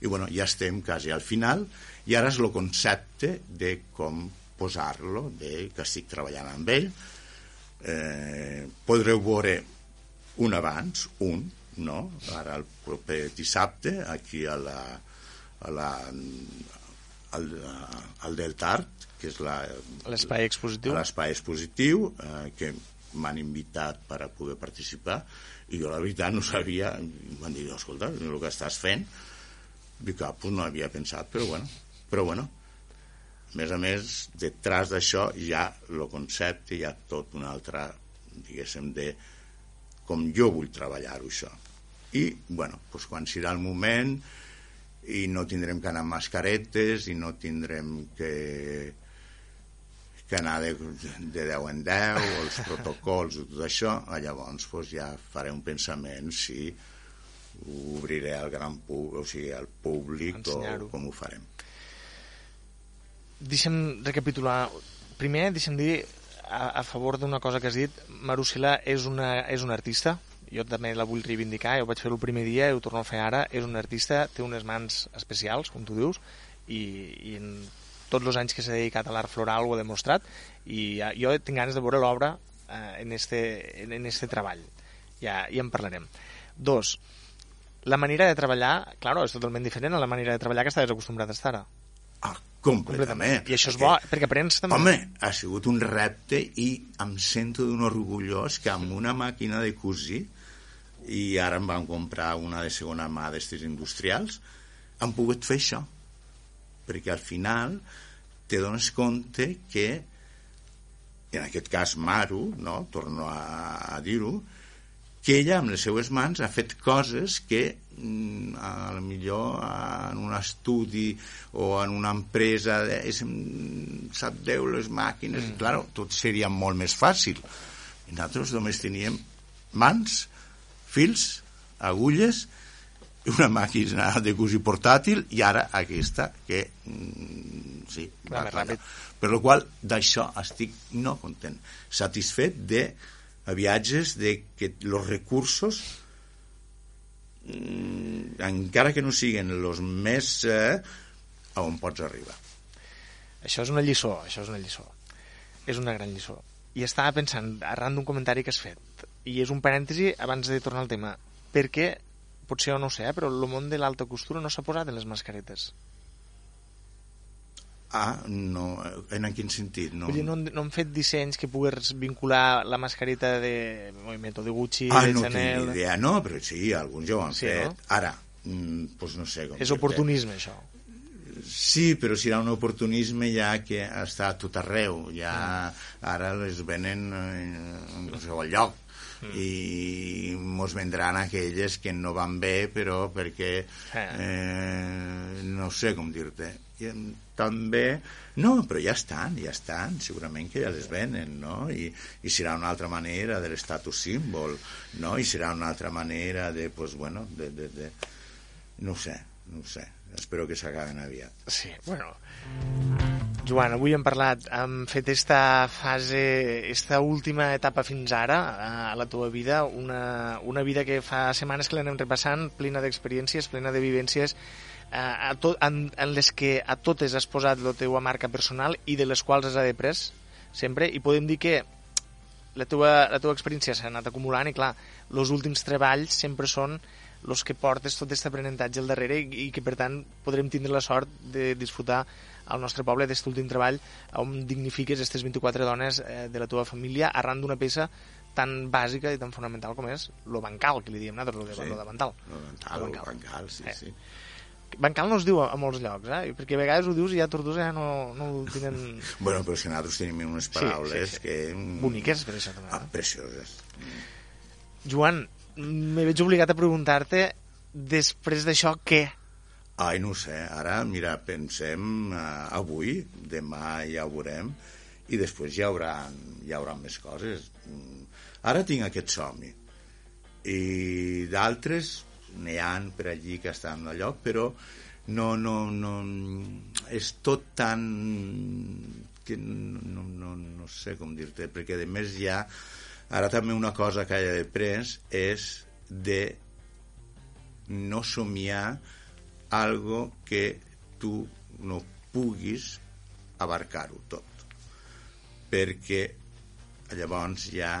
I, 0.00 0.06
bueno, 0.10 0.28
ja 0.30 0.44
estem 0.44 0.82
quasi 0.84 1.12
al 1.14 1.22
final, 1.24 1.64
i 2.10 2.16
ara 2.18 2.30
és 2.32 2.38
el 2.40 2.50
concepte 2.52 3.38
de 3.48 3.76
com 3.96 4.26
posar-lo, 4.58 5.28
de 5.40 5.68
que 5.74 5.84
estic 5.86 6.10
treballant 6.10 6.50
amb 6.52 6.72
ell. 6.74 6.90
Eh, 7.84 8.64
podreu 8.86 9.20
veure 9.24 9.54
un 10.44 10.54
abans, 10.56 11.08
un, 11.26 11.42
no? 11.86 11.98
Ara 12.36 12.58
el 12.60 12.66
proper 12.84 13.28
dissabte, 13.36 13.96
aquí 14.06 14.44
a 14.46 14.56
la, 14.60 14.78
a 15.64 15.74
la, 15.74 15.90
al, 17.38 17.48
al 18.28 18.36
Delta 18.36 18.72
Art, 18.76 18.93
que 19.24 19.32
és 19.32 19.40
L'espai 20.12 20.46
expositiu. 20.46 20.94
l'espai 20.94 21.32
expositiu, 21.34 22.10
eh, 22.20 22.50
que 22.58 22.72
m'han 23.14 23.38
invitat 23.40 24.00
per 24.08 24.20
a 24.24 24.28
poder 24.28 24.56
participar, 24.60 25.22
i 25.72 25.80
jo 25.80 25.90
la 25.90 26.00
veritat 26.02 26.34
no 26.34 26.42
sabia, 26.44 26.94
em 26.98 27.38
van 27.40 27.54
dir, 27.56 27.68
escolta, 27.72 28.10
el 28.12 28.36
que 28.42 28.50
estàs 28.50 28.78
fent, 28.82 29.06
dic, 30.04 30.20
ah, 30.22 30.34
pues 30.36 30.52
no 30.52 30.64
havia 30.64 30.90
pensat, 30.92 31.30
però 31.32 31.46
bueno, 31.48 31.68
però 32.10 32.24
bueno, 32.26 32.48
a 33.54 33.58
més 33.58 33.70
a 33.70 33.78
més, 33.78 34.14
detrás 34.34 34.90
d'això 34.90 35.28
hi 35.38 35.52
ha 35.54 35.68
el 35.88 36.08
concepte, 36.10 36.74
hi 36.74 36.84
ha 36.84 36.92
tot 37.08 37.36
un 37.38 37.46
altre, 37.46 37.86
diguéssim, 38.34 38.90
de 38.96 39.12
com 40.04 40.26
jo 40.36 40.50
vull 40.52 40.72
treballar-ho, 40.74 41.30
això. 41.30 41.50
I, 42.14 42.28
bueno, 42.48 42.80
doncs 42.92 43.06
quan 43.10 43.24
serà 43.26 43.54
el 43.54 43.62
moment 43.62 44.18
i 45.10 45.26
no 45.28 45.44
tindrem 45.46 45.80
que 45.80 45.90
anar 45.90 46.02
amb 46.04 46.14
mascaretes 46.14 47.08
i 47.12 47.14
no 47.18 47.34
tindrem 47.40 47.96
que 48.18 48.30
que 50.28 50.38
anar 50.40 50.60
de, 50.62 50.72
de 50.74 51.44
10 51.50 51.68
en 51.70 51.82
10, 51.84 52.18
o 52.18 52.42
els 52.42 52.58
protocols 52.64 53.38
i 53.38 53.46
tot 53.50 53.64
això, 53.66 53.94
llavors 54.24 54.68
doncs, 54.70 54.90
ja 54.94 55.10
faré 55.34 55.52
un 55.52 55.60
pensament 55.66 56.32
si 56.32 56.72
ho 57.64 57.98
obriré 57.98 58.34
al 58.36 58.50
gran 58.50 58.78
públic, 58.86 59.20
o 59.20 59.24
sigui, 59.28 59.52
al 59.52 59.68
públic, 59.68 60.40
o 60.48 60.88
com 60.90 61.08
ho 61.08 61.12
farem. 61.14 61.44
Deixa'm 63.44 64.04
recapitular. 64.06 64.58
Primer, 65.20 65.50
deixa'm 65.54 65.76
dir, 65.78 66.02
a, 66.48 66.80
a 66.80 66.82
favor 66.82 67.18
d'una 67.20 67.40
cosa 67.40 67.60
que 67.60 67.68
has 67.68 67.78
dit, 67.78 68.00
Marusila 68.08 68.78
és 68.84 69.06
una, 69.10 69.44
és 69.52 69.62
una 69.62 69.76
artista, 69.76 70.18
jo 70.54 70.64
també 70.68 70.92
la 70.94 71.06
vull 71.08 71.24
reivindicar, 71.24 71.78
jo 71.80 71.86
vaig 71.88 72.00
fer-ho 72.02 72.16
el 72.16 72.22
primer 72.22 72.44
dia 72.46 72.68
i 72.68 72.74
ho 72.74 72.82
torno 72.82 73.00
a 73.00 73.08
fer 73.08 73.20
ara, 73.22 73.44
és 73.52 73.64
una 73.66 73.80
artista, 73.82 74.24
té 74.32 74.44
unes 74.44 74.64
mans 74.66 75.04
especials, 75.16 75.70
com 75.74 75.86
tu 75.86 75.96
dius, 75.98 76.20
i, 76.66 76.82
i 77.34 77.38
tots 78.10 78.26
els 78.26 78.36
anys 78.40 78.54
que 78.54 78.62
s'ha 78.62 78.76
dedicat 78.76 79.06
a 79.08 79.12
l'art 79.14 79.30
floral 79.32 79.66
ho 79.66 79.74
ha 79.74 79.80
demostrat, 79.80 80.22
i 80.66 80.96
ja, 81.00 81.12
jo 81.16 81.32
tinc 81.40 81.58
ganes 81.58 81.74
de 81.76 81.82
veure 81.84 82.00
l'obra 82.02 82.34
eh, 82.68 83.02
en, 83.02 83.12
este, 83.12 83.82
en, 83.82 83.92
en 83.92 84.06
este 84.06 84.28
treball. 84.28 84.62
Ja, 85.20 85.44
ja 85.50 85.60
en 85.62 85.70
parlarem. 85.70 86.06
Dos, 86.56 86.98
la 87.84 87.96
manera 87.96 88.26
de 88.28 88.34
treballar, 88.38 88.94
claro, 89.00 89.24
és 89.24 89.32
totalment 89.34 89.64
diferent 89.64 89.94
a 89.96 90.00
la 90.02 90.08
manera 90.10 90.32
de 90.32 90.40
treballar 90.42 90.64
que 90.64 90.72
estaves 90.72 90.90
acostumbrat 90.94 91.28
a 91.28 91.36
estar 91.36 91.54
ara. 91.54 91.64
Ah, 92.24 92.36
completament. 92.64 93.42
I 93.50 93.56
això 93.58 93.68
és 93.68 93.76
Perquè- 93.76 93.84
bo, 93.84 94.08
perquè 94.10 94.24
aprens 94.24 94.60
també. 94.62 94.76
Home, 94.78 94.94
ha 95.20 95.32
sigut 95.36 95.66
un 95.68 95.80
repte 95.82 96.38
i 96.40 96.68
em 97.04 97.18
sento 97.20 97.66
d'un 97.68 97.82
orgullós 97.84 98.58
que 98.64 98.70
amb 98.72 98.92
una 98.96 99.12
màquina 99.12 99.60
de 99.60 99.74
cosir 99.76 100.22
i 101.12 101.36
ara 101.36 101.58
em 101.60 101.66
van 101.68 101.84
comprar 101.84 102.30
una 102.40 102.62
de 102.64 102.70
segona 102.72 103.10
mà 103.12 103.26
d'estes 103.34 103.60
industrials 103.66 104.38
han 105.04 105.12
pogut 105.12 105.44
fer 105.44 105.58
això 105.60 105.82
perquè 106.86 107.14
al 107.14 107.22
final 107.22 107.78
te 108.48 108.60
dones 108.62 108.90
compte 108.96 109.48
que 109.72 109.88
en 111.34 111.42
aquest 111.42 111.70
cas 111.72 111.96
Maru 111.96 112.52
no? 112.58 112.84
torno 112.92 113.28
a, 113.28 113.96
a 113.96 114.00
dir-ho 114.04 114.36
que 115.24 115.38
ella 115.40 115.56
amb 115.58 115.72
les 115.72 115.80
seues 115.86 116.10
mans 116.12 116.42
ha 116.44 116.50
fet 116.52 116.76
coses 116.84 117.38
que 117.48 117.62
mm, 117.96 118.56
a 118.60 118.92
lo 118.92 119.00
millor 119.00 119.62
en 119.64 120.20
un 120.20 120.34
estudi 120.36 121.14
o 121.56 121.70
en 121.80 121.94
una 121.96 122.12
empresa 122.12 122.82
és, 122.98 123.22
mm, 123.24 124.12
sap 124.12 124.42
Déu 124.44 124.68
les 124.74 124.90
màquines 124.92 125.48
mm. 125.48 125.56
claro, 125.60 125.86
tot 125.96 126.12
seria 126.12 126.52
molt 126.52 126.76
més 126.76 126.96
fàcil 126.96 127.40
i 127.40 128.12
nosaltres 128.12 128.52
només 128.52 128.82
teníem 128.82 129.16
mans 129.72 130.26
fils, 130.94 131.40
agulles 131.80 132.44
una 133.32 133.48
màquina 133.48 134.10
de 134.20 134.34
cosir 134.36 134.60
portàtil 134.64 135.24
i 135.32 135.42
ara 135.42 135.68
aquesta 135.72 136.28
que 136.46 136.60
mm, 136.84 137.84
sí, 137.90 138.06
Va 138.30 138.44
ràpid. 138.50 138.80
per 139.20 139.30
la 139.32 139.40
qual 139.40 139.66
d'això 139.82 140.28
estic 140.42 140.74
no 141.00 141.16
content 141.22 141.56
satisfet 141.88 142.58
de 142.68 142.86
viatges 143.56 144.16
de 144.20 144.36
que 144.58 144.74
els 144.84 145.08
recursos 145.08 145.80
mm, 147.48 148.40
encara 148.44 148.92
que 148.92 149.04
no 149.04 149.12
siguin 149.12 149.52
els 149.56 149.80
més 149.80 150.34
eh, 150.48 150.80
a 151.54 151.62
on 151.64 151.78
pots 151.80 152.04
arribar 152.04 152.36
Això 153.44 153.60
és 153.60 153.70
una 153.70 153.82
lliçó, 153.84 154.14
això 154.24 154.40
és 154.40 154.48
una 154.48 154.58
lliçó. 154.58 154.86
És 155.68 155.76
una 155.76 155.92
gran 155.92 156.08
lliçó. 156.14 156.38
I 156.74 156.86
estava 156.86 157.12
pensant, 157.12 157.58
arran 157.68 157.94
d'un 157.94 158.06
comentari 158.08 158.42
que 158.42 158.48
has 158.54 158.60
fet, 158.60 159.04
i 159.28 159.36
és 159.44 159.52
un 159.52 159.60
parèntesi 159.64 160.14
abans 160.26 160.48
de 160.48 160.56
tornar 160.64 160.80
al 160.84 160.88
tema, 160.88 161.12
perquè, 161.52 161.90
potser 162.46 162.78
no 162.78 162.86
ho 162.86 162.94
sé, 162.94 163.06
eh, 163.08 163.14
però 163.16 163.28
el 163.32 163.44
món 163.50 163.68
de 163.70 163.78
l'alta 163.78 164.06
costura 164.06 164.40
no 164.40 164.50
s'ha 164.50 164.62
posat 164.66 164.88
en 164.88 164.94
les 164.98 165.06
mascaretes. 165.06 165.72
ah, 167.94 168.18
no, 168.26 168.82
en 169.14 169.26
quin 169.36 169.50
sentit? 169.54 169.92
No, 169.94 170.08
Vull 170.08 170.16
dir, 170.18 170.24
no, 170.26 170.32
han- 170.34 170.48
no 170.52 170.62
han 170.64 170.70
fet 170.74 170.88
dissenys 170.90 171.38
que 171.38 171.46
pugues 171.46 171.92
vincular 172.00 172.64
la 172.66 172.78
mascareta 172.78 173.38
de 173.38 173.92
Movimento 174.02 174.42
de 174.42 174.50
Gucci, 174.50 174.88
ah, 174.90 175.04
de 175.06 175.12
no 175.14 175.22
Chanel... 175.22 175.60
tinc 175.60 175.76
idea, 175.76 175.96
no, 175.96 176.16
però 176.24 176.40
sí, 176.42 176.72
alguns 176.74 177.06
ja 177.08 177.16
ho 177.20 177.22
han 177.22 177.34
Sí, 177.38 177.46
fet 177.46 177.68
no? 177.70 177.76
ara, 177.94 178.10
mm, 178.44 178.96
doncs 178.98 179.14
no 179.20 179.26
sé 179.30 179.46
com 179.48 179.62
És 179.62 179.70
oportunisme, 179.70 180.34
això. 180.34 180.56
Sí, 181.46 181.94
però 181.94 182.14
serà 182.18 182.40
un 182.42 182.48
oportunisme 182.50 183.28
ja 183.34 183.52
que 183.62 183.84
està 184.02 184.28
a 184.32 184.36
tot 184.38 184.56
arreu. 184.58 185.08
Ja 185.14 185.70
ara 186.02 186.34
les 186.38 186.60
venen 186.66 187.08
eh, 187.12 187.98
en 187.98 188.08
qualsevol 188.10 188.50
lloc. 188.50 188.74
I 189.32 190.34
mos 190.38 190.74
vendran 190.76 191.16
aquelles 191.16 191.78
que 191.78 191.92
no 191.92 192.12
van 192.16 192.38
bé 192.40 192.68
però 192.72 193.08
perquè 193.14 193.52
Eh. 193.94 194.08
eh, 194.26 195.42
no 195.44 195.70
sé 195.70 195.94
com 195.94 196.12
dir-te 196.12 196.52
també 197.34 198.00
no, 198.42 198.52
però 198.66 198.80
ja 198.82 198.92
estan, 198.92 199.36
ja 199.38 199.52
estan 199.54 200.00
segurament 200.02 200.50
que 200.50 200.62
ja 200.64 200.70
les 200.74 200.88
venen 200.90 201.38
no? 201.40 201.70
I, 201.70 201.86
i 202.22 202.30
serà 202.30 202.56
una 202.58 202.68
altra 202.68 202.88
manera 202.90 203.40
de 203.40 203.48
l'estatus 203.52 204.02
símbol 204.06 204.56
no? 205.00 205.16
i 205.18 205.24
serà 205.24 205.52
una 205.54 205.70
altra 205.70 205.90
manera 205.94 206.50
de, 206.52 206.68
pues, 206.70 206.94
bueno, 206.98 207.26
de, 207.30 207.50
de, 207.50 207.68
de... 207.68 207.90
no 208.86 208.94
sé, 208.98 209.16
no 209.54 209.62
sé 209.64 209.86
espero 210.18 210.46
que 210.46 210.56
s'acaben 210.56 211.00
aviat. 211.02 211.46
Sí, 211.46 211.72
bueno... 211.86 212.14
Joan, 213.44 213.74
avui 213.76 213.92
hem 213.92 214.00
parlat, 214.00 214.46
hem 214.56 214.86
fet 214.88 215.10
esta 215.12 215.68
fase, 215.68 216.20
esta 216.72 217.02
última 217.04 217.50
etapa 217.52 217.82
fins 217.84 218.14
ara 218.16 218.38
a 218.64 218.94
la 218.96 219.04
teva 219.04 219.28
vida, 219.28 219.66
una, 219.68 220.38
una 220.40 220.62
vida 220.64 220.86
que 220.88 221.02
fa 221.04 221.26
setmanes 221.36 221.68
que 221.68 221.76
l'anem 221.76 221.98
repassant, 222.00 222.46
plena 222.56 222.80
d'experiències, 222.80 223.50
plena 223.52 223.68
de 223.74 223.84
vivències, 223.84 224.32
eh, 224.88 224.96
a 224.96 225.34
to, 225.36 225.52
en, 225.60 225.90
en 225.92 226.14
les 226.16 226.32
que 226.32 226.54
a 226.64 226.78
totes 226.80 227.12
has 227.12 227.28
posat 227.28 227.60
la 227.60 227.76
teua 227.76 228.00
marca 228.00 228.32
personal 228.32 228.78
i 228.88 228.96
de 228.96 229.04
les 229.04 229.20
quals 229.20 229.50
has 229.50 229.60
après 229.60 229.92
sempre, 230.56 230.88
i 230.88 231.04
podem 231.04 231.28
dir 231.28 231.36
que 231.36 231.58
la 232.56 232.64
teua, 232.64 233.10
la 233.12 233.20
teua 233.20 233.36
experiència 233.36 233.76
s'ha 233.76 233.90
anat 233.90 234.08
acumulant 234.08 234.48
i 234.48 234.56
clar, 234.56 234.72
els 235.12 235.34
últims 235.34 235.66
treballs 235.68 236.16
sempre 236.16 236.48
són 236.48 236.78
els 237.28 237.42
que 237.44 237.54
portes 237.56 237.96
tot 237.96 238.10
aquest 238.10 238.26
aprenentatge 238.28 238.80
al 238.82 238.88
darrere 238.90 239.18
i, 239.22 239.28
i 239.46 239.50
que 239.54 239.62
per 239.64 239.74
tant 239.80 240.00
podrem 240.24 240.50
tindre 240.52 240.72
la 240.74 240.82
sort 240.84 241.08
de 241.32 241.54
disfrutar 241.56 242.02
al 242.52 242.60
nostre 242.60 242.84
poble 242.84 243.06
d'aquest 243.06 243.26
últim 243.30 243.46
treball 243.48 243.78
on 244.20 244.42
dignifiques 244.46 244.98
aquestes 245.00 245.22
24 245.24 245.64
dones 245.64 246.02
eh, 246.04 246.26
de 246.28 246.38
la 246.42 246.46
teva 246.50 246.66
família 246.68 247.08
arran 247.08 247.40
d'una 247.40 247.56
peça 247.56 247.88
tan 248.34 248.68
bàsica 248.68 249.12
i 249.14 249.18
tan 249.18 249.30
fonamental 249.32 249.76
com 249.78 249.86
és 249.88 250.08
lo 250.26 250.40
bancal, 250.42 250.82
que 250.82 250.90
li 250.90 250.98
diem 250.98 251.14
nosaltres, 251.14 251.38
lo 251.38 251.46
de, 251.46 251.54
Sí. 251.54 251.68
lo 251.70 251.78
de 251.78 251.84
bancal. 251.86 252.12
no, 252.28 252.40
bancal, 252.50 252.80
Lo 252.80 252.86
bancal. 252.90 253.04
bancal, 253.14 253.50
sí, 253.50 253.62
Eh. 253.66 253.74
sí. 253.78 253.94
Bancal 254.76 255.06
no 255.08 255.16
es 255.20 255.24
diu 255.24 255.38
a, 255.38 255.52
a 255.54 255.56
molts 255.56 255.78
llocs, 255.78 256.08
eh? 256.10 256.32
perquè 256.34 256.56
a 256.56 256.58
vegades 256.58 256.88
ho 256.90 256.94
dius 256.96 257.12
i 257.14 257.20
ja 257.22 257.28
Tortosa 257.30 257.68
ja 257.68 257.72
no, 257.72 258.10
no 258.18 258.24
ho 258.40 258.44
tenen 258.50 258.98
Bueno, 259.20 259.44
però 259.46 259.54
és 259.54 259.62
que 259.62 259.70
nosaltres 259.70 259.98
tenim 260.02 260.24
unes 260.26 260.48
paraules 260.50 261.10
sí, 261.10 261.14
sí. 261.14 261.22
que... 261.22 261.36
mm, 261.54 261.78
boniques, 261.80 262.24
per 262.26 262.34
això 262.34 262.52
també. 262.56 262.72
Ah, 262.74 262.82
eh? 262.82 262.90
precioses. 262.90 263.54
Joan, 264.90 265.28
me 265.60 266.06
veig 266.06 266.22
obligat 266.24 266.50
a 266.50 266.58
preguntar-te 266.58 267.26
després 267.72 268.46
d'això 268.46 268.74
què? 268.86 269.04
Ai, 269.84 269.98
no 269.98 270.14
sé, 270.14 270.36
ara, 270.54 270.76
mira, 270.86 271.16
pensem 271.26 272.12
uh, 272.14 272.46
avui, 272.54 273.00
demà 273.30 273.82
ja 273.90 274.06
ho 274.06 274.12
veurem, 274.12 274.52
i 275.10 275.18
després 275.18 275.56
hi 275.58 275.64
haurà, 275.66 275.96
hi 276.46 276.54
haurà 276.54 276.76
més 276.78 277.00
coses. 277.02 277.48
Mm, 277.66 278.04
Ara 278.50 278.64
tinc 278.68 278.84
aquest 278.84 279.14
somni. 279.14 279.48
I 280.52 281.24
d'altres 281.32 281.94
n'hi 282.44 282.58
han 282.60 282.90
per 282.96 283.08
allí 283.14 283.38
que 283.40 283.52
estan 283.54 283.86
a 283.88 283.94
lloc, 283.96 284.18
però 284.26 284.50
no, 285.16 285.28
no, 285.40 285.54
no, 285.72 285.92
és 286.92 287.14
tot 287.24 287.46
tan 287.56 287.86
que 289.24 289.38
no, 289.40 290.04
no, 290.04 290.34
no, 290.36 290.68
sé 290.68 290.98
com 291.00 291.14
dir-te, 291.16 291.48
perquè 291.48 291.78
a 291.80 291.88
més 291.88 292.18
ha 292.28 292.42
ara 293.14 293.30
també 293.30 293.54
una 293.54 293.72
cosa 293.76 294.04
que 294.08 294.18
he 294.18 294.40
après 294.42 294.96
és 295.14 295.46
de 295.88 296.20
no 297.68 298.02
somiar 298.02 298.80
algo 299.54 300.00
que 300.26 300.58
tu 300.98 301.22
no 301.62 301.80
puguis 302.12 302.74
abarcar-ho 303.44 304.00
tot. 304.10 304.46
Perquè 305.50 306.02
llavors 306.98 307.48
ja 307.54 307.74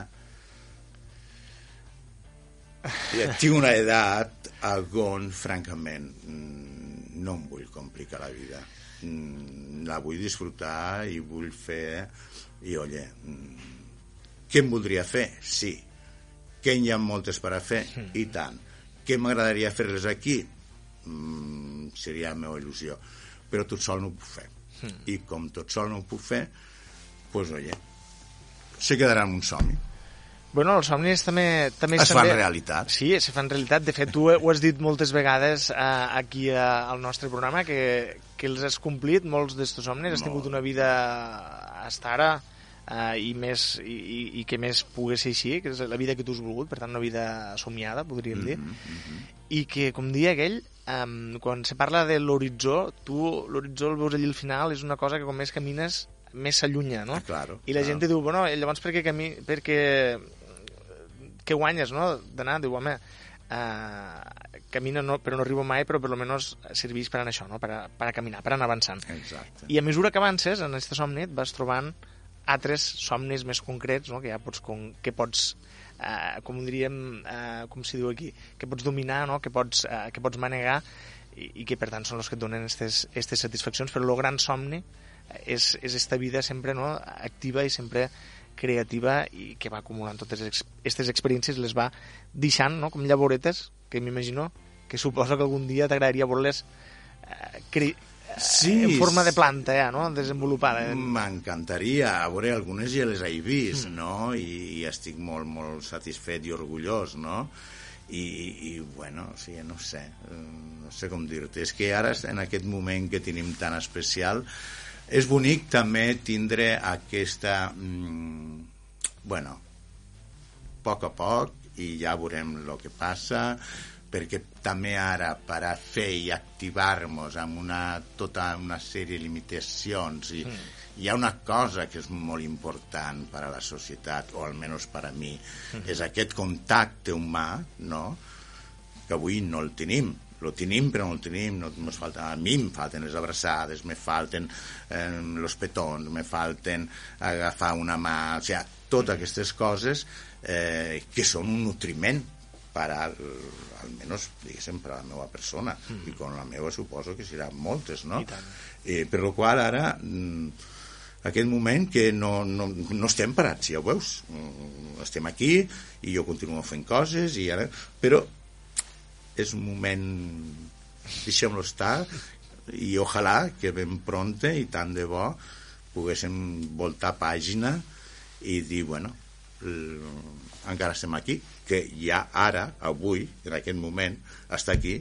ja 3.16 3.28
tinc 3.40 3.56
una 3.56 3.72
edat 3.74 4.50
on 5.02 5.30
francament 5.32 6.10
no 6.28 7.36
em 7.38 7.44
vull 7.50 7.68
complicar 7.74 8.20
la 8.22 8.30
vida. 8.30 8.62
Mm, 9.04 9.84
la 9.88 9.98
vull 10.04 10.20
disfrutar 10.20 11.04
i 11.10 11.18
vull 11.20 11.50
fer 11.52 12.06
i 12.64 12.76
mm, 12.78 13.73
què 14.54 14.62
em 14.62 14.70
voldria 14.70 15.02
fer? 15.04 15.26
sí. 15.42 15.74
Que 16.64 16.78
n'hi 16.80 16.88
ha 16.94 16.96
moltes 16.96 17.36
per 17.44 17.50
a 17.52 17.58
fer? 17.60 17.82
I 18.16 18.22
tant. 18.32 18.54
Què 19.04 19.18
m'agradaria 19.20 19.68
fer-les 19.68 20.06
aquí? 20.08 20.38
Mm, 21.04 21.90
seria 21.92 22.30
la 22.30 22.38
meva 22.40 22.56
il·lusió. 22.56 22.96
Però 23.50 23.66
tot 23.68 23.82
sol 23.84 24.00
no 24.00 24.08
ho 24.08 24.14
puc 24.16 24.30
fer. 24.38 24.46
I 25.12 25.18
com 25.28 25.50
tot 25.52 25.68
sol 25.74 25.90
no 25.92 25.98
ho 26.00 26.06
puc 26.08 26.22
fer 26.24 26.46
pues 27.34 27.50
oye 27.50 27.74
se 28.78 28.96
quedarà 29.00 29.24
en 29.24 29.34
un 29.38 29.42
somni. 29.42 29.74
Bueno, 30.54 30.76
els 30.78 30.86
somnis 30.90 31.22
també... 31.26 31.72
també 31.80 31.98
es 31.98 32.10
fan 32.10 32.20
també... 32.20 32.34
realitat. 32.36 32.90
Sí, 32.92 33.08
se 33.22 33.32
fan 33.34 33.48
realitat. 33.50 33.82
De 33.86 33.94
fet, 33.96 34.10
tu 34.14 34.28
ho 34.30 34.50
has 34.52 34.60
dit 34.62 34.78
moltes 34.82 35.10
vegades 35.14 35.70
eh, 35.72 35.86
aquí 36.20 36.44
eh, 36.52 36.58
al 36.60 37.00
nostre 37.02 37.30
programa, 37.32 37.64
que, 37.66 37.78
que 38.38 38.46
els 38.50 38.62
has 38.66 38.76
complit, 38.82 39.26
molts 39.26 39.56
d'estos 39.58 39.88
somnis. 39.88 40.14
Has 40.14 40.22
tingut 40.26 40.46
una 40.50 40.60
vida 40.62 40.90
hasta 41.86 42.12
ara 42.12 42.28
eh, 42.90 43.16
i, 43.20 43.32
més, 43.38 43.66
i, 43.80 44.40
i, 44.40 44.44
que 44.48 44.58
més 44.60 44.84
pogués 44.94 45.24
ser 45.24 45.34
així, 45.34 45.56
que 45.64 45.72
és 45.72 45.82
la 45.88 46.00
vida 46.00 46.16
que 46.18 46.26
tu 46.26 46.36
has 46.36 46.42
volgut, 46.44 46.70
per 46.70 46.80
tant, 46.82 46.92
una 46.92 47.02
vida 47.02 47.26
somiada, 47.60 48.06
podríem 48.08 48.44
dir. 48.46 48.58
Mm-hmm, 48.60 49.28
I 49.58 49.64
que, 49.70 49.90
com 49.96 50.10
dia 50.14 50.34
aquell, 50.34 50.60
um, 50.90 51.38
quan 51.44 51.64
se 51.68 51.76
parla 51.80 52.04
de 52.08 52.18
l'horitzó, 52.20 52.90
tu 53.06 53.46
l'horitzó 53.48 53.92
el 53.92 54.00
veus 54.00 54.16
allí 54.16 54.28
al 54.28 54.38
final, 54.38 54.74
és 54.74 54.84
una 54.86 54.98
cosa 55.00 55.20
que 55.20 55.28
com 55.28 55.36
més 55.36 55.54
camines 55.54 56.04
més 56.34 56.58
s'allunya, 56.58 57.04
no? 57.06 57.14
Ah, 57.14 57.22
claro, 57.22 57.60
I 57.62 57.72
la 57.72 57.84
claro. 57.84 57.86
gent 57.92 58.00
diu, 58.08 58.20
bueno, 58.20 58.42
i 58.50 58.56
llavors 58.58 58.82
per 58.82 58.90
què, 58.96 59.04
cami... 59.06 59.30
perquè 59.46 59.78
què 61.44 61.54
guanyes, 61.54 61.92
no?, 61.92 62.16
d'anar, 62.34 62.56
diu, 62.64 62.74
home, 62.74 62.96
uh, 63.52 64.56
camina, 64.74 65.02
no, 65.04 65.18
però 65.22 65.38
no 65.38 65.44
arribo 65.44 65.62
mai, 65.66 65.84
però 65.86 66.00
per 66.02 66.10
lo 66.10 66.18
menos 66.18 66.54
serveix 66.72 67.10
per 67.12 67.20
anar 67.20 67.34
això, 67.34 67.46
no?, 67.50 67.60
per 67.62 67.70
a, 67.70 67.78
per 67.86 68.08
a 68.08 68.14
caminar, 68.16 68.42
per 68.42 68.54
anar 68.56 68.66
avançant. 68.66 69.04
exacte 69.14 69.68
I 69.68 69.78
a 69.78 69.84
mesura 69.84 70.10
que 70.10 70.18
avances 70.22 70.64
en 70.64 70.74
aquest 70.74 70.96
somni 70.96 71.28
et 71.28 71.36
vas 71.36 71.52
trobant 71.54 71.92
altres 72.46 72.82
somnis 73.00 73.44
més 73.48 73.60
concrets, 73.64 74.10
no?, 74.12 74.20
que 74.20 74.32
ja 74.32 74.40
pots, 74.42 74.60
con, 74.64 74.92
que 75.02 75.12
pots 75.16 75.54
eh, 75.98 76.40
com 76.44 76.60
diríem, 76.64 76.98
eh, 77.24 77.64
com 77.72 77.84
s'hi 77.86 78.00
diu 78.00 78.10
aquí, 78.10 78.32
que 78.58 78.68
pots 78.70 78.84
dominar, 78.84 79.24
no?, 79.30 79.40
que 79.40 79.52
pots, 79.54 79.86
eh, 79.88 80.10
que 80.12 80.22
pots 80.24 80.40
manegar 80.40 80.82
i, 81.36 81.50
i 81.62 81.64
que 81.68 81.78
per 81.80 81.90
tant 81.90 82.04
són 82.04 82.20
els 82.20 82.28
que 82.30 82.36
et 82.38 82.42
donen 82.42 82.66
aquestes 82.68 83.44
satisfaccions, 83.46 83.92
però 83.94 84.04
el 84.06 84.16
gran 84.20 84.38
somni 84.38 84.82
és, 85.46 85.74
és 85.80 85.94
esta 85.96 86.18
vida 86.20 86.42
sempre 86.42 86.74
no, 86.76 86.92
activa 86.94 87.64
i 87.64 87.72
sempre 87.72 88.08
creativa 88.54 89.24
i 89.34 89.54
que 89.58 89.70
va 89.72 89.80
acumulant 89.82 90.20
totes 90.20 90.44
aquestes 90.44 91.08
experiències 91.10 91.58
les 91.58 91.74
va 91.74 91.88
deixant 92.32 92.76
no, 92.78 92.90
com 92.94 93.02
llavoretes 93.02 93.70
que 93.90 94.00
m'imagino 94.00 94.52
que 94.88 95.00
suposo 95.00 95.34
que 95.36 95.42
algun 95.42 95.66
dia 95.66 95.88
t'agradaria 95.88 96.28
cre- 97.74 97.94
eh, 97.96 98.04
Sí, 98.36 98.82
en 98.82 98.98
forma 98.98 99.22
de 99.22 99.32
planta 99.32 99.74
ja, 99.76 99.90
no? 99.94 100.08
desenvolupada 100.14 100.82
M'encantaria, 100.94 102.16
a 102.24 102.28
veure, 102.32 102.50
algunes 102.54 102.90
ja 102.94 103.06
les 103.06 103.22
he 103.22 103.38
vist, 103.44 103.86
no? 103.92 104.34
I, 104.34 104.80
I 104.80 104.84
estic 104.90 105.18
molt, 105.22 105.46
molt 105.46 105.84
satisfet 105.86 106.46
i 106.48 106.54
orgullós, 106.56 107.14
no? 107.20 107.44
I, 108.10 108.24
i 108.68 108.72
bueno, 108.96 109.30
o 109.32 109.38
sigui, 109.40 109.62
no 109.64 109.78
sé, 109.80 110.02
eh, 110.30 110.40
no 110.82 110.92
sé 110.92 111.08
com 111.12 111.28
dir-te. 111.30 111.62
És 111.64 111.72
que 111.76 111.92
ara, 111.94 112.12
en 112.28 112.42
aquest 112.42 112.66
moment 112.68 113.08
que 113.12 113.22
tenim 113.24 113.54
tan 113.60 113.76
especial, 113.78 114.42
és 115.08 115.28
bonic 115.30 115.68
també 115.72 116.08
tindre 116.24 116.74
aquesta... 116.78 117.70
Mm, 117.76 118.64
bueno, 119.24 119.54
a 119.58 120.82
poc 120.84 121.06
a 121.08 121.12
poc 121.16 121.80
i 121.80 121.94
ja 122.00 122.14
veurem 122.20 122.54
el 122.60 122.74
que 122.80 122.92
passa 122.92 123.54
perquè 124.14 124.40
també 124.62 124.94
ara 125.00 125.32
per 125.34 125.60
a 125.66 125.74
fer 125.74 126.10
i 126.14 126.30
activar-nos 126.30 127.34
amb 127.42 127.58
una, 127.64 127.82
tota 128.14 128.52
una 128.60 128.78
sèrie 128.78 129.18
de 129.18 129.24
limitacions 129.24 130.30
i 130.38 130.44
mm. 130.46 130.68
hi 131.02 131.08
ha 131.10 131.16
una 131.18 131.32
cosa 131.42 131.88
que 131.90 131.98
és 131.98 132.10
molt 132.14 132.46
important 132.46 133.24
per 133.32 133.42
a 133.42 133.50
la 133.50 133.62
societat, 133.64 134.36
o 134.38 134.44
almenys 134.46 134.86
per 134.92 135.08
a 135.08 135.10
mi, 135.10 135.32
mm. 135.34 135.88
és 135.90 136.04
aquest 136.06 136.36
contacte 136.38 137.16
humà, 137.16 137.48
no?, 137.90 138.04
que 139.04 139.18
avui 139.18 139.42
no 139.44 139.60
el 139.60 139.74
tenim 139.76 140.14
lo 140.44 140.52
tenim 140.52 140.90
però 140.92 141.06
no 141.08 141.16
el 141.16 141.22
tenim 141.24 141.58
no, 141.62 141.70
nos 141.80 141.96
falta, 141.96 142.28
a 142.28 142.36
mi 142.36 142.54
em 142.58 142.68
falten 142.74 143.04
les 143.06 143.14
abraçades 143.16 143.84
me 143.88 143.96
falten 143.96 144.48
eh, 144.90 145.20
los 145.40 145.56
petons 145.60 146.10
me 146.12 146.24
falten 146.26 146.86
agafar 147.20 147.72
una 147.80 147.96
mà 147.96 148.16
o 148.38 148.44
sigui, 148.44 148.60
totes 148.92 149.16
aquestes 149.16 149.54
coses 149.56 150.04
eh, 150.42 151.02
que 151.14 151.24
són 151.24 151.48
un 151.48 151.64
nutriment 151.64 152.20
per 152.74 152.88
a, 152.90 153.08
almenys 153.84 154.28
diguéssim 154.42 154.80
per 154.82 154.92
a 154.92 155.00
la 155.00 155.08
meva 155.08 155.26
persona 155.30 155.76
mm. 155.76 156.06
i 156.10 156.14
con 156.18 156.34
la 156.36 156.46
meva 156.48 156.72
suposo 156.74 157.14
que 157.16 157.26
seran 157.26 157.54
moltes 157.54 158.04
no? 158.10 158.24
Eh, 158.84 159.04
per 159.06 159.22
lo 159.22 159.32
qual 159.36 159.62
ara 159.62 159.94
mm, 160.00 160.70
aquest 161.30 161.48
moment 161.48 161.88
que 161.88 162.10
no, 162.12 162.42
no, 162.44 162.68
no 162.68 163.08
estem 163.08 163.32
parats, 163.36 163.70
ja 163.72 163.80
ho 163.80 163.86
veus 163.86 164.16
Mm, 164.28 165.00
estem 165.04 165.26
aquí 165.28 165.52
i 166.04 166.14
jo 166.14 166.24
continuo 166.26 166.62
fent 166.64 166.84
coses 166.88 167.36
i 167.40 167.48
ara, 167.52 167.66
però 168.00 168.22
és 169.36 169.52
un 169.56 169.64
moment 169.66 170.04
deixem-lo 171.24 171.64
estar 171.64 172.04
i 172.72 172.94
ojalà 173.00 173.50
que 173.60 173.74
ben 173.76 173.98
pronte 174.06 174.52
i 174.56 174.68
tant 174.72 174.94
de 174.96 175.04
bo 175.08 175.26
poguéssim 175.94 176.36
voltar 176.78 177.12
pàgina 177.20 177.74
i 178.44 178.60
dir, 178.66 178.84
bueno, 178.88 179.12
encara 179.64 180.92
estem 180.96 181.14
aquí, 181.16 181.38
que 181.68 181.82
ja 182.00 182.26
ara, 182.32 182.70
avui, 182.80 183.26
en 183.44 183.56
aquest 183.58 183.78
moment, 183.80 184.16
estar 184.52 184.76
aquí 184.76 184.98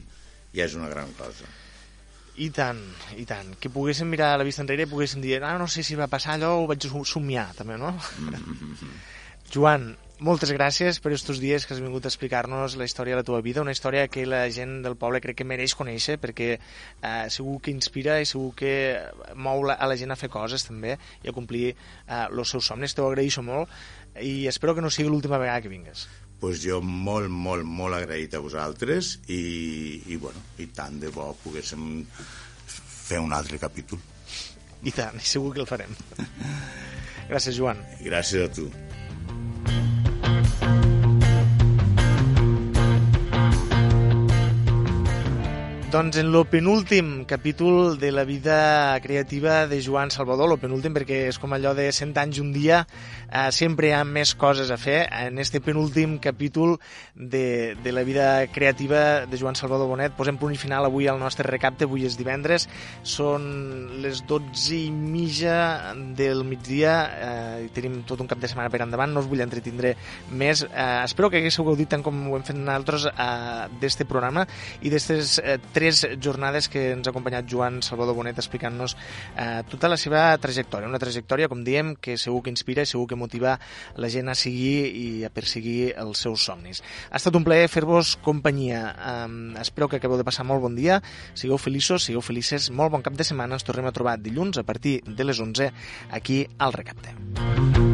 ja 0.54 0.66
és 0.68 0.76
una 0.80 0.90
gran 0.92 1.12
cosa. 1.18 1.50
I 2.42 2.48
tant, 2.50 2.80
i 3.22 3.28
tant. 3.30 3.52
Que 3.62 3.70
poguéssim 3.70 4.08
mirar 4.10 4.32
a 4.34 4.38
la 4.42 4.46
vista 4.48 4.64
enrere 4.64 4.88
i 4.88 4.90
poguéssim 4.90 5.22
dir, 5.22 5.36
ah, 5.46 5.58
no 5.62 5.68
sé 5.70 5.84
si 5.86 5.94
va 6.00 6.08
passar 6.10 6.34
allò 6.40 6.56
o 6.64 6.68
vaig 6.72 6.82
som- 6.90 7.06
somiar, 7.06 7.52
també, 7.58 7.78
no? 7.78 7.92
Joan, 9.54 9.92
moltes 10.24 10.50
gràcies 10.56 10.98
per 11.04 11.12
estos 11.14 11.38
dies 11.42 11.66
que 11.68 11.76
has 11.76 11.82
vingut 11.84 12.06
a 12.08 12.10
explicar-nos 12.10 12.74
la 12.80 12.88
història 12.88 13.14
de 13.14 13.22
la 13.22 13.26
teva 13.28 13.42
vida, 13.46 13.62
una 13.62 13.74
història 13.76 14.08
que 14.10 14.24
la 14.26 14.48
gent 14.50 14.80
del 14.86 14.96
poble 14.98 15.20
crec 15.22 15.38
que 15.42 15.46
mereix 15.46 15.76
conèixer 15.78 16.16
perquè 16.22 16.48
eh, 16.56 17.26
segur 17.30 17.60
que 17.62 17.74
inspira 17.76 18.16
i 18.24 18.26
segur 18.26 18.54
que 18.58 18.74
mou 19.36 19.62
la, 19.68 19.76
a 19.78 19.90
la 19.92 19.98
gent 20.00 20.16
a 20.16 20.18
fer 20.18 20.32
coses 20.34 20.66
també 20.66 20.96
i 21.22 21.30
a 21.30 21.36
complir 21.36 21.68
eh, 21.74 22.24
els 22.32 22.50
seus 22.56 22.66
somnis. 22.72 22.96
T'ho 22.98 23.10
agraeixo 23.12 23.44
molt 23.46 23.70
i 24.22 24.46
espero 24.48 24.76
que 24.76 24.84
no 24.84 24.92
sigui 24.94 25.10
l'última 25.10 25.40
vegada 25.42 25.62
que 25.62 25.72
vingues. 25.72 26.08
pues 26.44 26.60
jo 26.60 26.82
molt, 26.84 27.30
molt, 27.32 27.64
molt 27.64 27.96
agraït 27.96 28.34
a 28.36 28.42
vosaltres 28.44 29.14
i, 29.32 30.02
i, 30.12 30.18
bueno, 30.20 30.42
i 30.60 30.68
tant 30.76 30.98
de 31.00 31.08
bo 31.08 31.30
poguéssim 31.40 32.04
fer 32.68 33.22
un 33.24 33.32
altre 33.32 33.62
capítol. 33.62 34.02
I 34.84 34.92
tant, 34.92 35.16
segur 35.24 35.54
que 35.56 35.64
el 35.64 35.70
farem. 35.70 35.96
Gràcies, 37.32 37.56
Joan. 37.56 37.80
Gràcies 38.04 38.44
a 38.44 38.52
tu. 38.52 38.68
Doncs 45.94 46.18
en 46.18 46.34
el 46.34 46.46
penúltim 46.50 47.24
capítol 47.24 48.00
de 48.00 48.12
la 48.12 48.24
vida 48.24 49.00
creativa 49.00 49.68
de 49.68 49.80
Joan 49.80 50.10
Salvador, 50.10 50.50
el 50.50 50.58
penúltim 50.58 50.96
perquè 50.96 51.28
és 51.30 51.38
com 51.38 51.52
allò 51.54 51.76
de 51.78 51.86
100 51.94 52.18
anys 52.18 52.40
un 52.42 52.48
dia, 52.50 52.80
eh, 53.30 53.52
sempre 53.54 53.92
hi 53.92 53.94
ha 53.94 54.00
més 54.02 54.32
coses 54.34 54.72
a 54.74 54.78
fer. 54.82 55.04
En 55.14 55.38
este 55.38 55.62
penúltim 55.62 56.16
capítol 56.18 56.80
de, 57.14 57.78
de 57.84 57.92
la 57.94 58.02
vida 58.02 58.48
creativa 58.48 59.28
de 59.30 59.38
Joan 59.38 59.54
Salvador 59.54 59.86
Bonet 59.92 60.16
posem 60.18 60.40
punt 60.42 60.56
i 60.56 60.58
final 60.58 60.88
avui 60.88 61.06
al 61.06 61.20
nostre 61.22 61.46
recapte, 61.46 61.86
avui 61.86 62.08
és 62.10 62.18
divendres, 62.18 62.66
són 63.06 63.46
les 64.02 64.24
12 64.26 64.74
i 64.74 64.90
mitja 64.90 65.94
del 66.18 66.42
migdia, 66.42 66.96
eh, 67.06 67.70
tenim 67.78 68.02
tot 68.02 68.26
un 68.26 68.32
cap 68.34 68.42
de 68.42 68.50
setmana 68.50 68.74
per 68.74 68.82
endavant, 68.82 69.14
no 69.14 69.22
us 69.22 69.30
vull 69.30 69.46
entretindre 69.46 69.94
més. 70.34 70.66
Eh, 70.66 70.90
espero 71.06 71.30
que 71.30 71.38
haguéssiu 71.38 71.70
gaudit 71.70 71.94
tant 71.94 72.02
com 72.02 72.18
ho 72.32 72.42
hem 72.42 72.50
fet 72.50 72.58
nosaltres 72.58 73.06
eh, 73.14 73.70
d'este 73.78 74.10
programa 74.10 74.50
i 74.82 74.90
d'estes 74.90 75.38
eh, 75.38 75.62
jornades 76.22 76.70
que 76.72 76.92
ens 76.94 77.08
ha 77.08 77.12
acompanyat 77.14 77.48
Joan 77.50 77.82
Salvador 77.86 78.16
Bonet 78.18 78.40
explicant-nos 78.40 78.96
eh, 79.38 79.62
tota 79.70 79.90
la 79.92 79.98
seva 80.00 80.26
trajectòria. 80.42 80.90
Una 80.90 81.02
trajectòria, 81.02 81.50
com 81.52 81.64
diem, 81.66 81.94
que 81.96 82.18
segur 82.18 82.44
que 82.44 82.54
inspira 82.54 82.84
i 82.84 82.90
segur 82.90 83.08
que 83.10 83.20
motiva 83.20 83.58
la 83.98 84.10
gent 84.10 84.32
a 84.32 84.38
seguir 84.38 84.90
i 84.90 85.08
a 85.26 85.32
perseguir 85.34 85.94
els 86.00 86.24
seus 86.26 86.46
somnis. 86.50 86.84
Ha 87.12 87.20
estat 87.22 87.36
un 87.36 87.46
plaer 87.48 87.70
fer-vos 87.72 88.16
companyia. 88.24 88.84
Eh, 88.94 89.62
espero 89.62 89.90
que 89.90 90.02
acabeu 90.02 90.20
de 90.20 90.28
passar 90.28 90.48
molt 90.48 90.64
bon 90.64 90.78
dia, 90.80 91.02
sigueu 91.34 91.60
feliços, 91.62 92.08
sigueu 92.10 92.24
felices, 92.26 92.72
molt 92.72 92.94
bon 92.94 93.06
cap 93.06 93.18
de 93.18 93.28
setmana. 93.28 93.60
Ens 93.60 93.68
tornem 93.68 93.90
a 93.90 93.96
trobar 93.96 94.18
dilluns 94.22 94.58
a 94.58 94.68
partir 94.68 95.02
de 95.06 95.28
les 95.28 95.40
11 95.40 95.72
aquí 96.12 96.46
al 96.58 96.74
Recapte. 96.74 97.93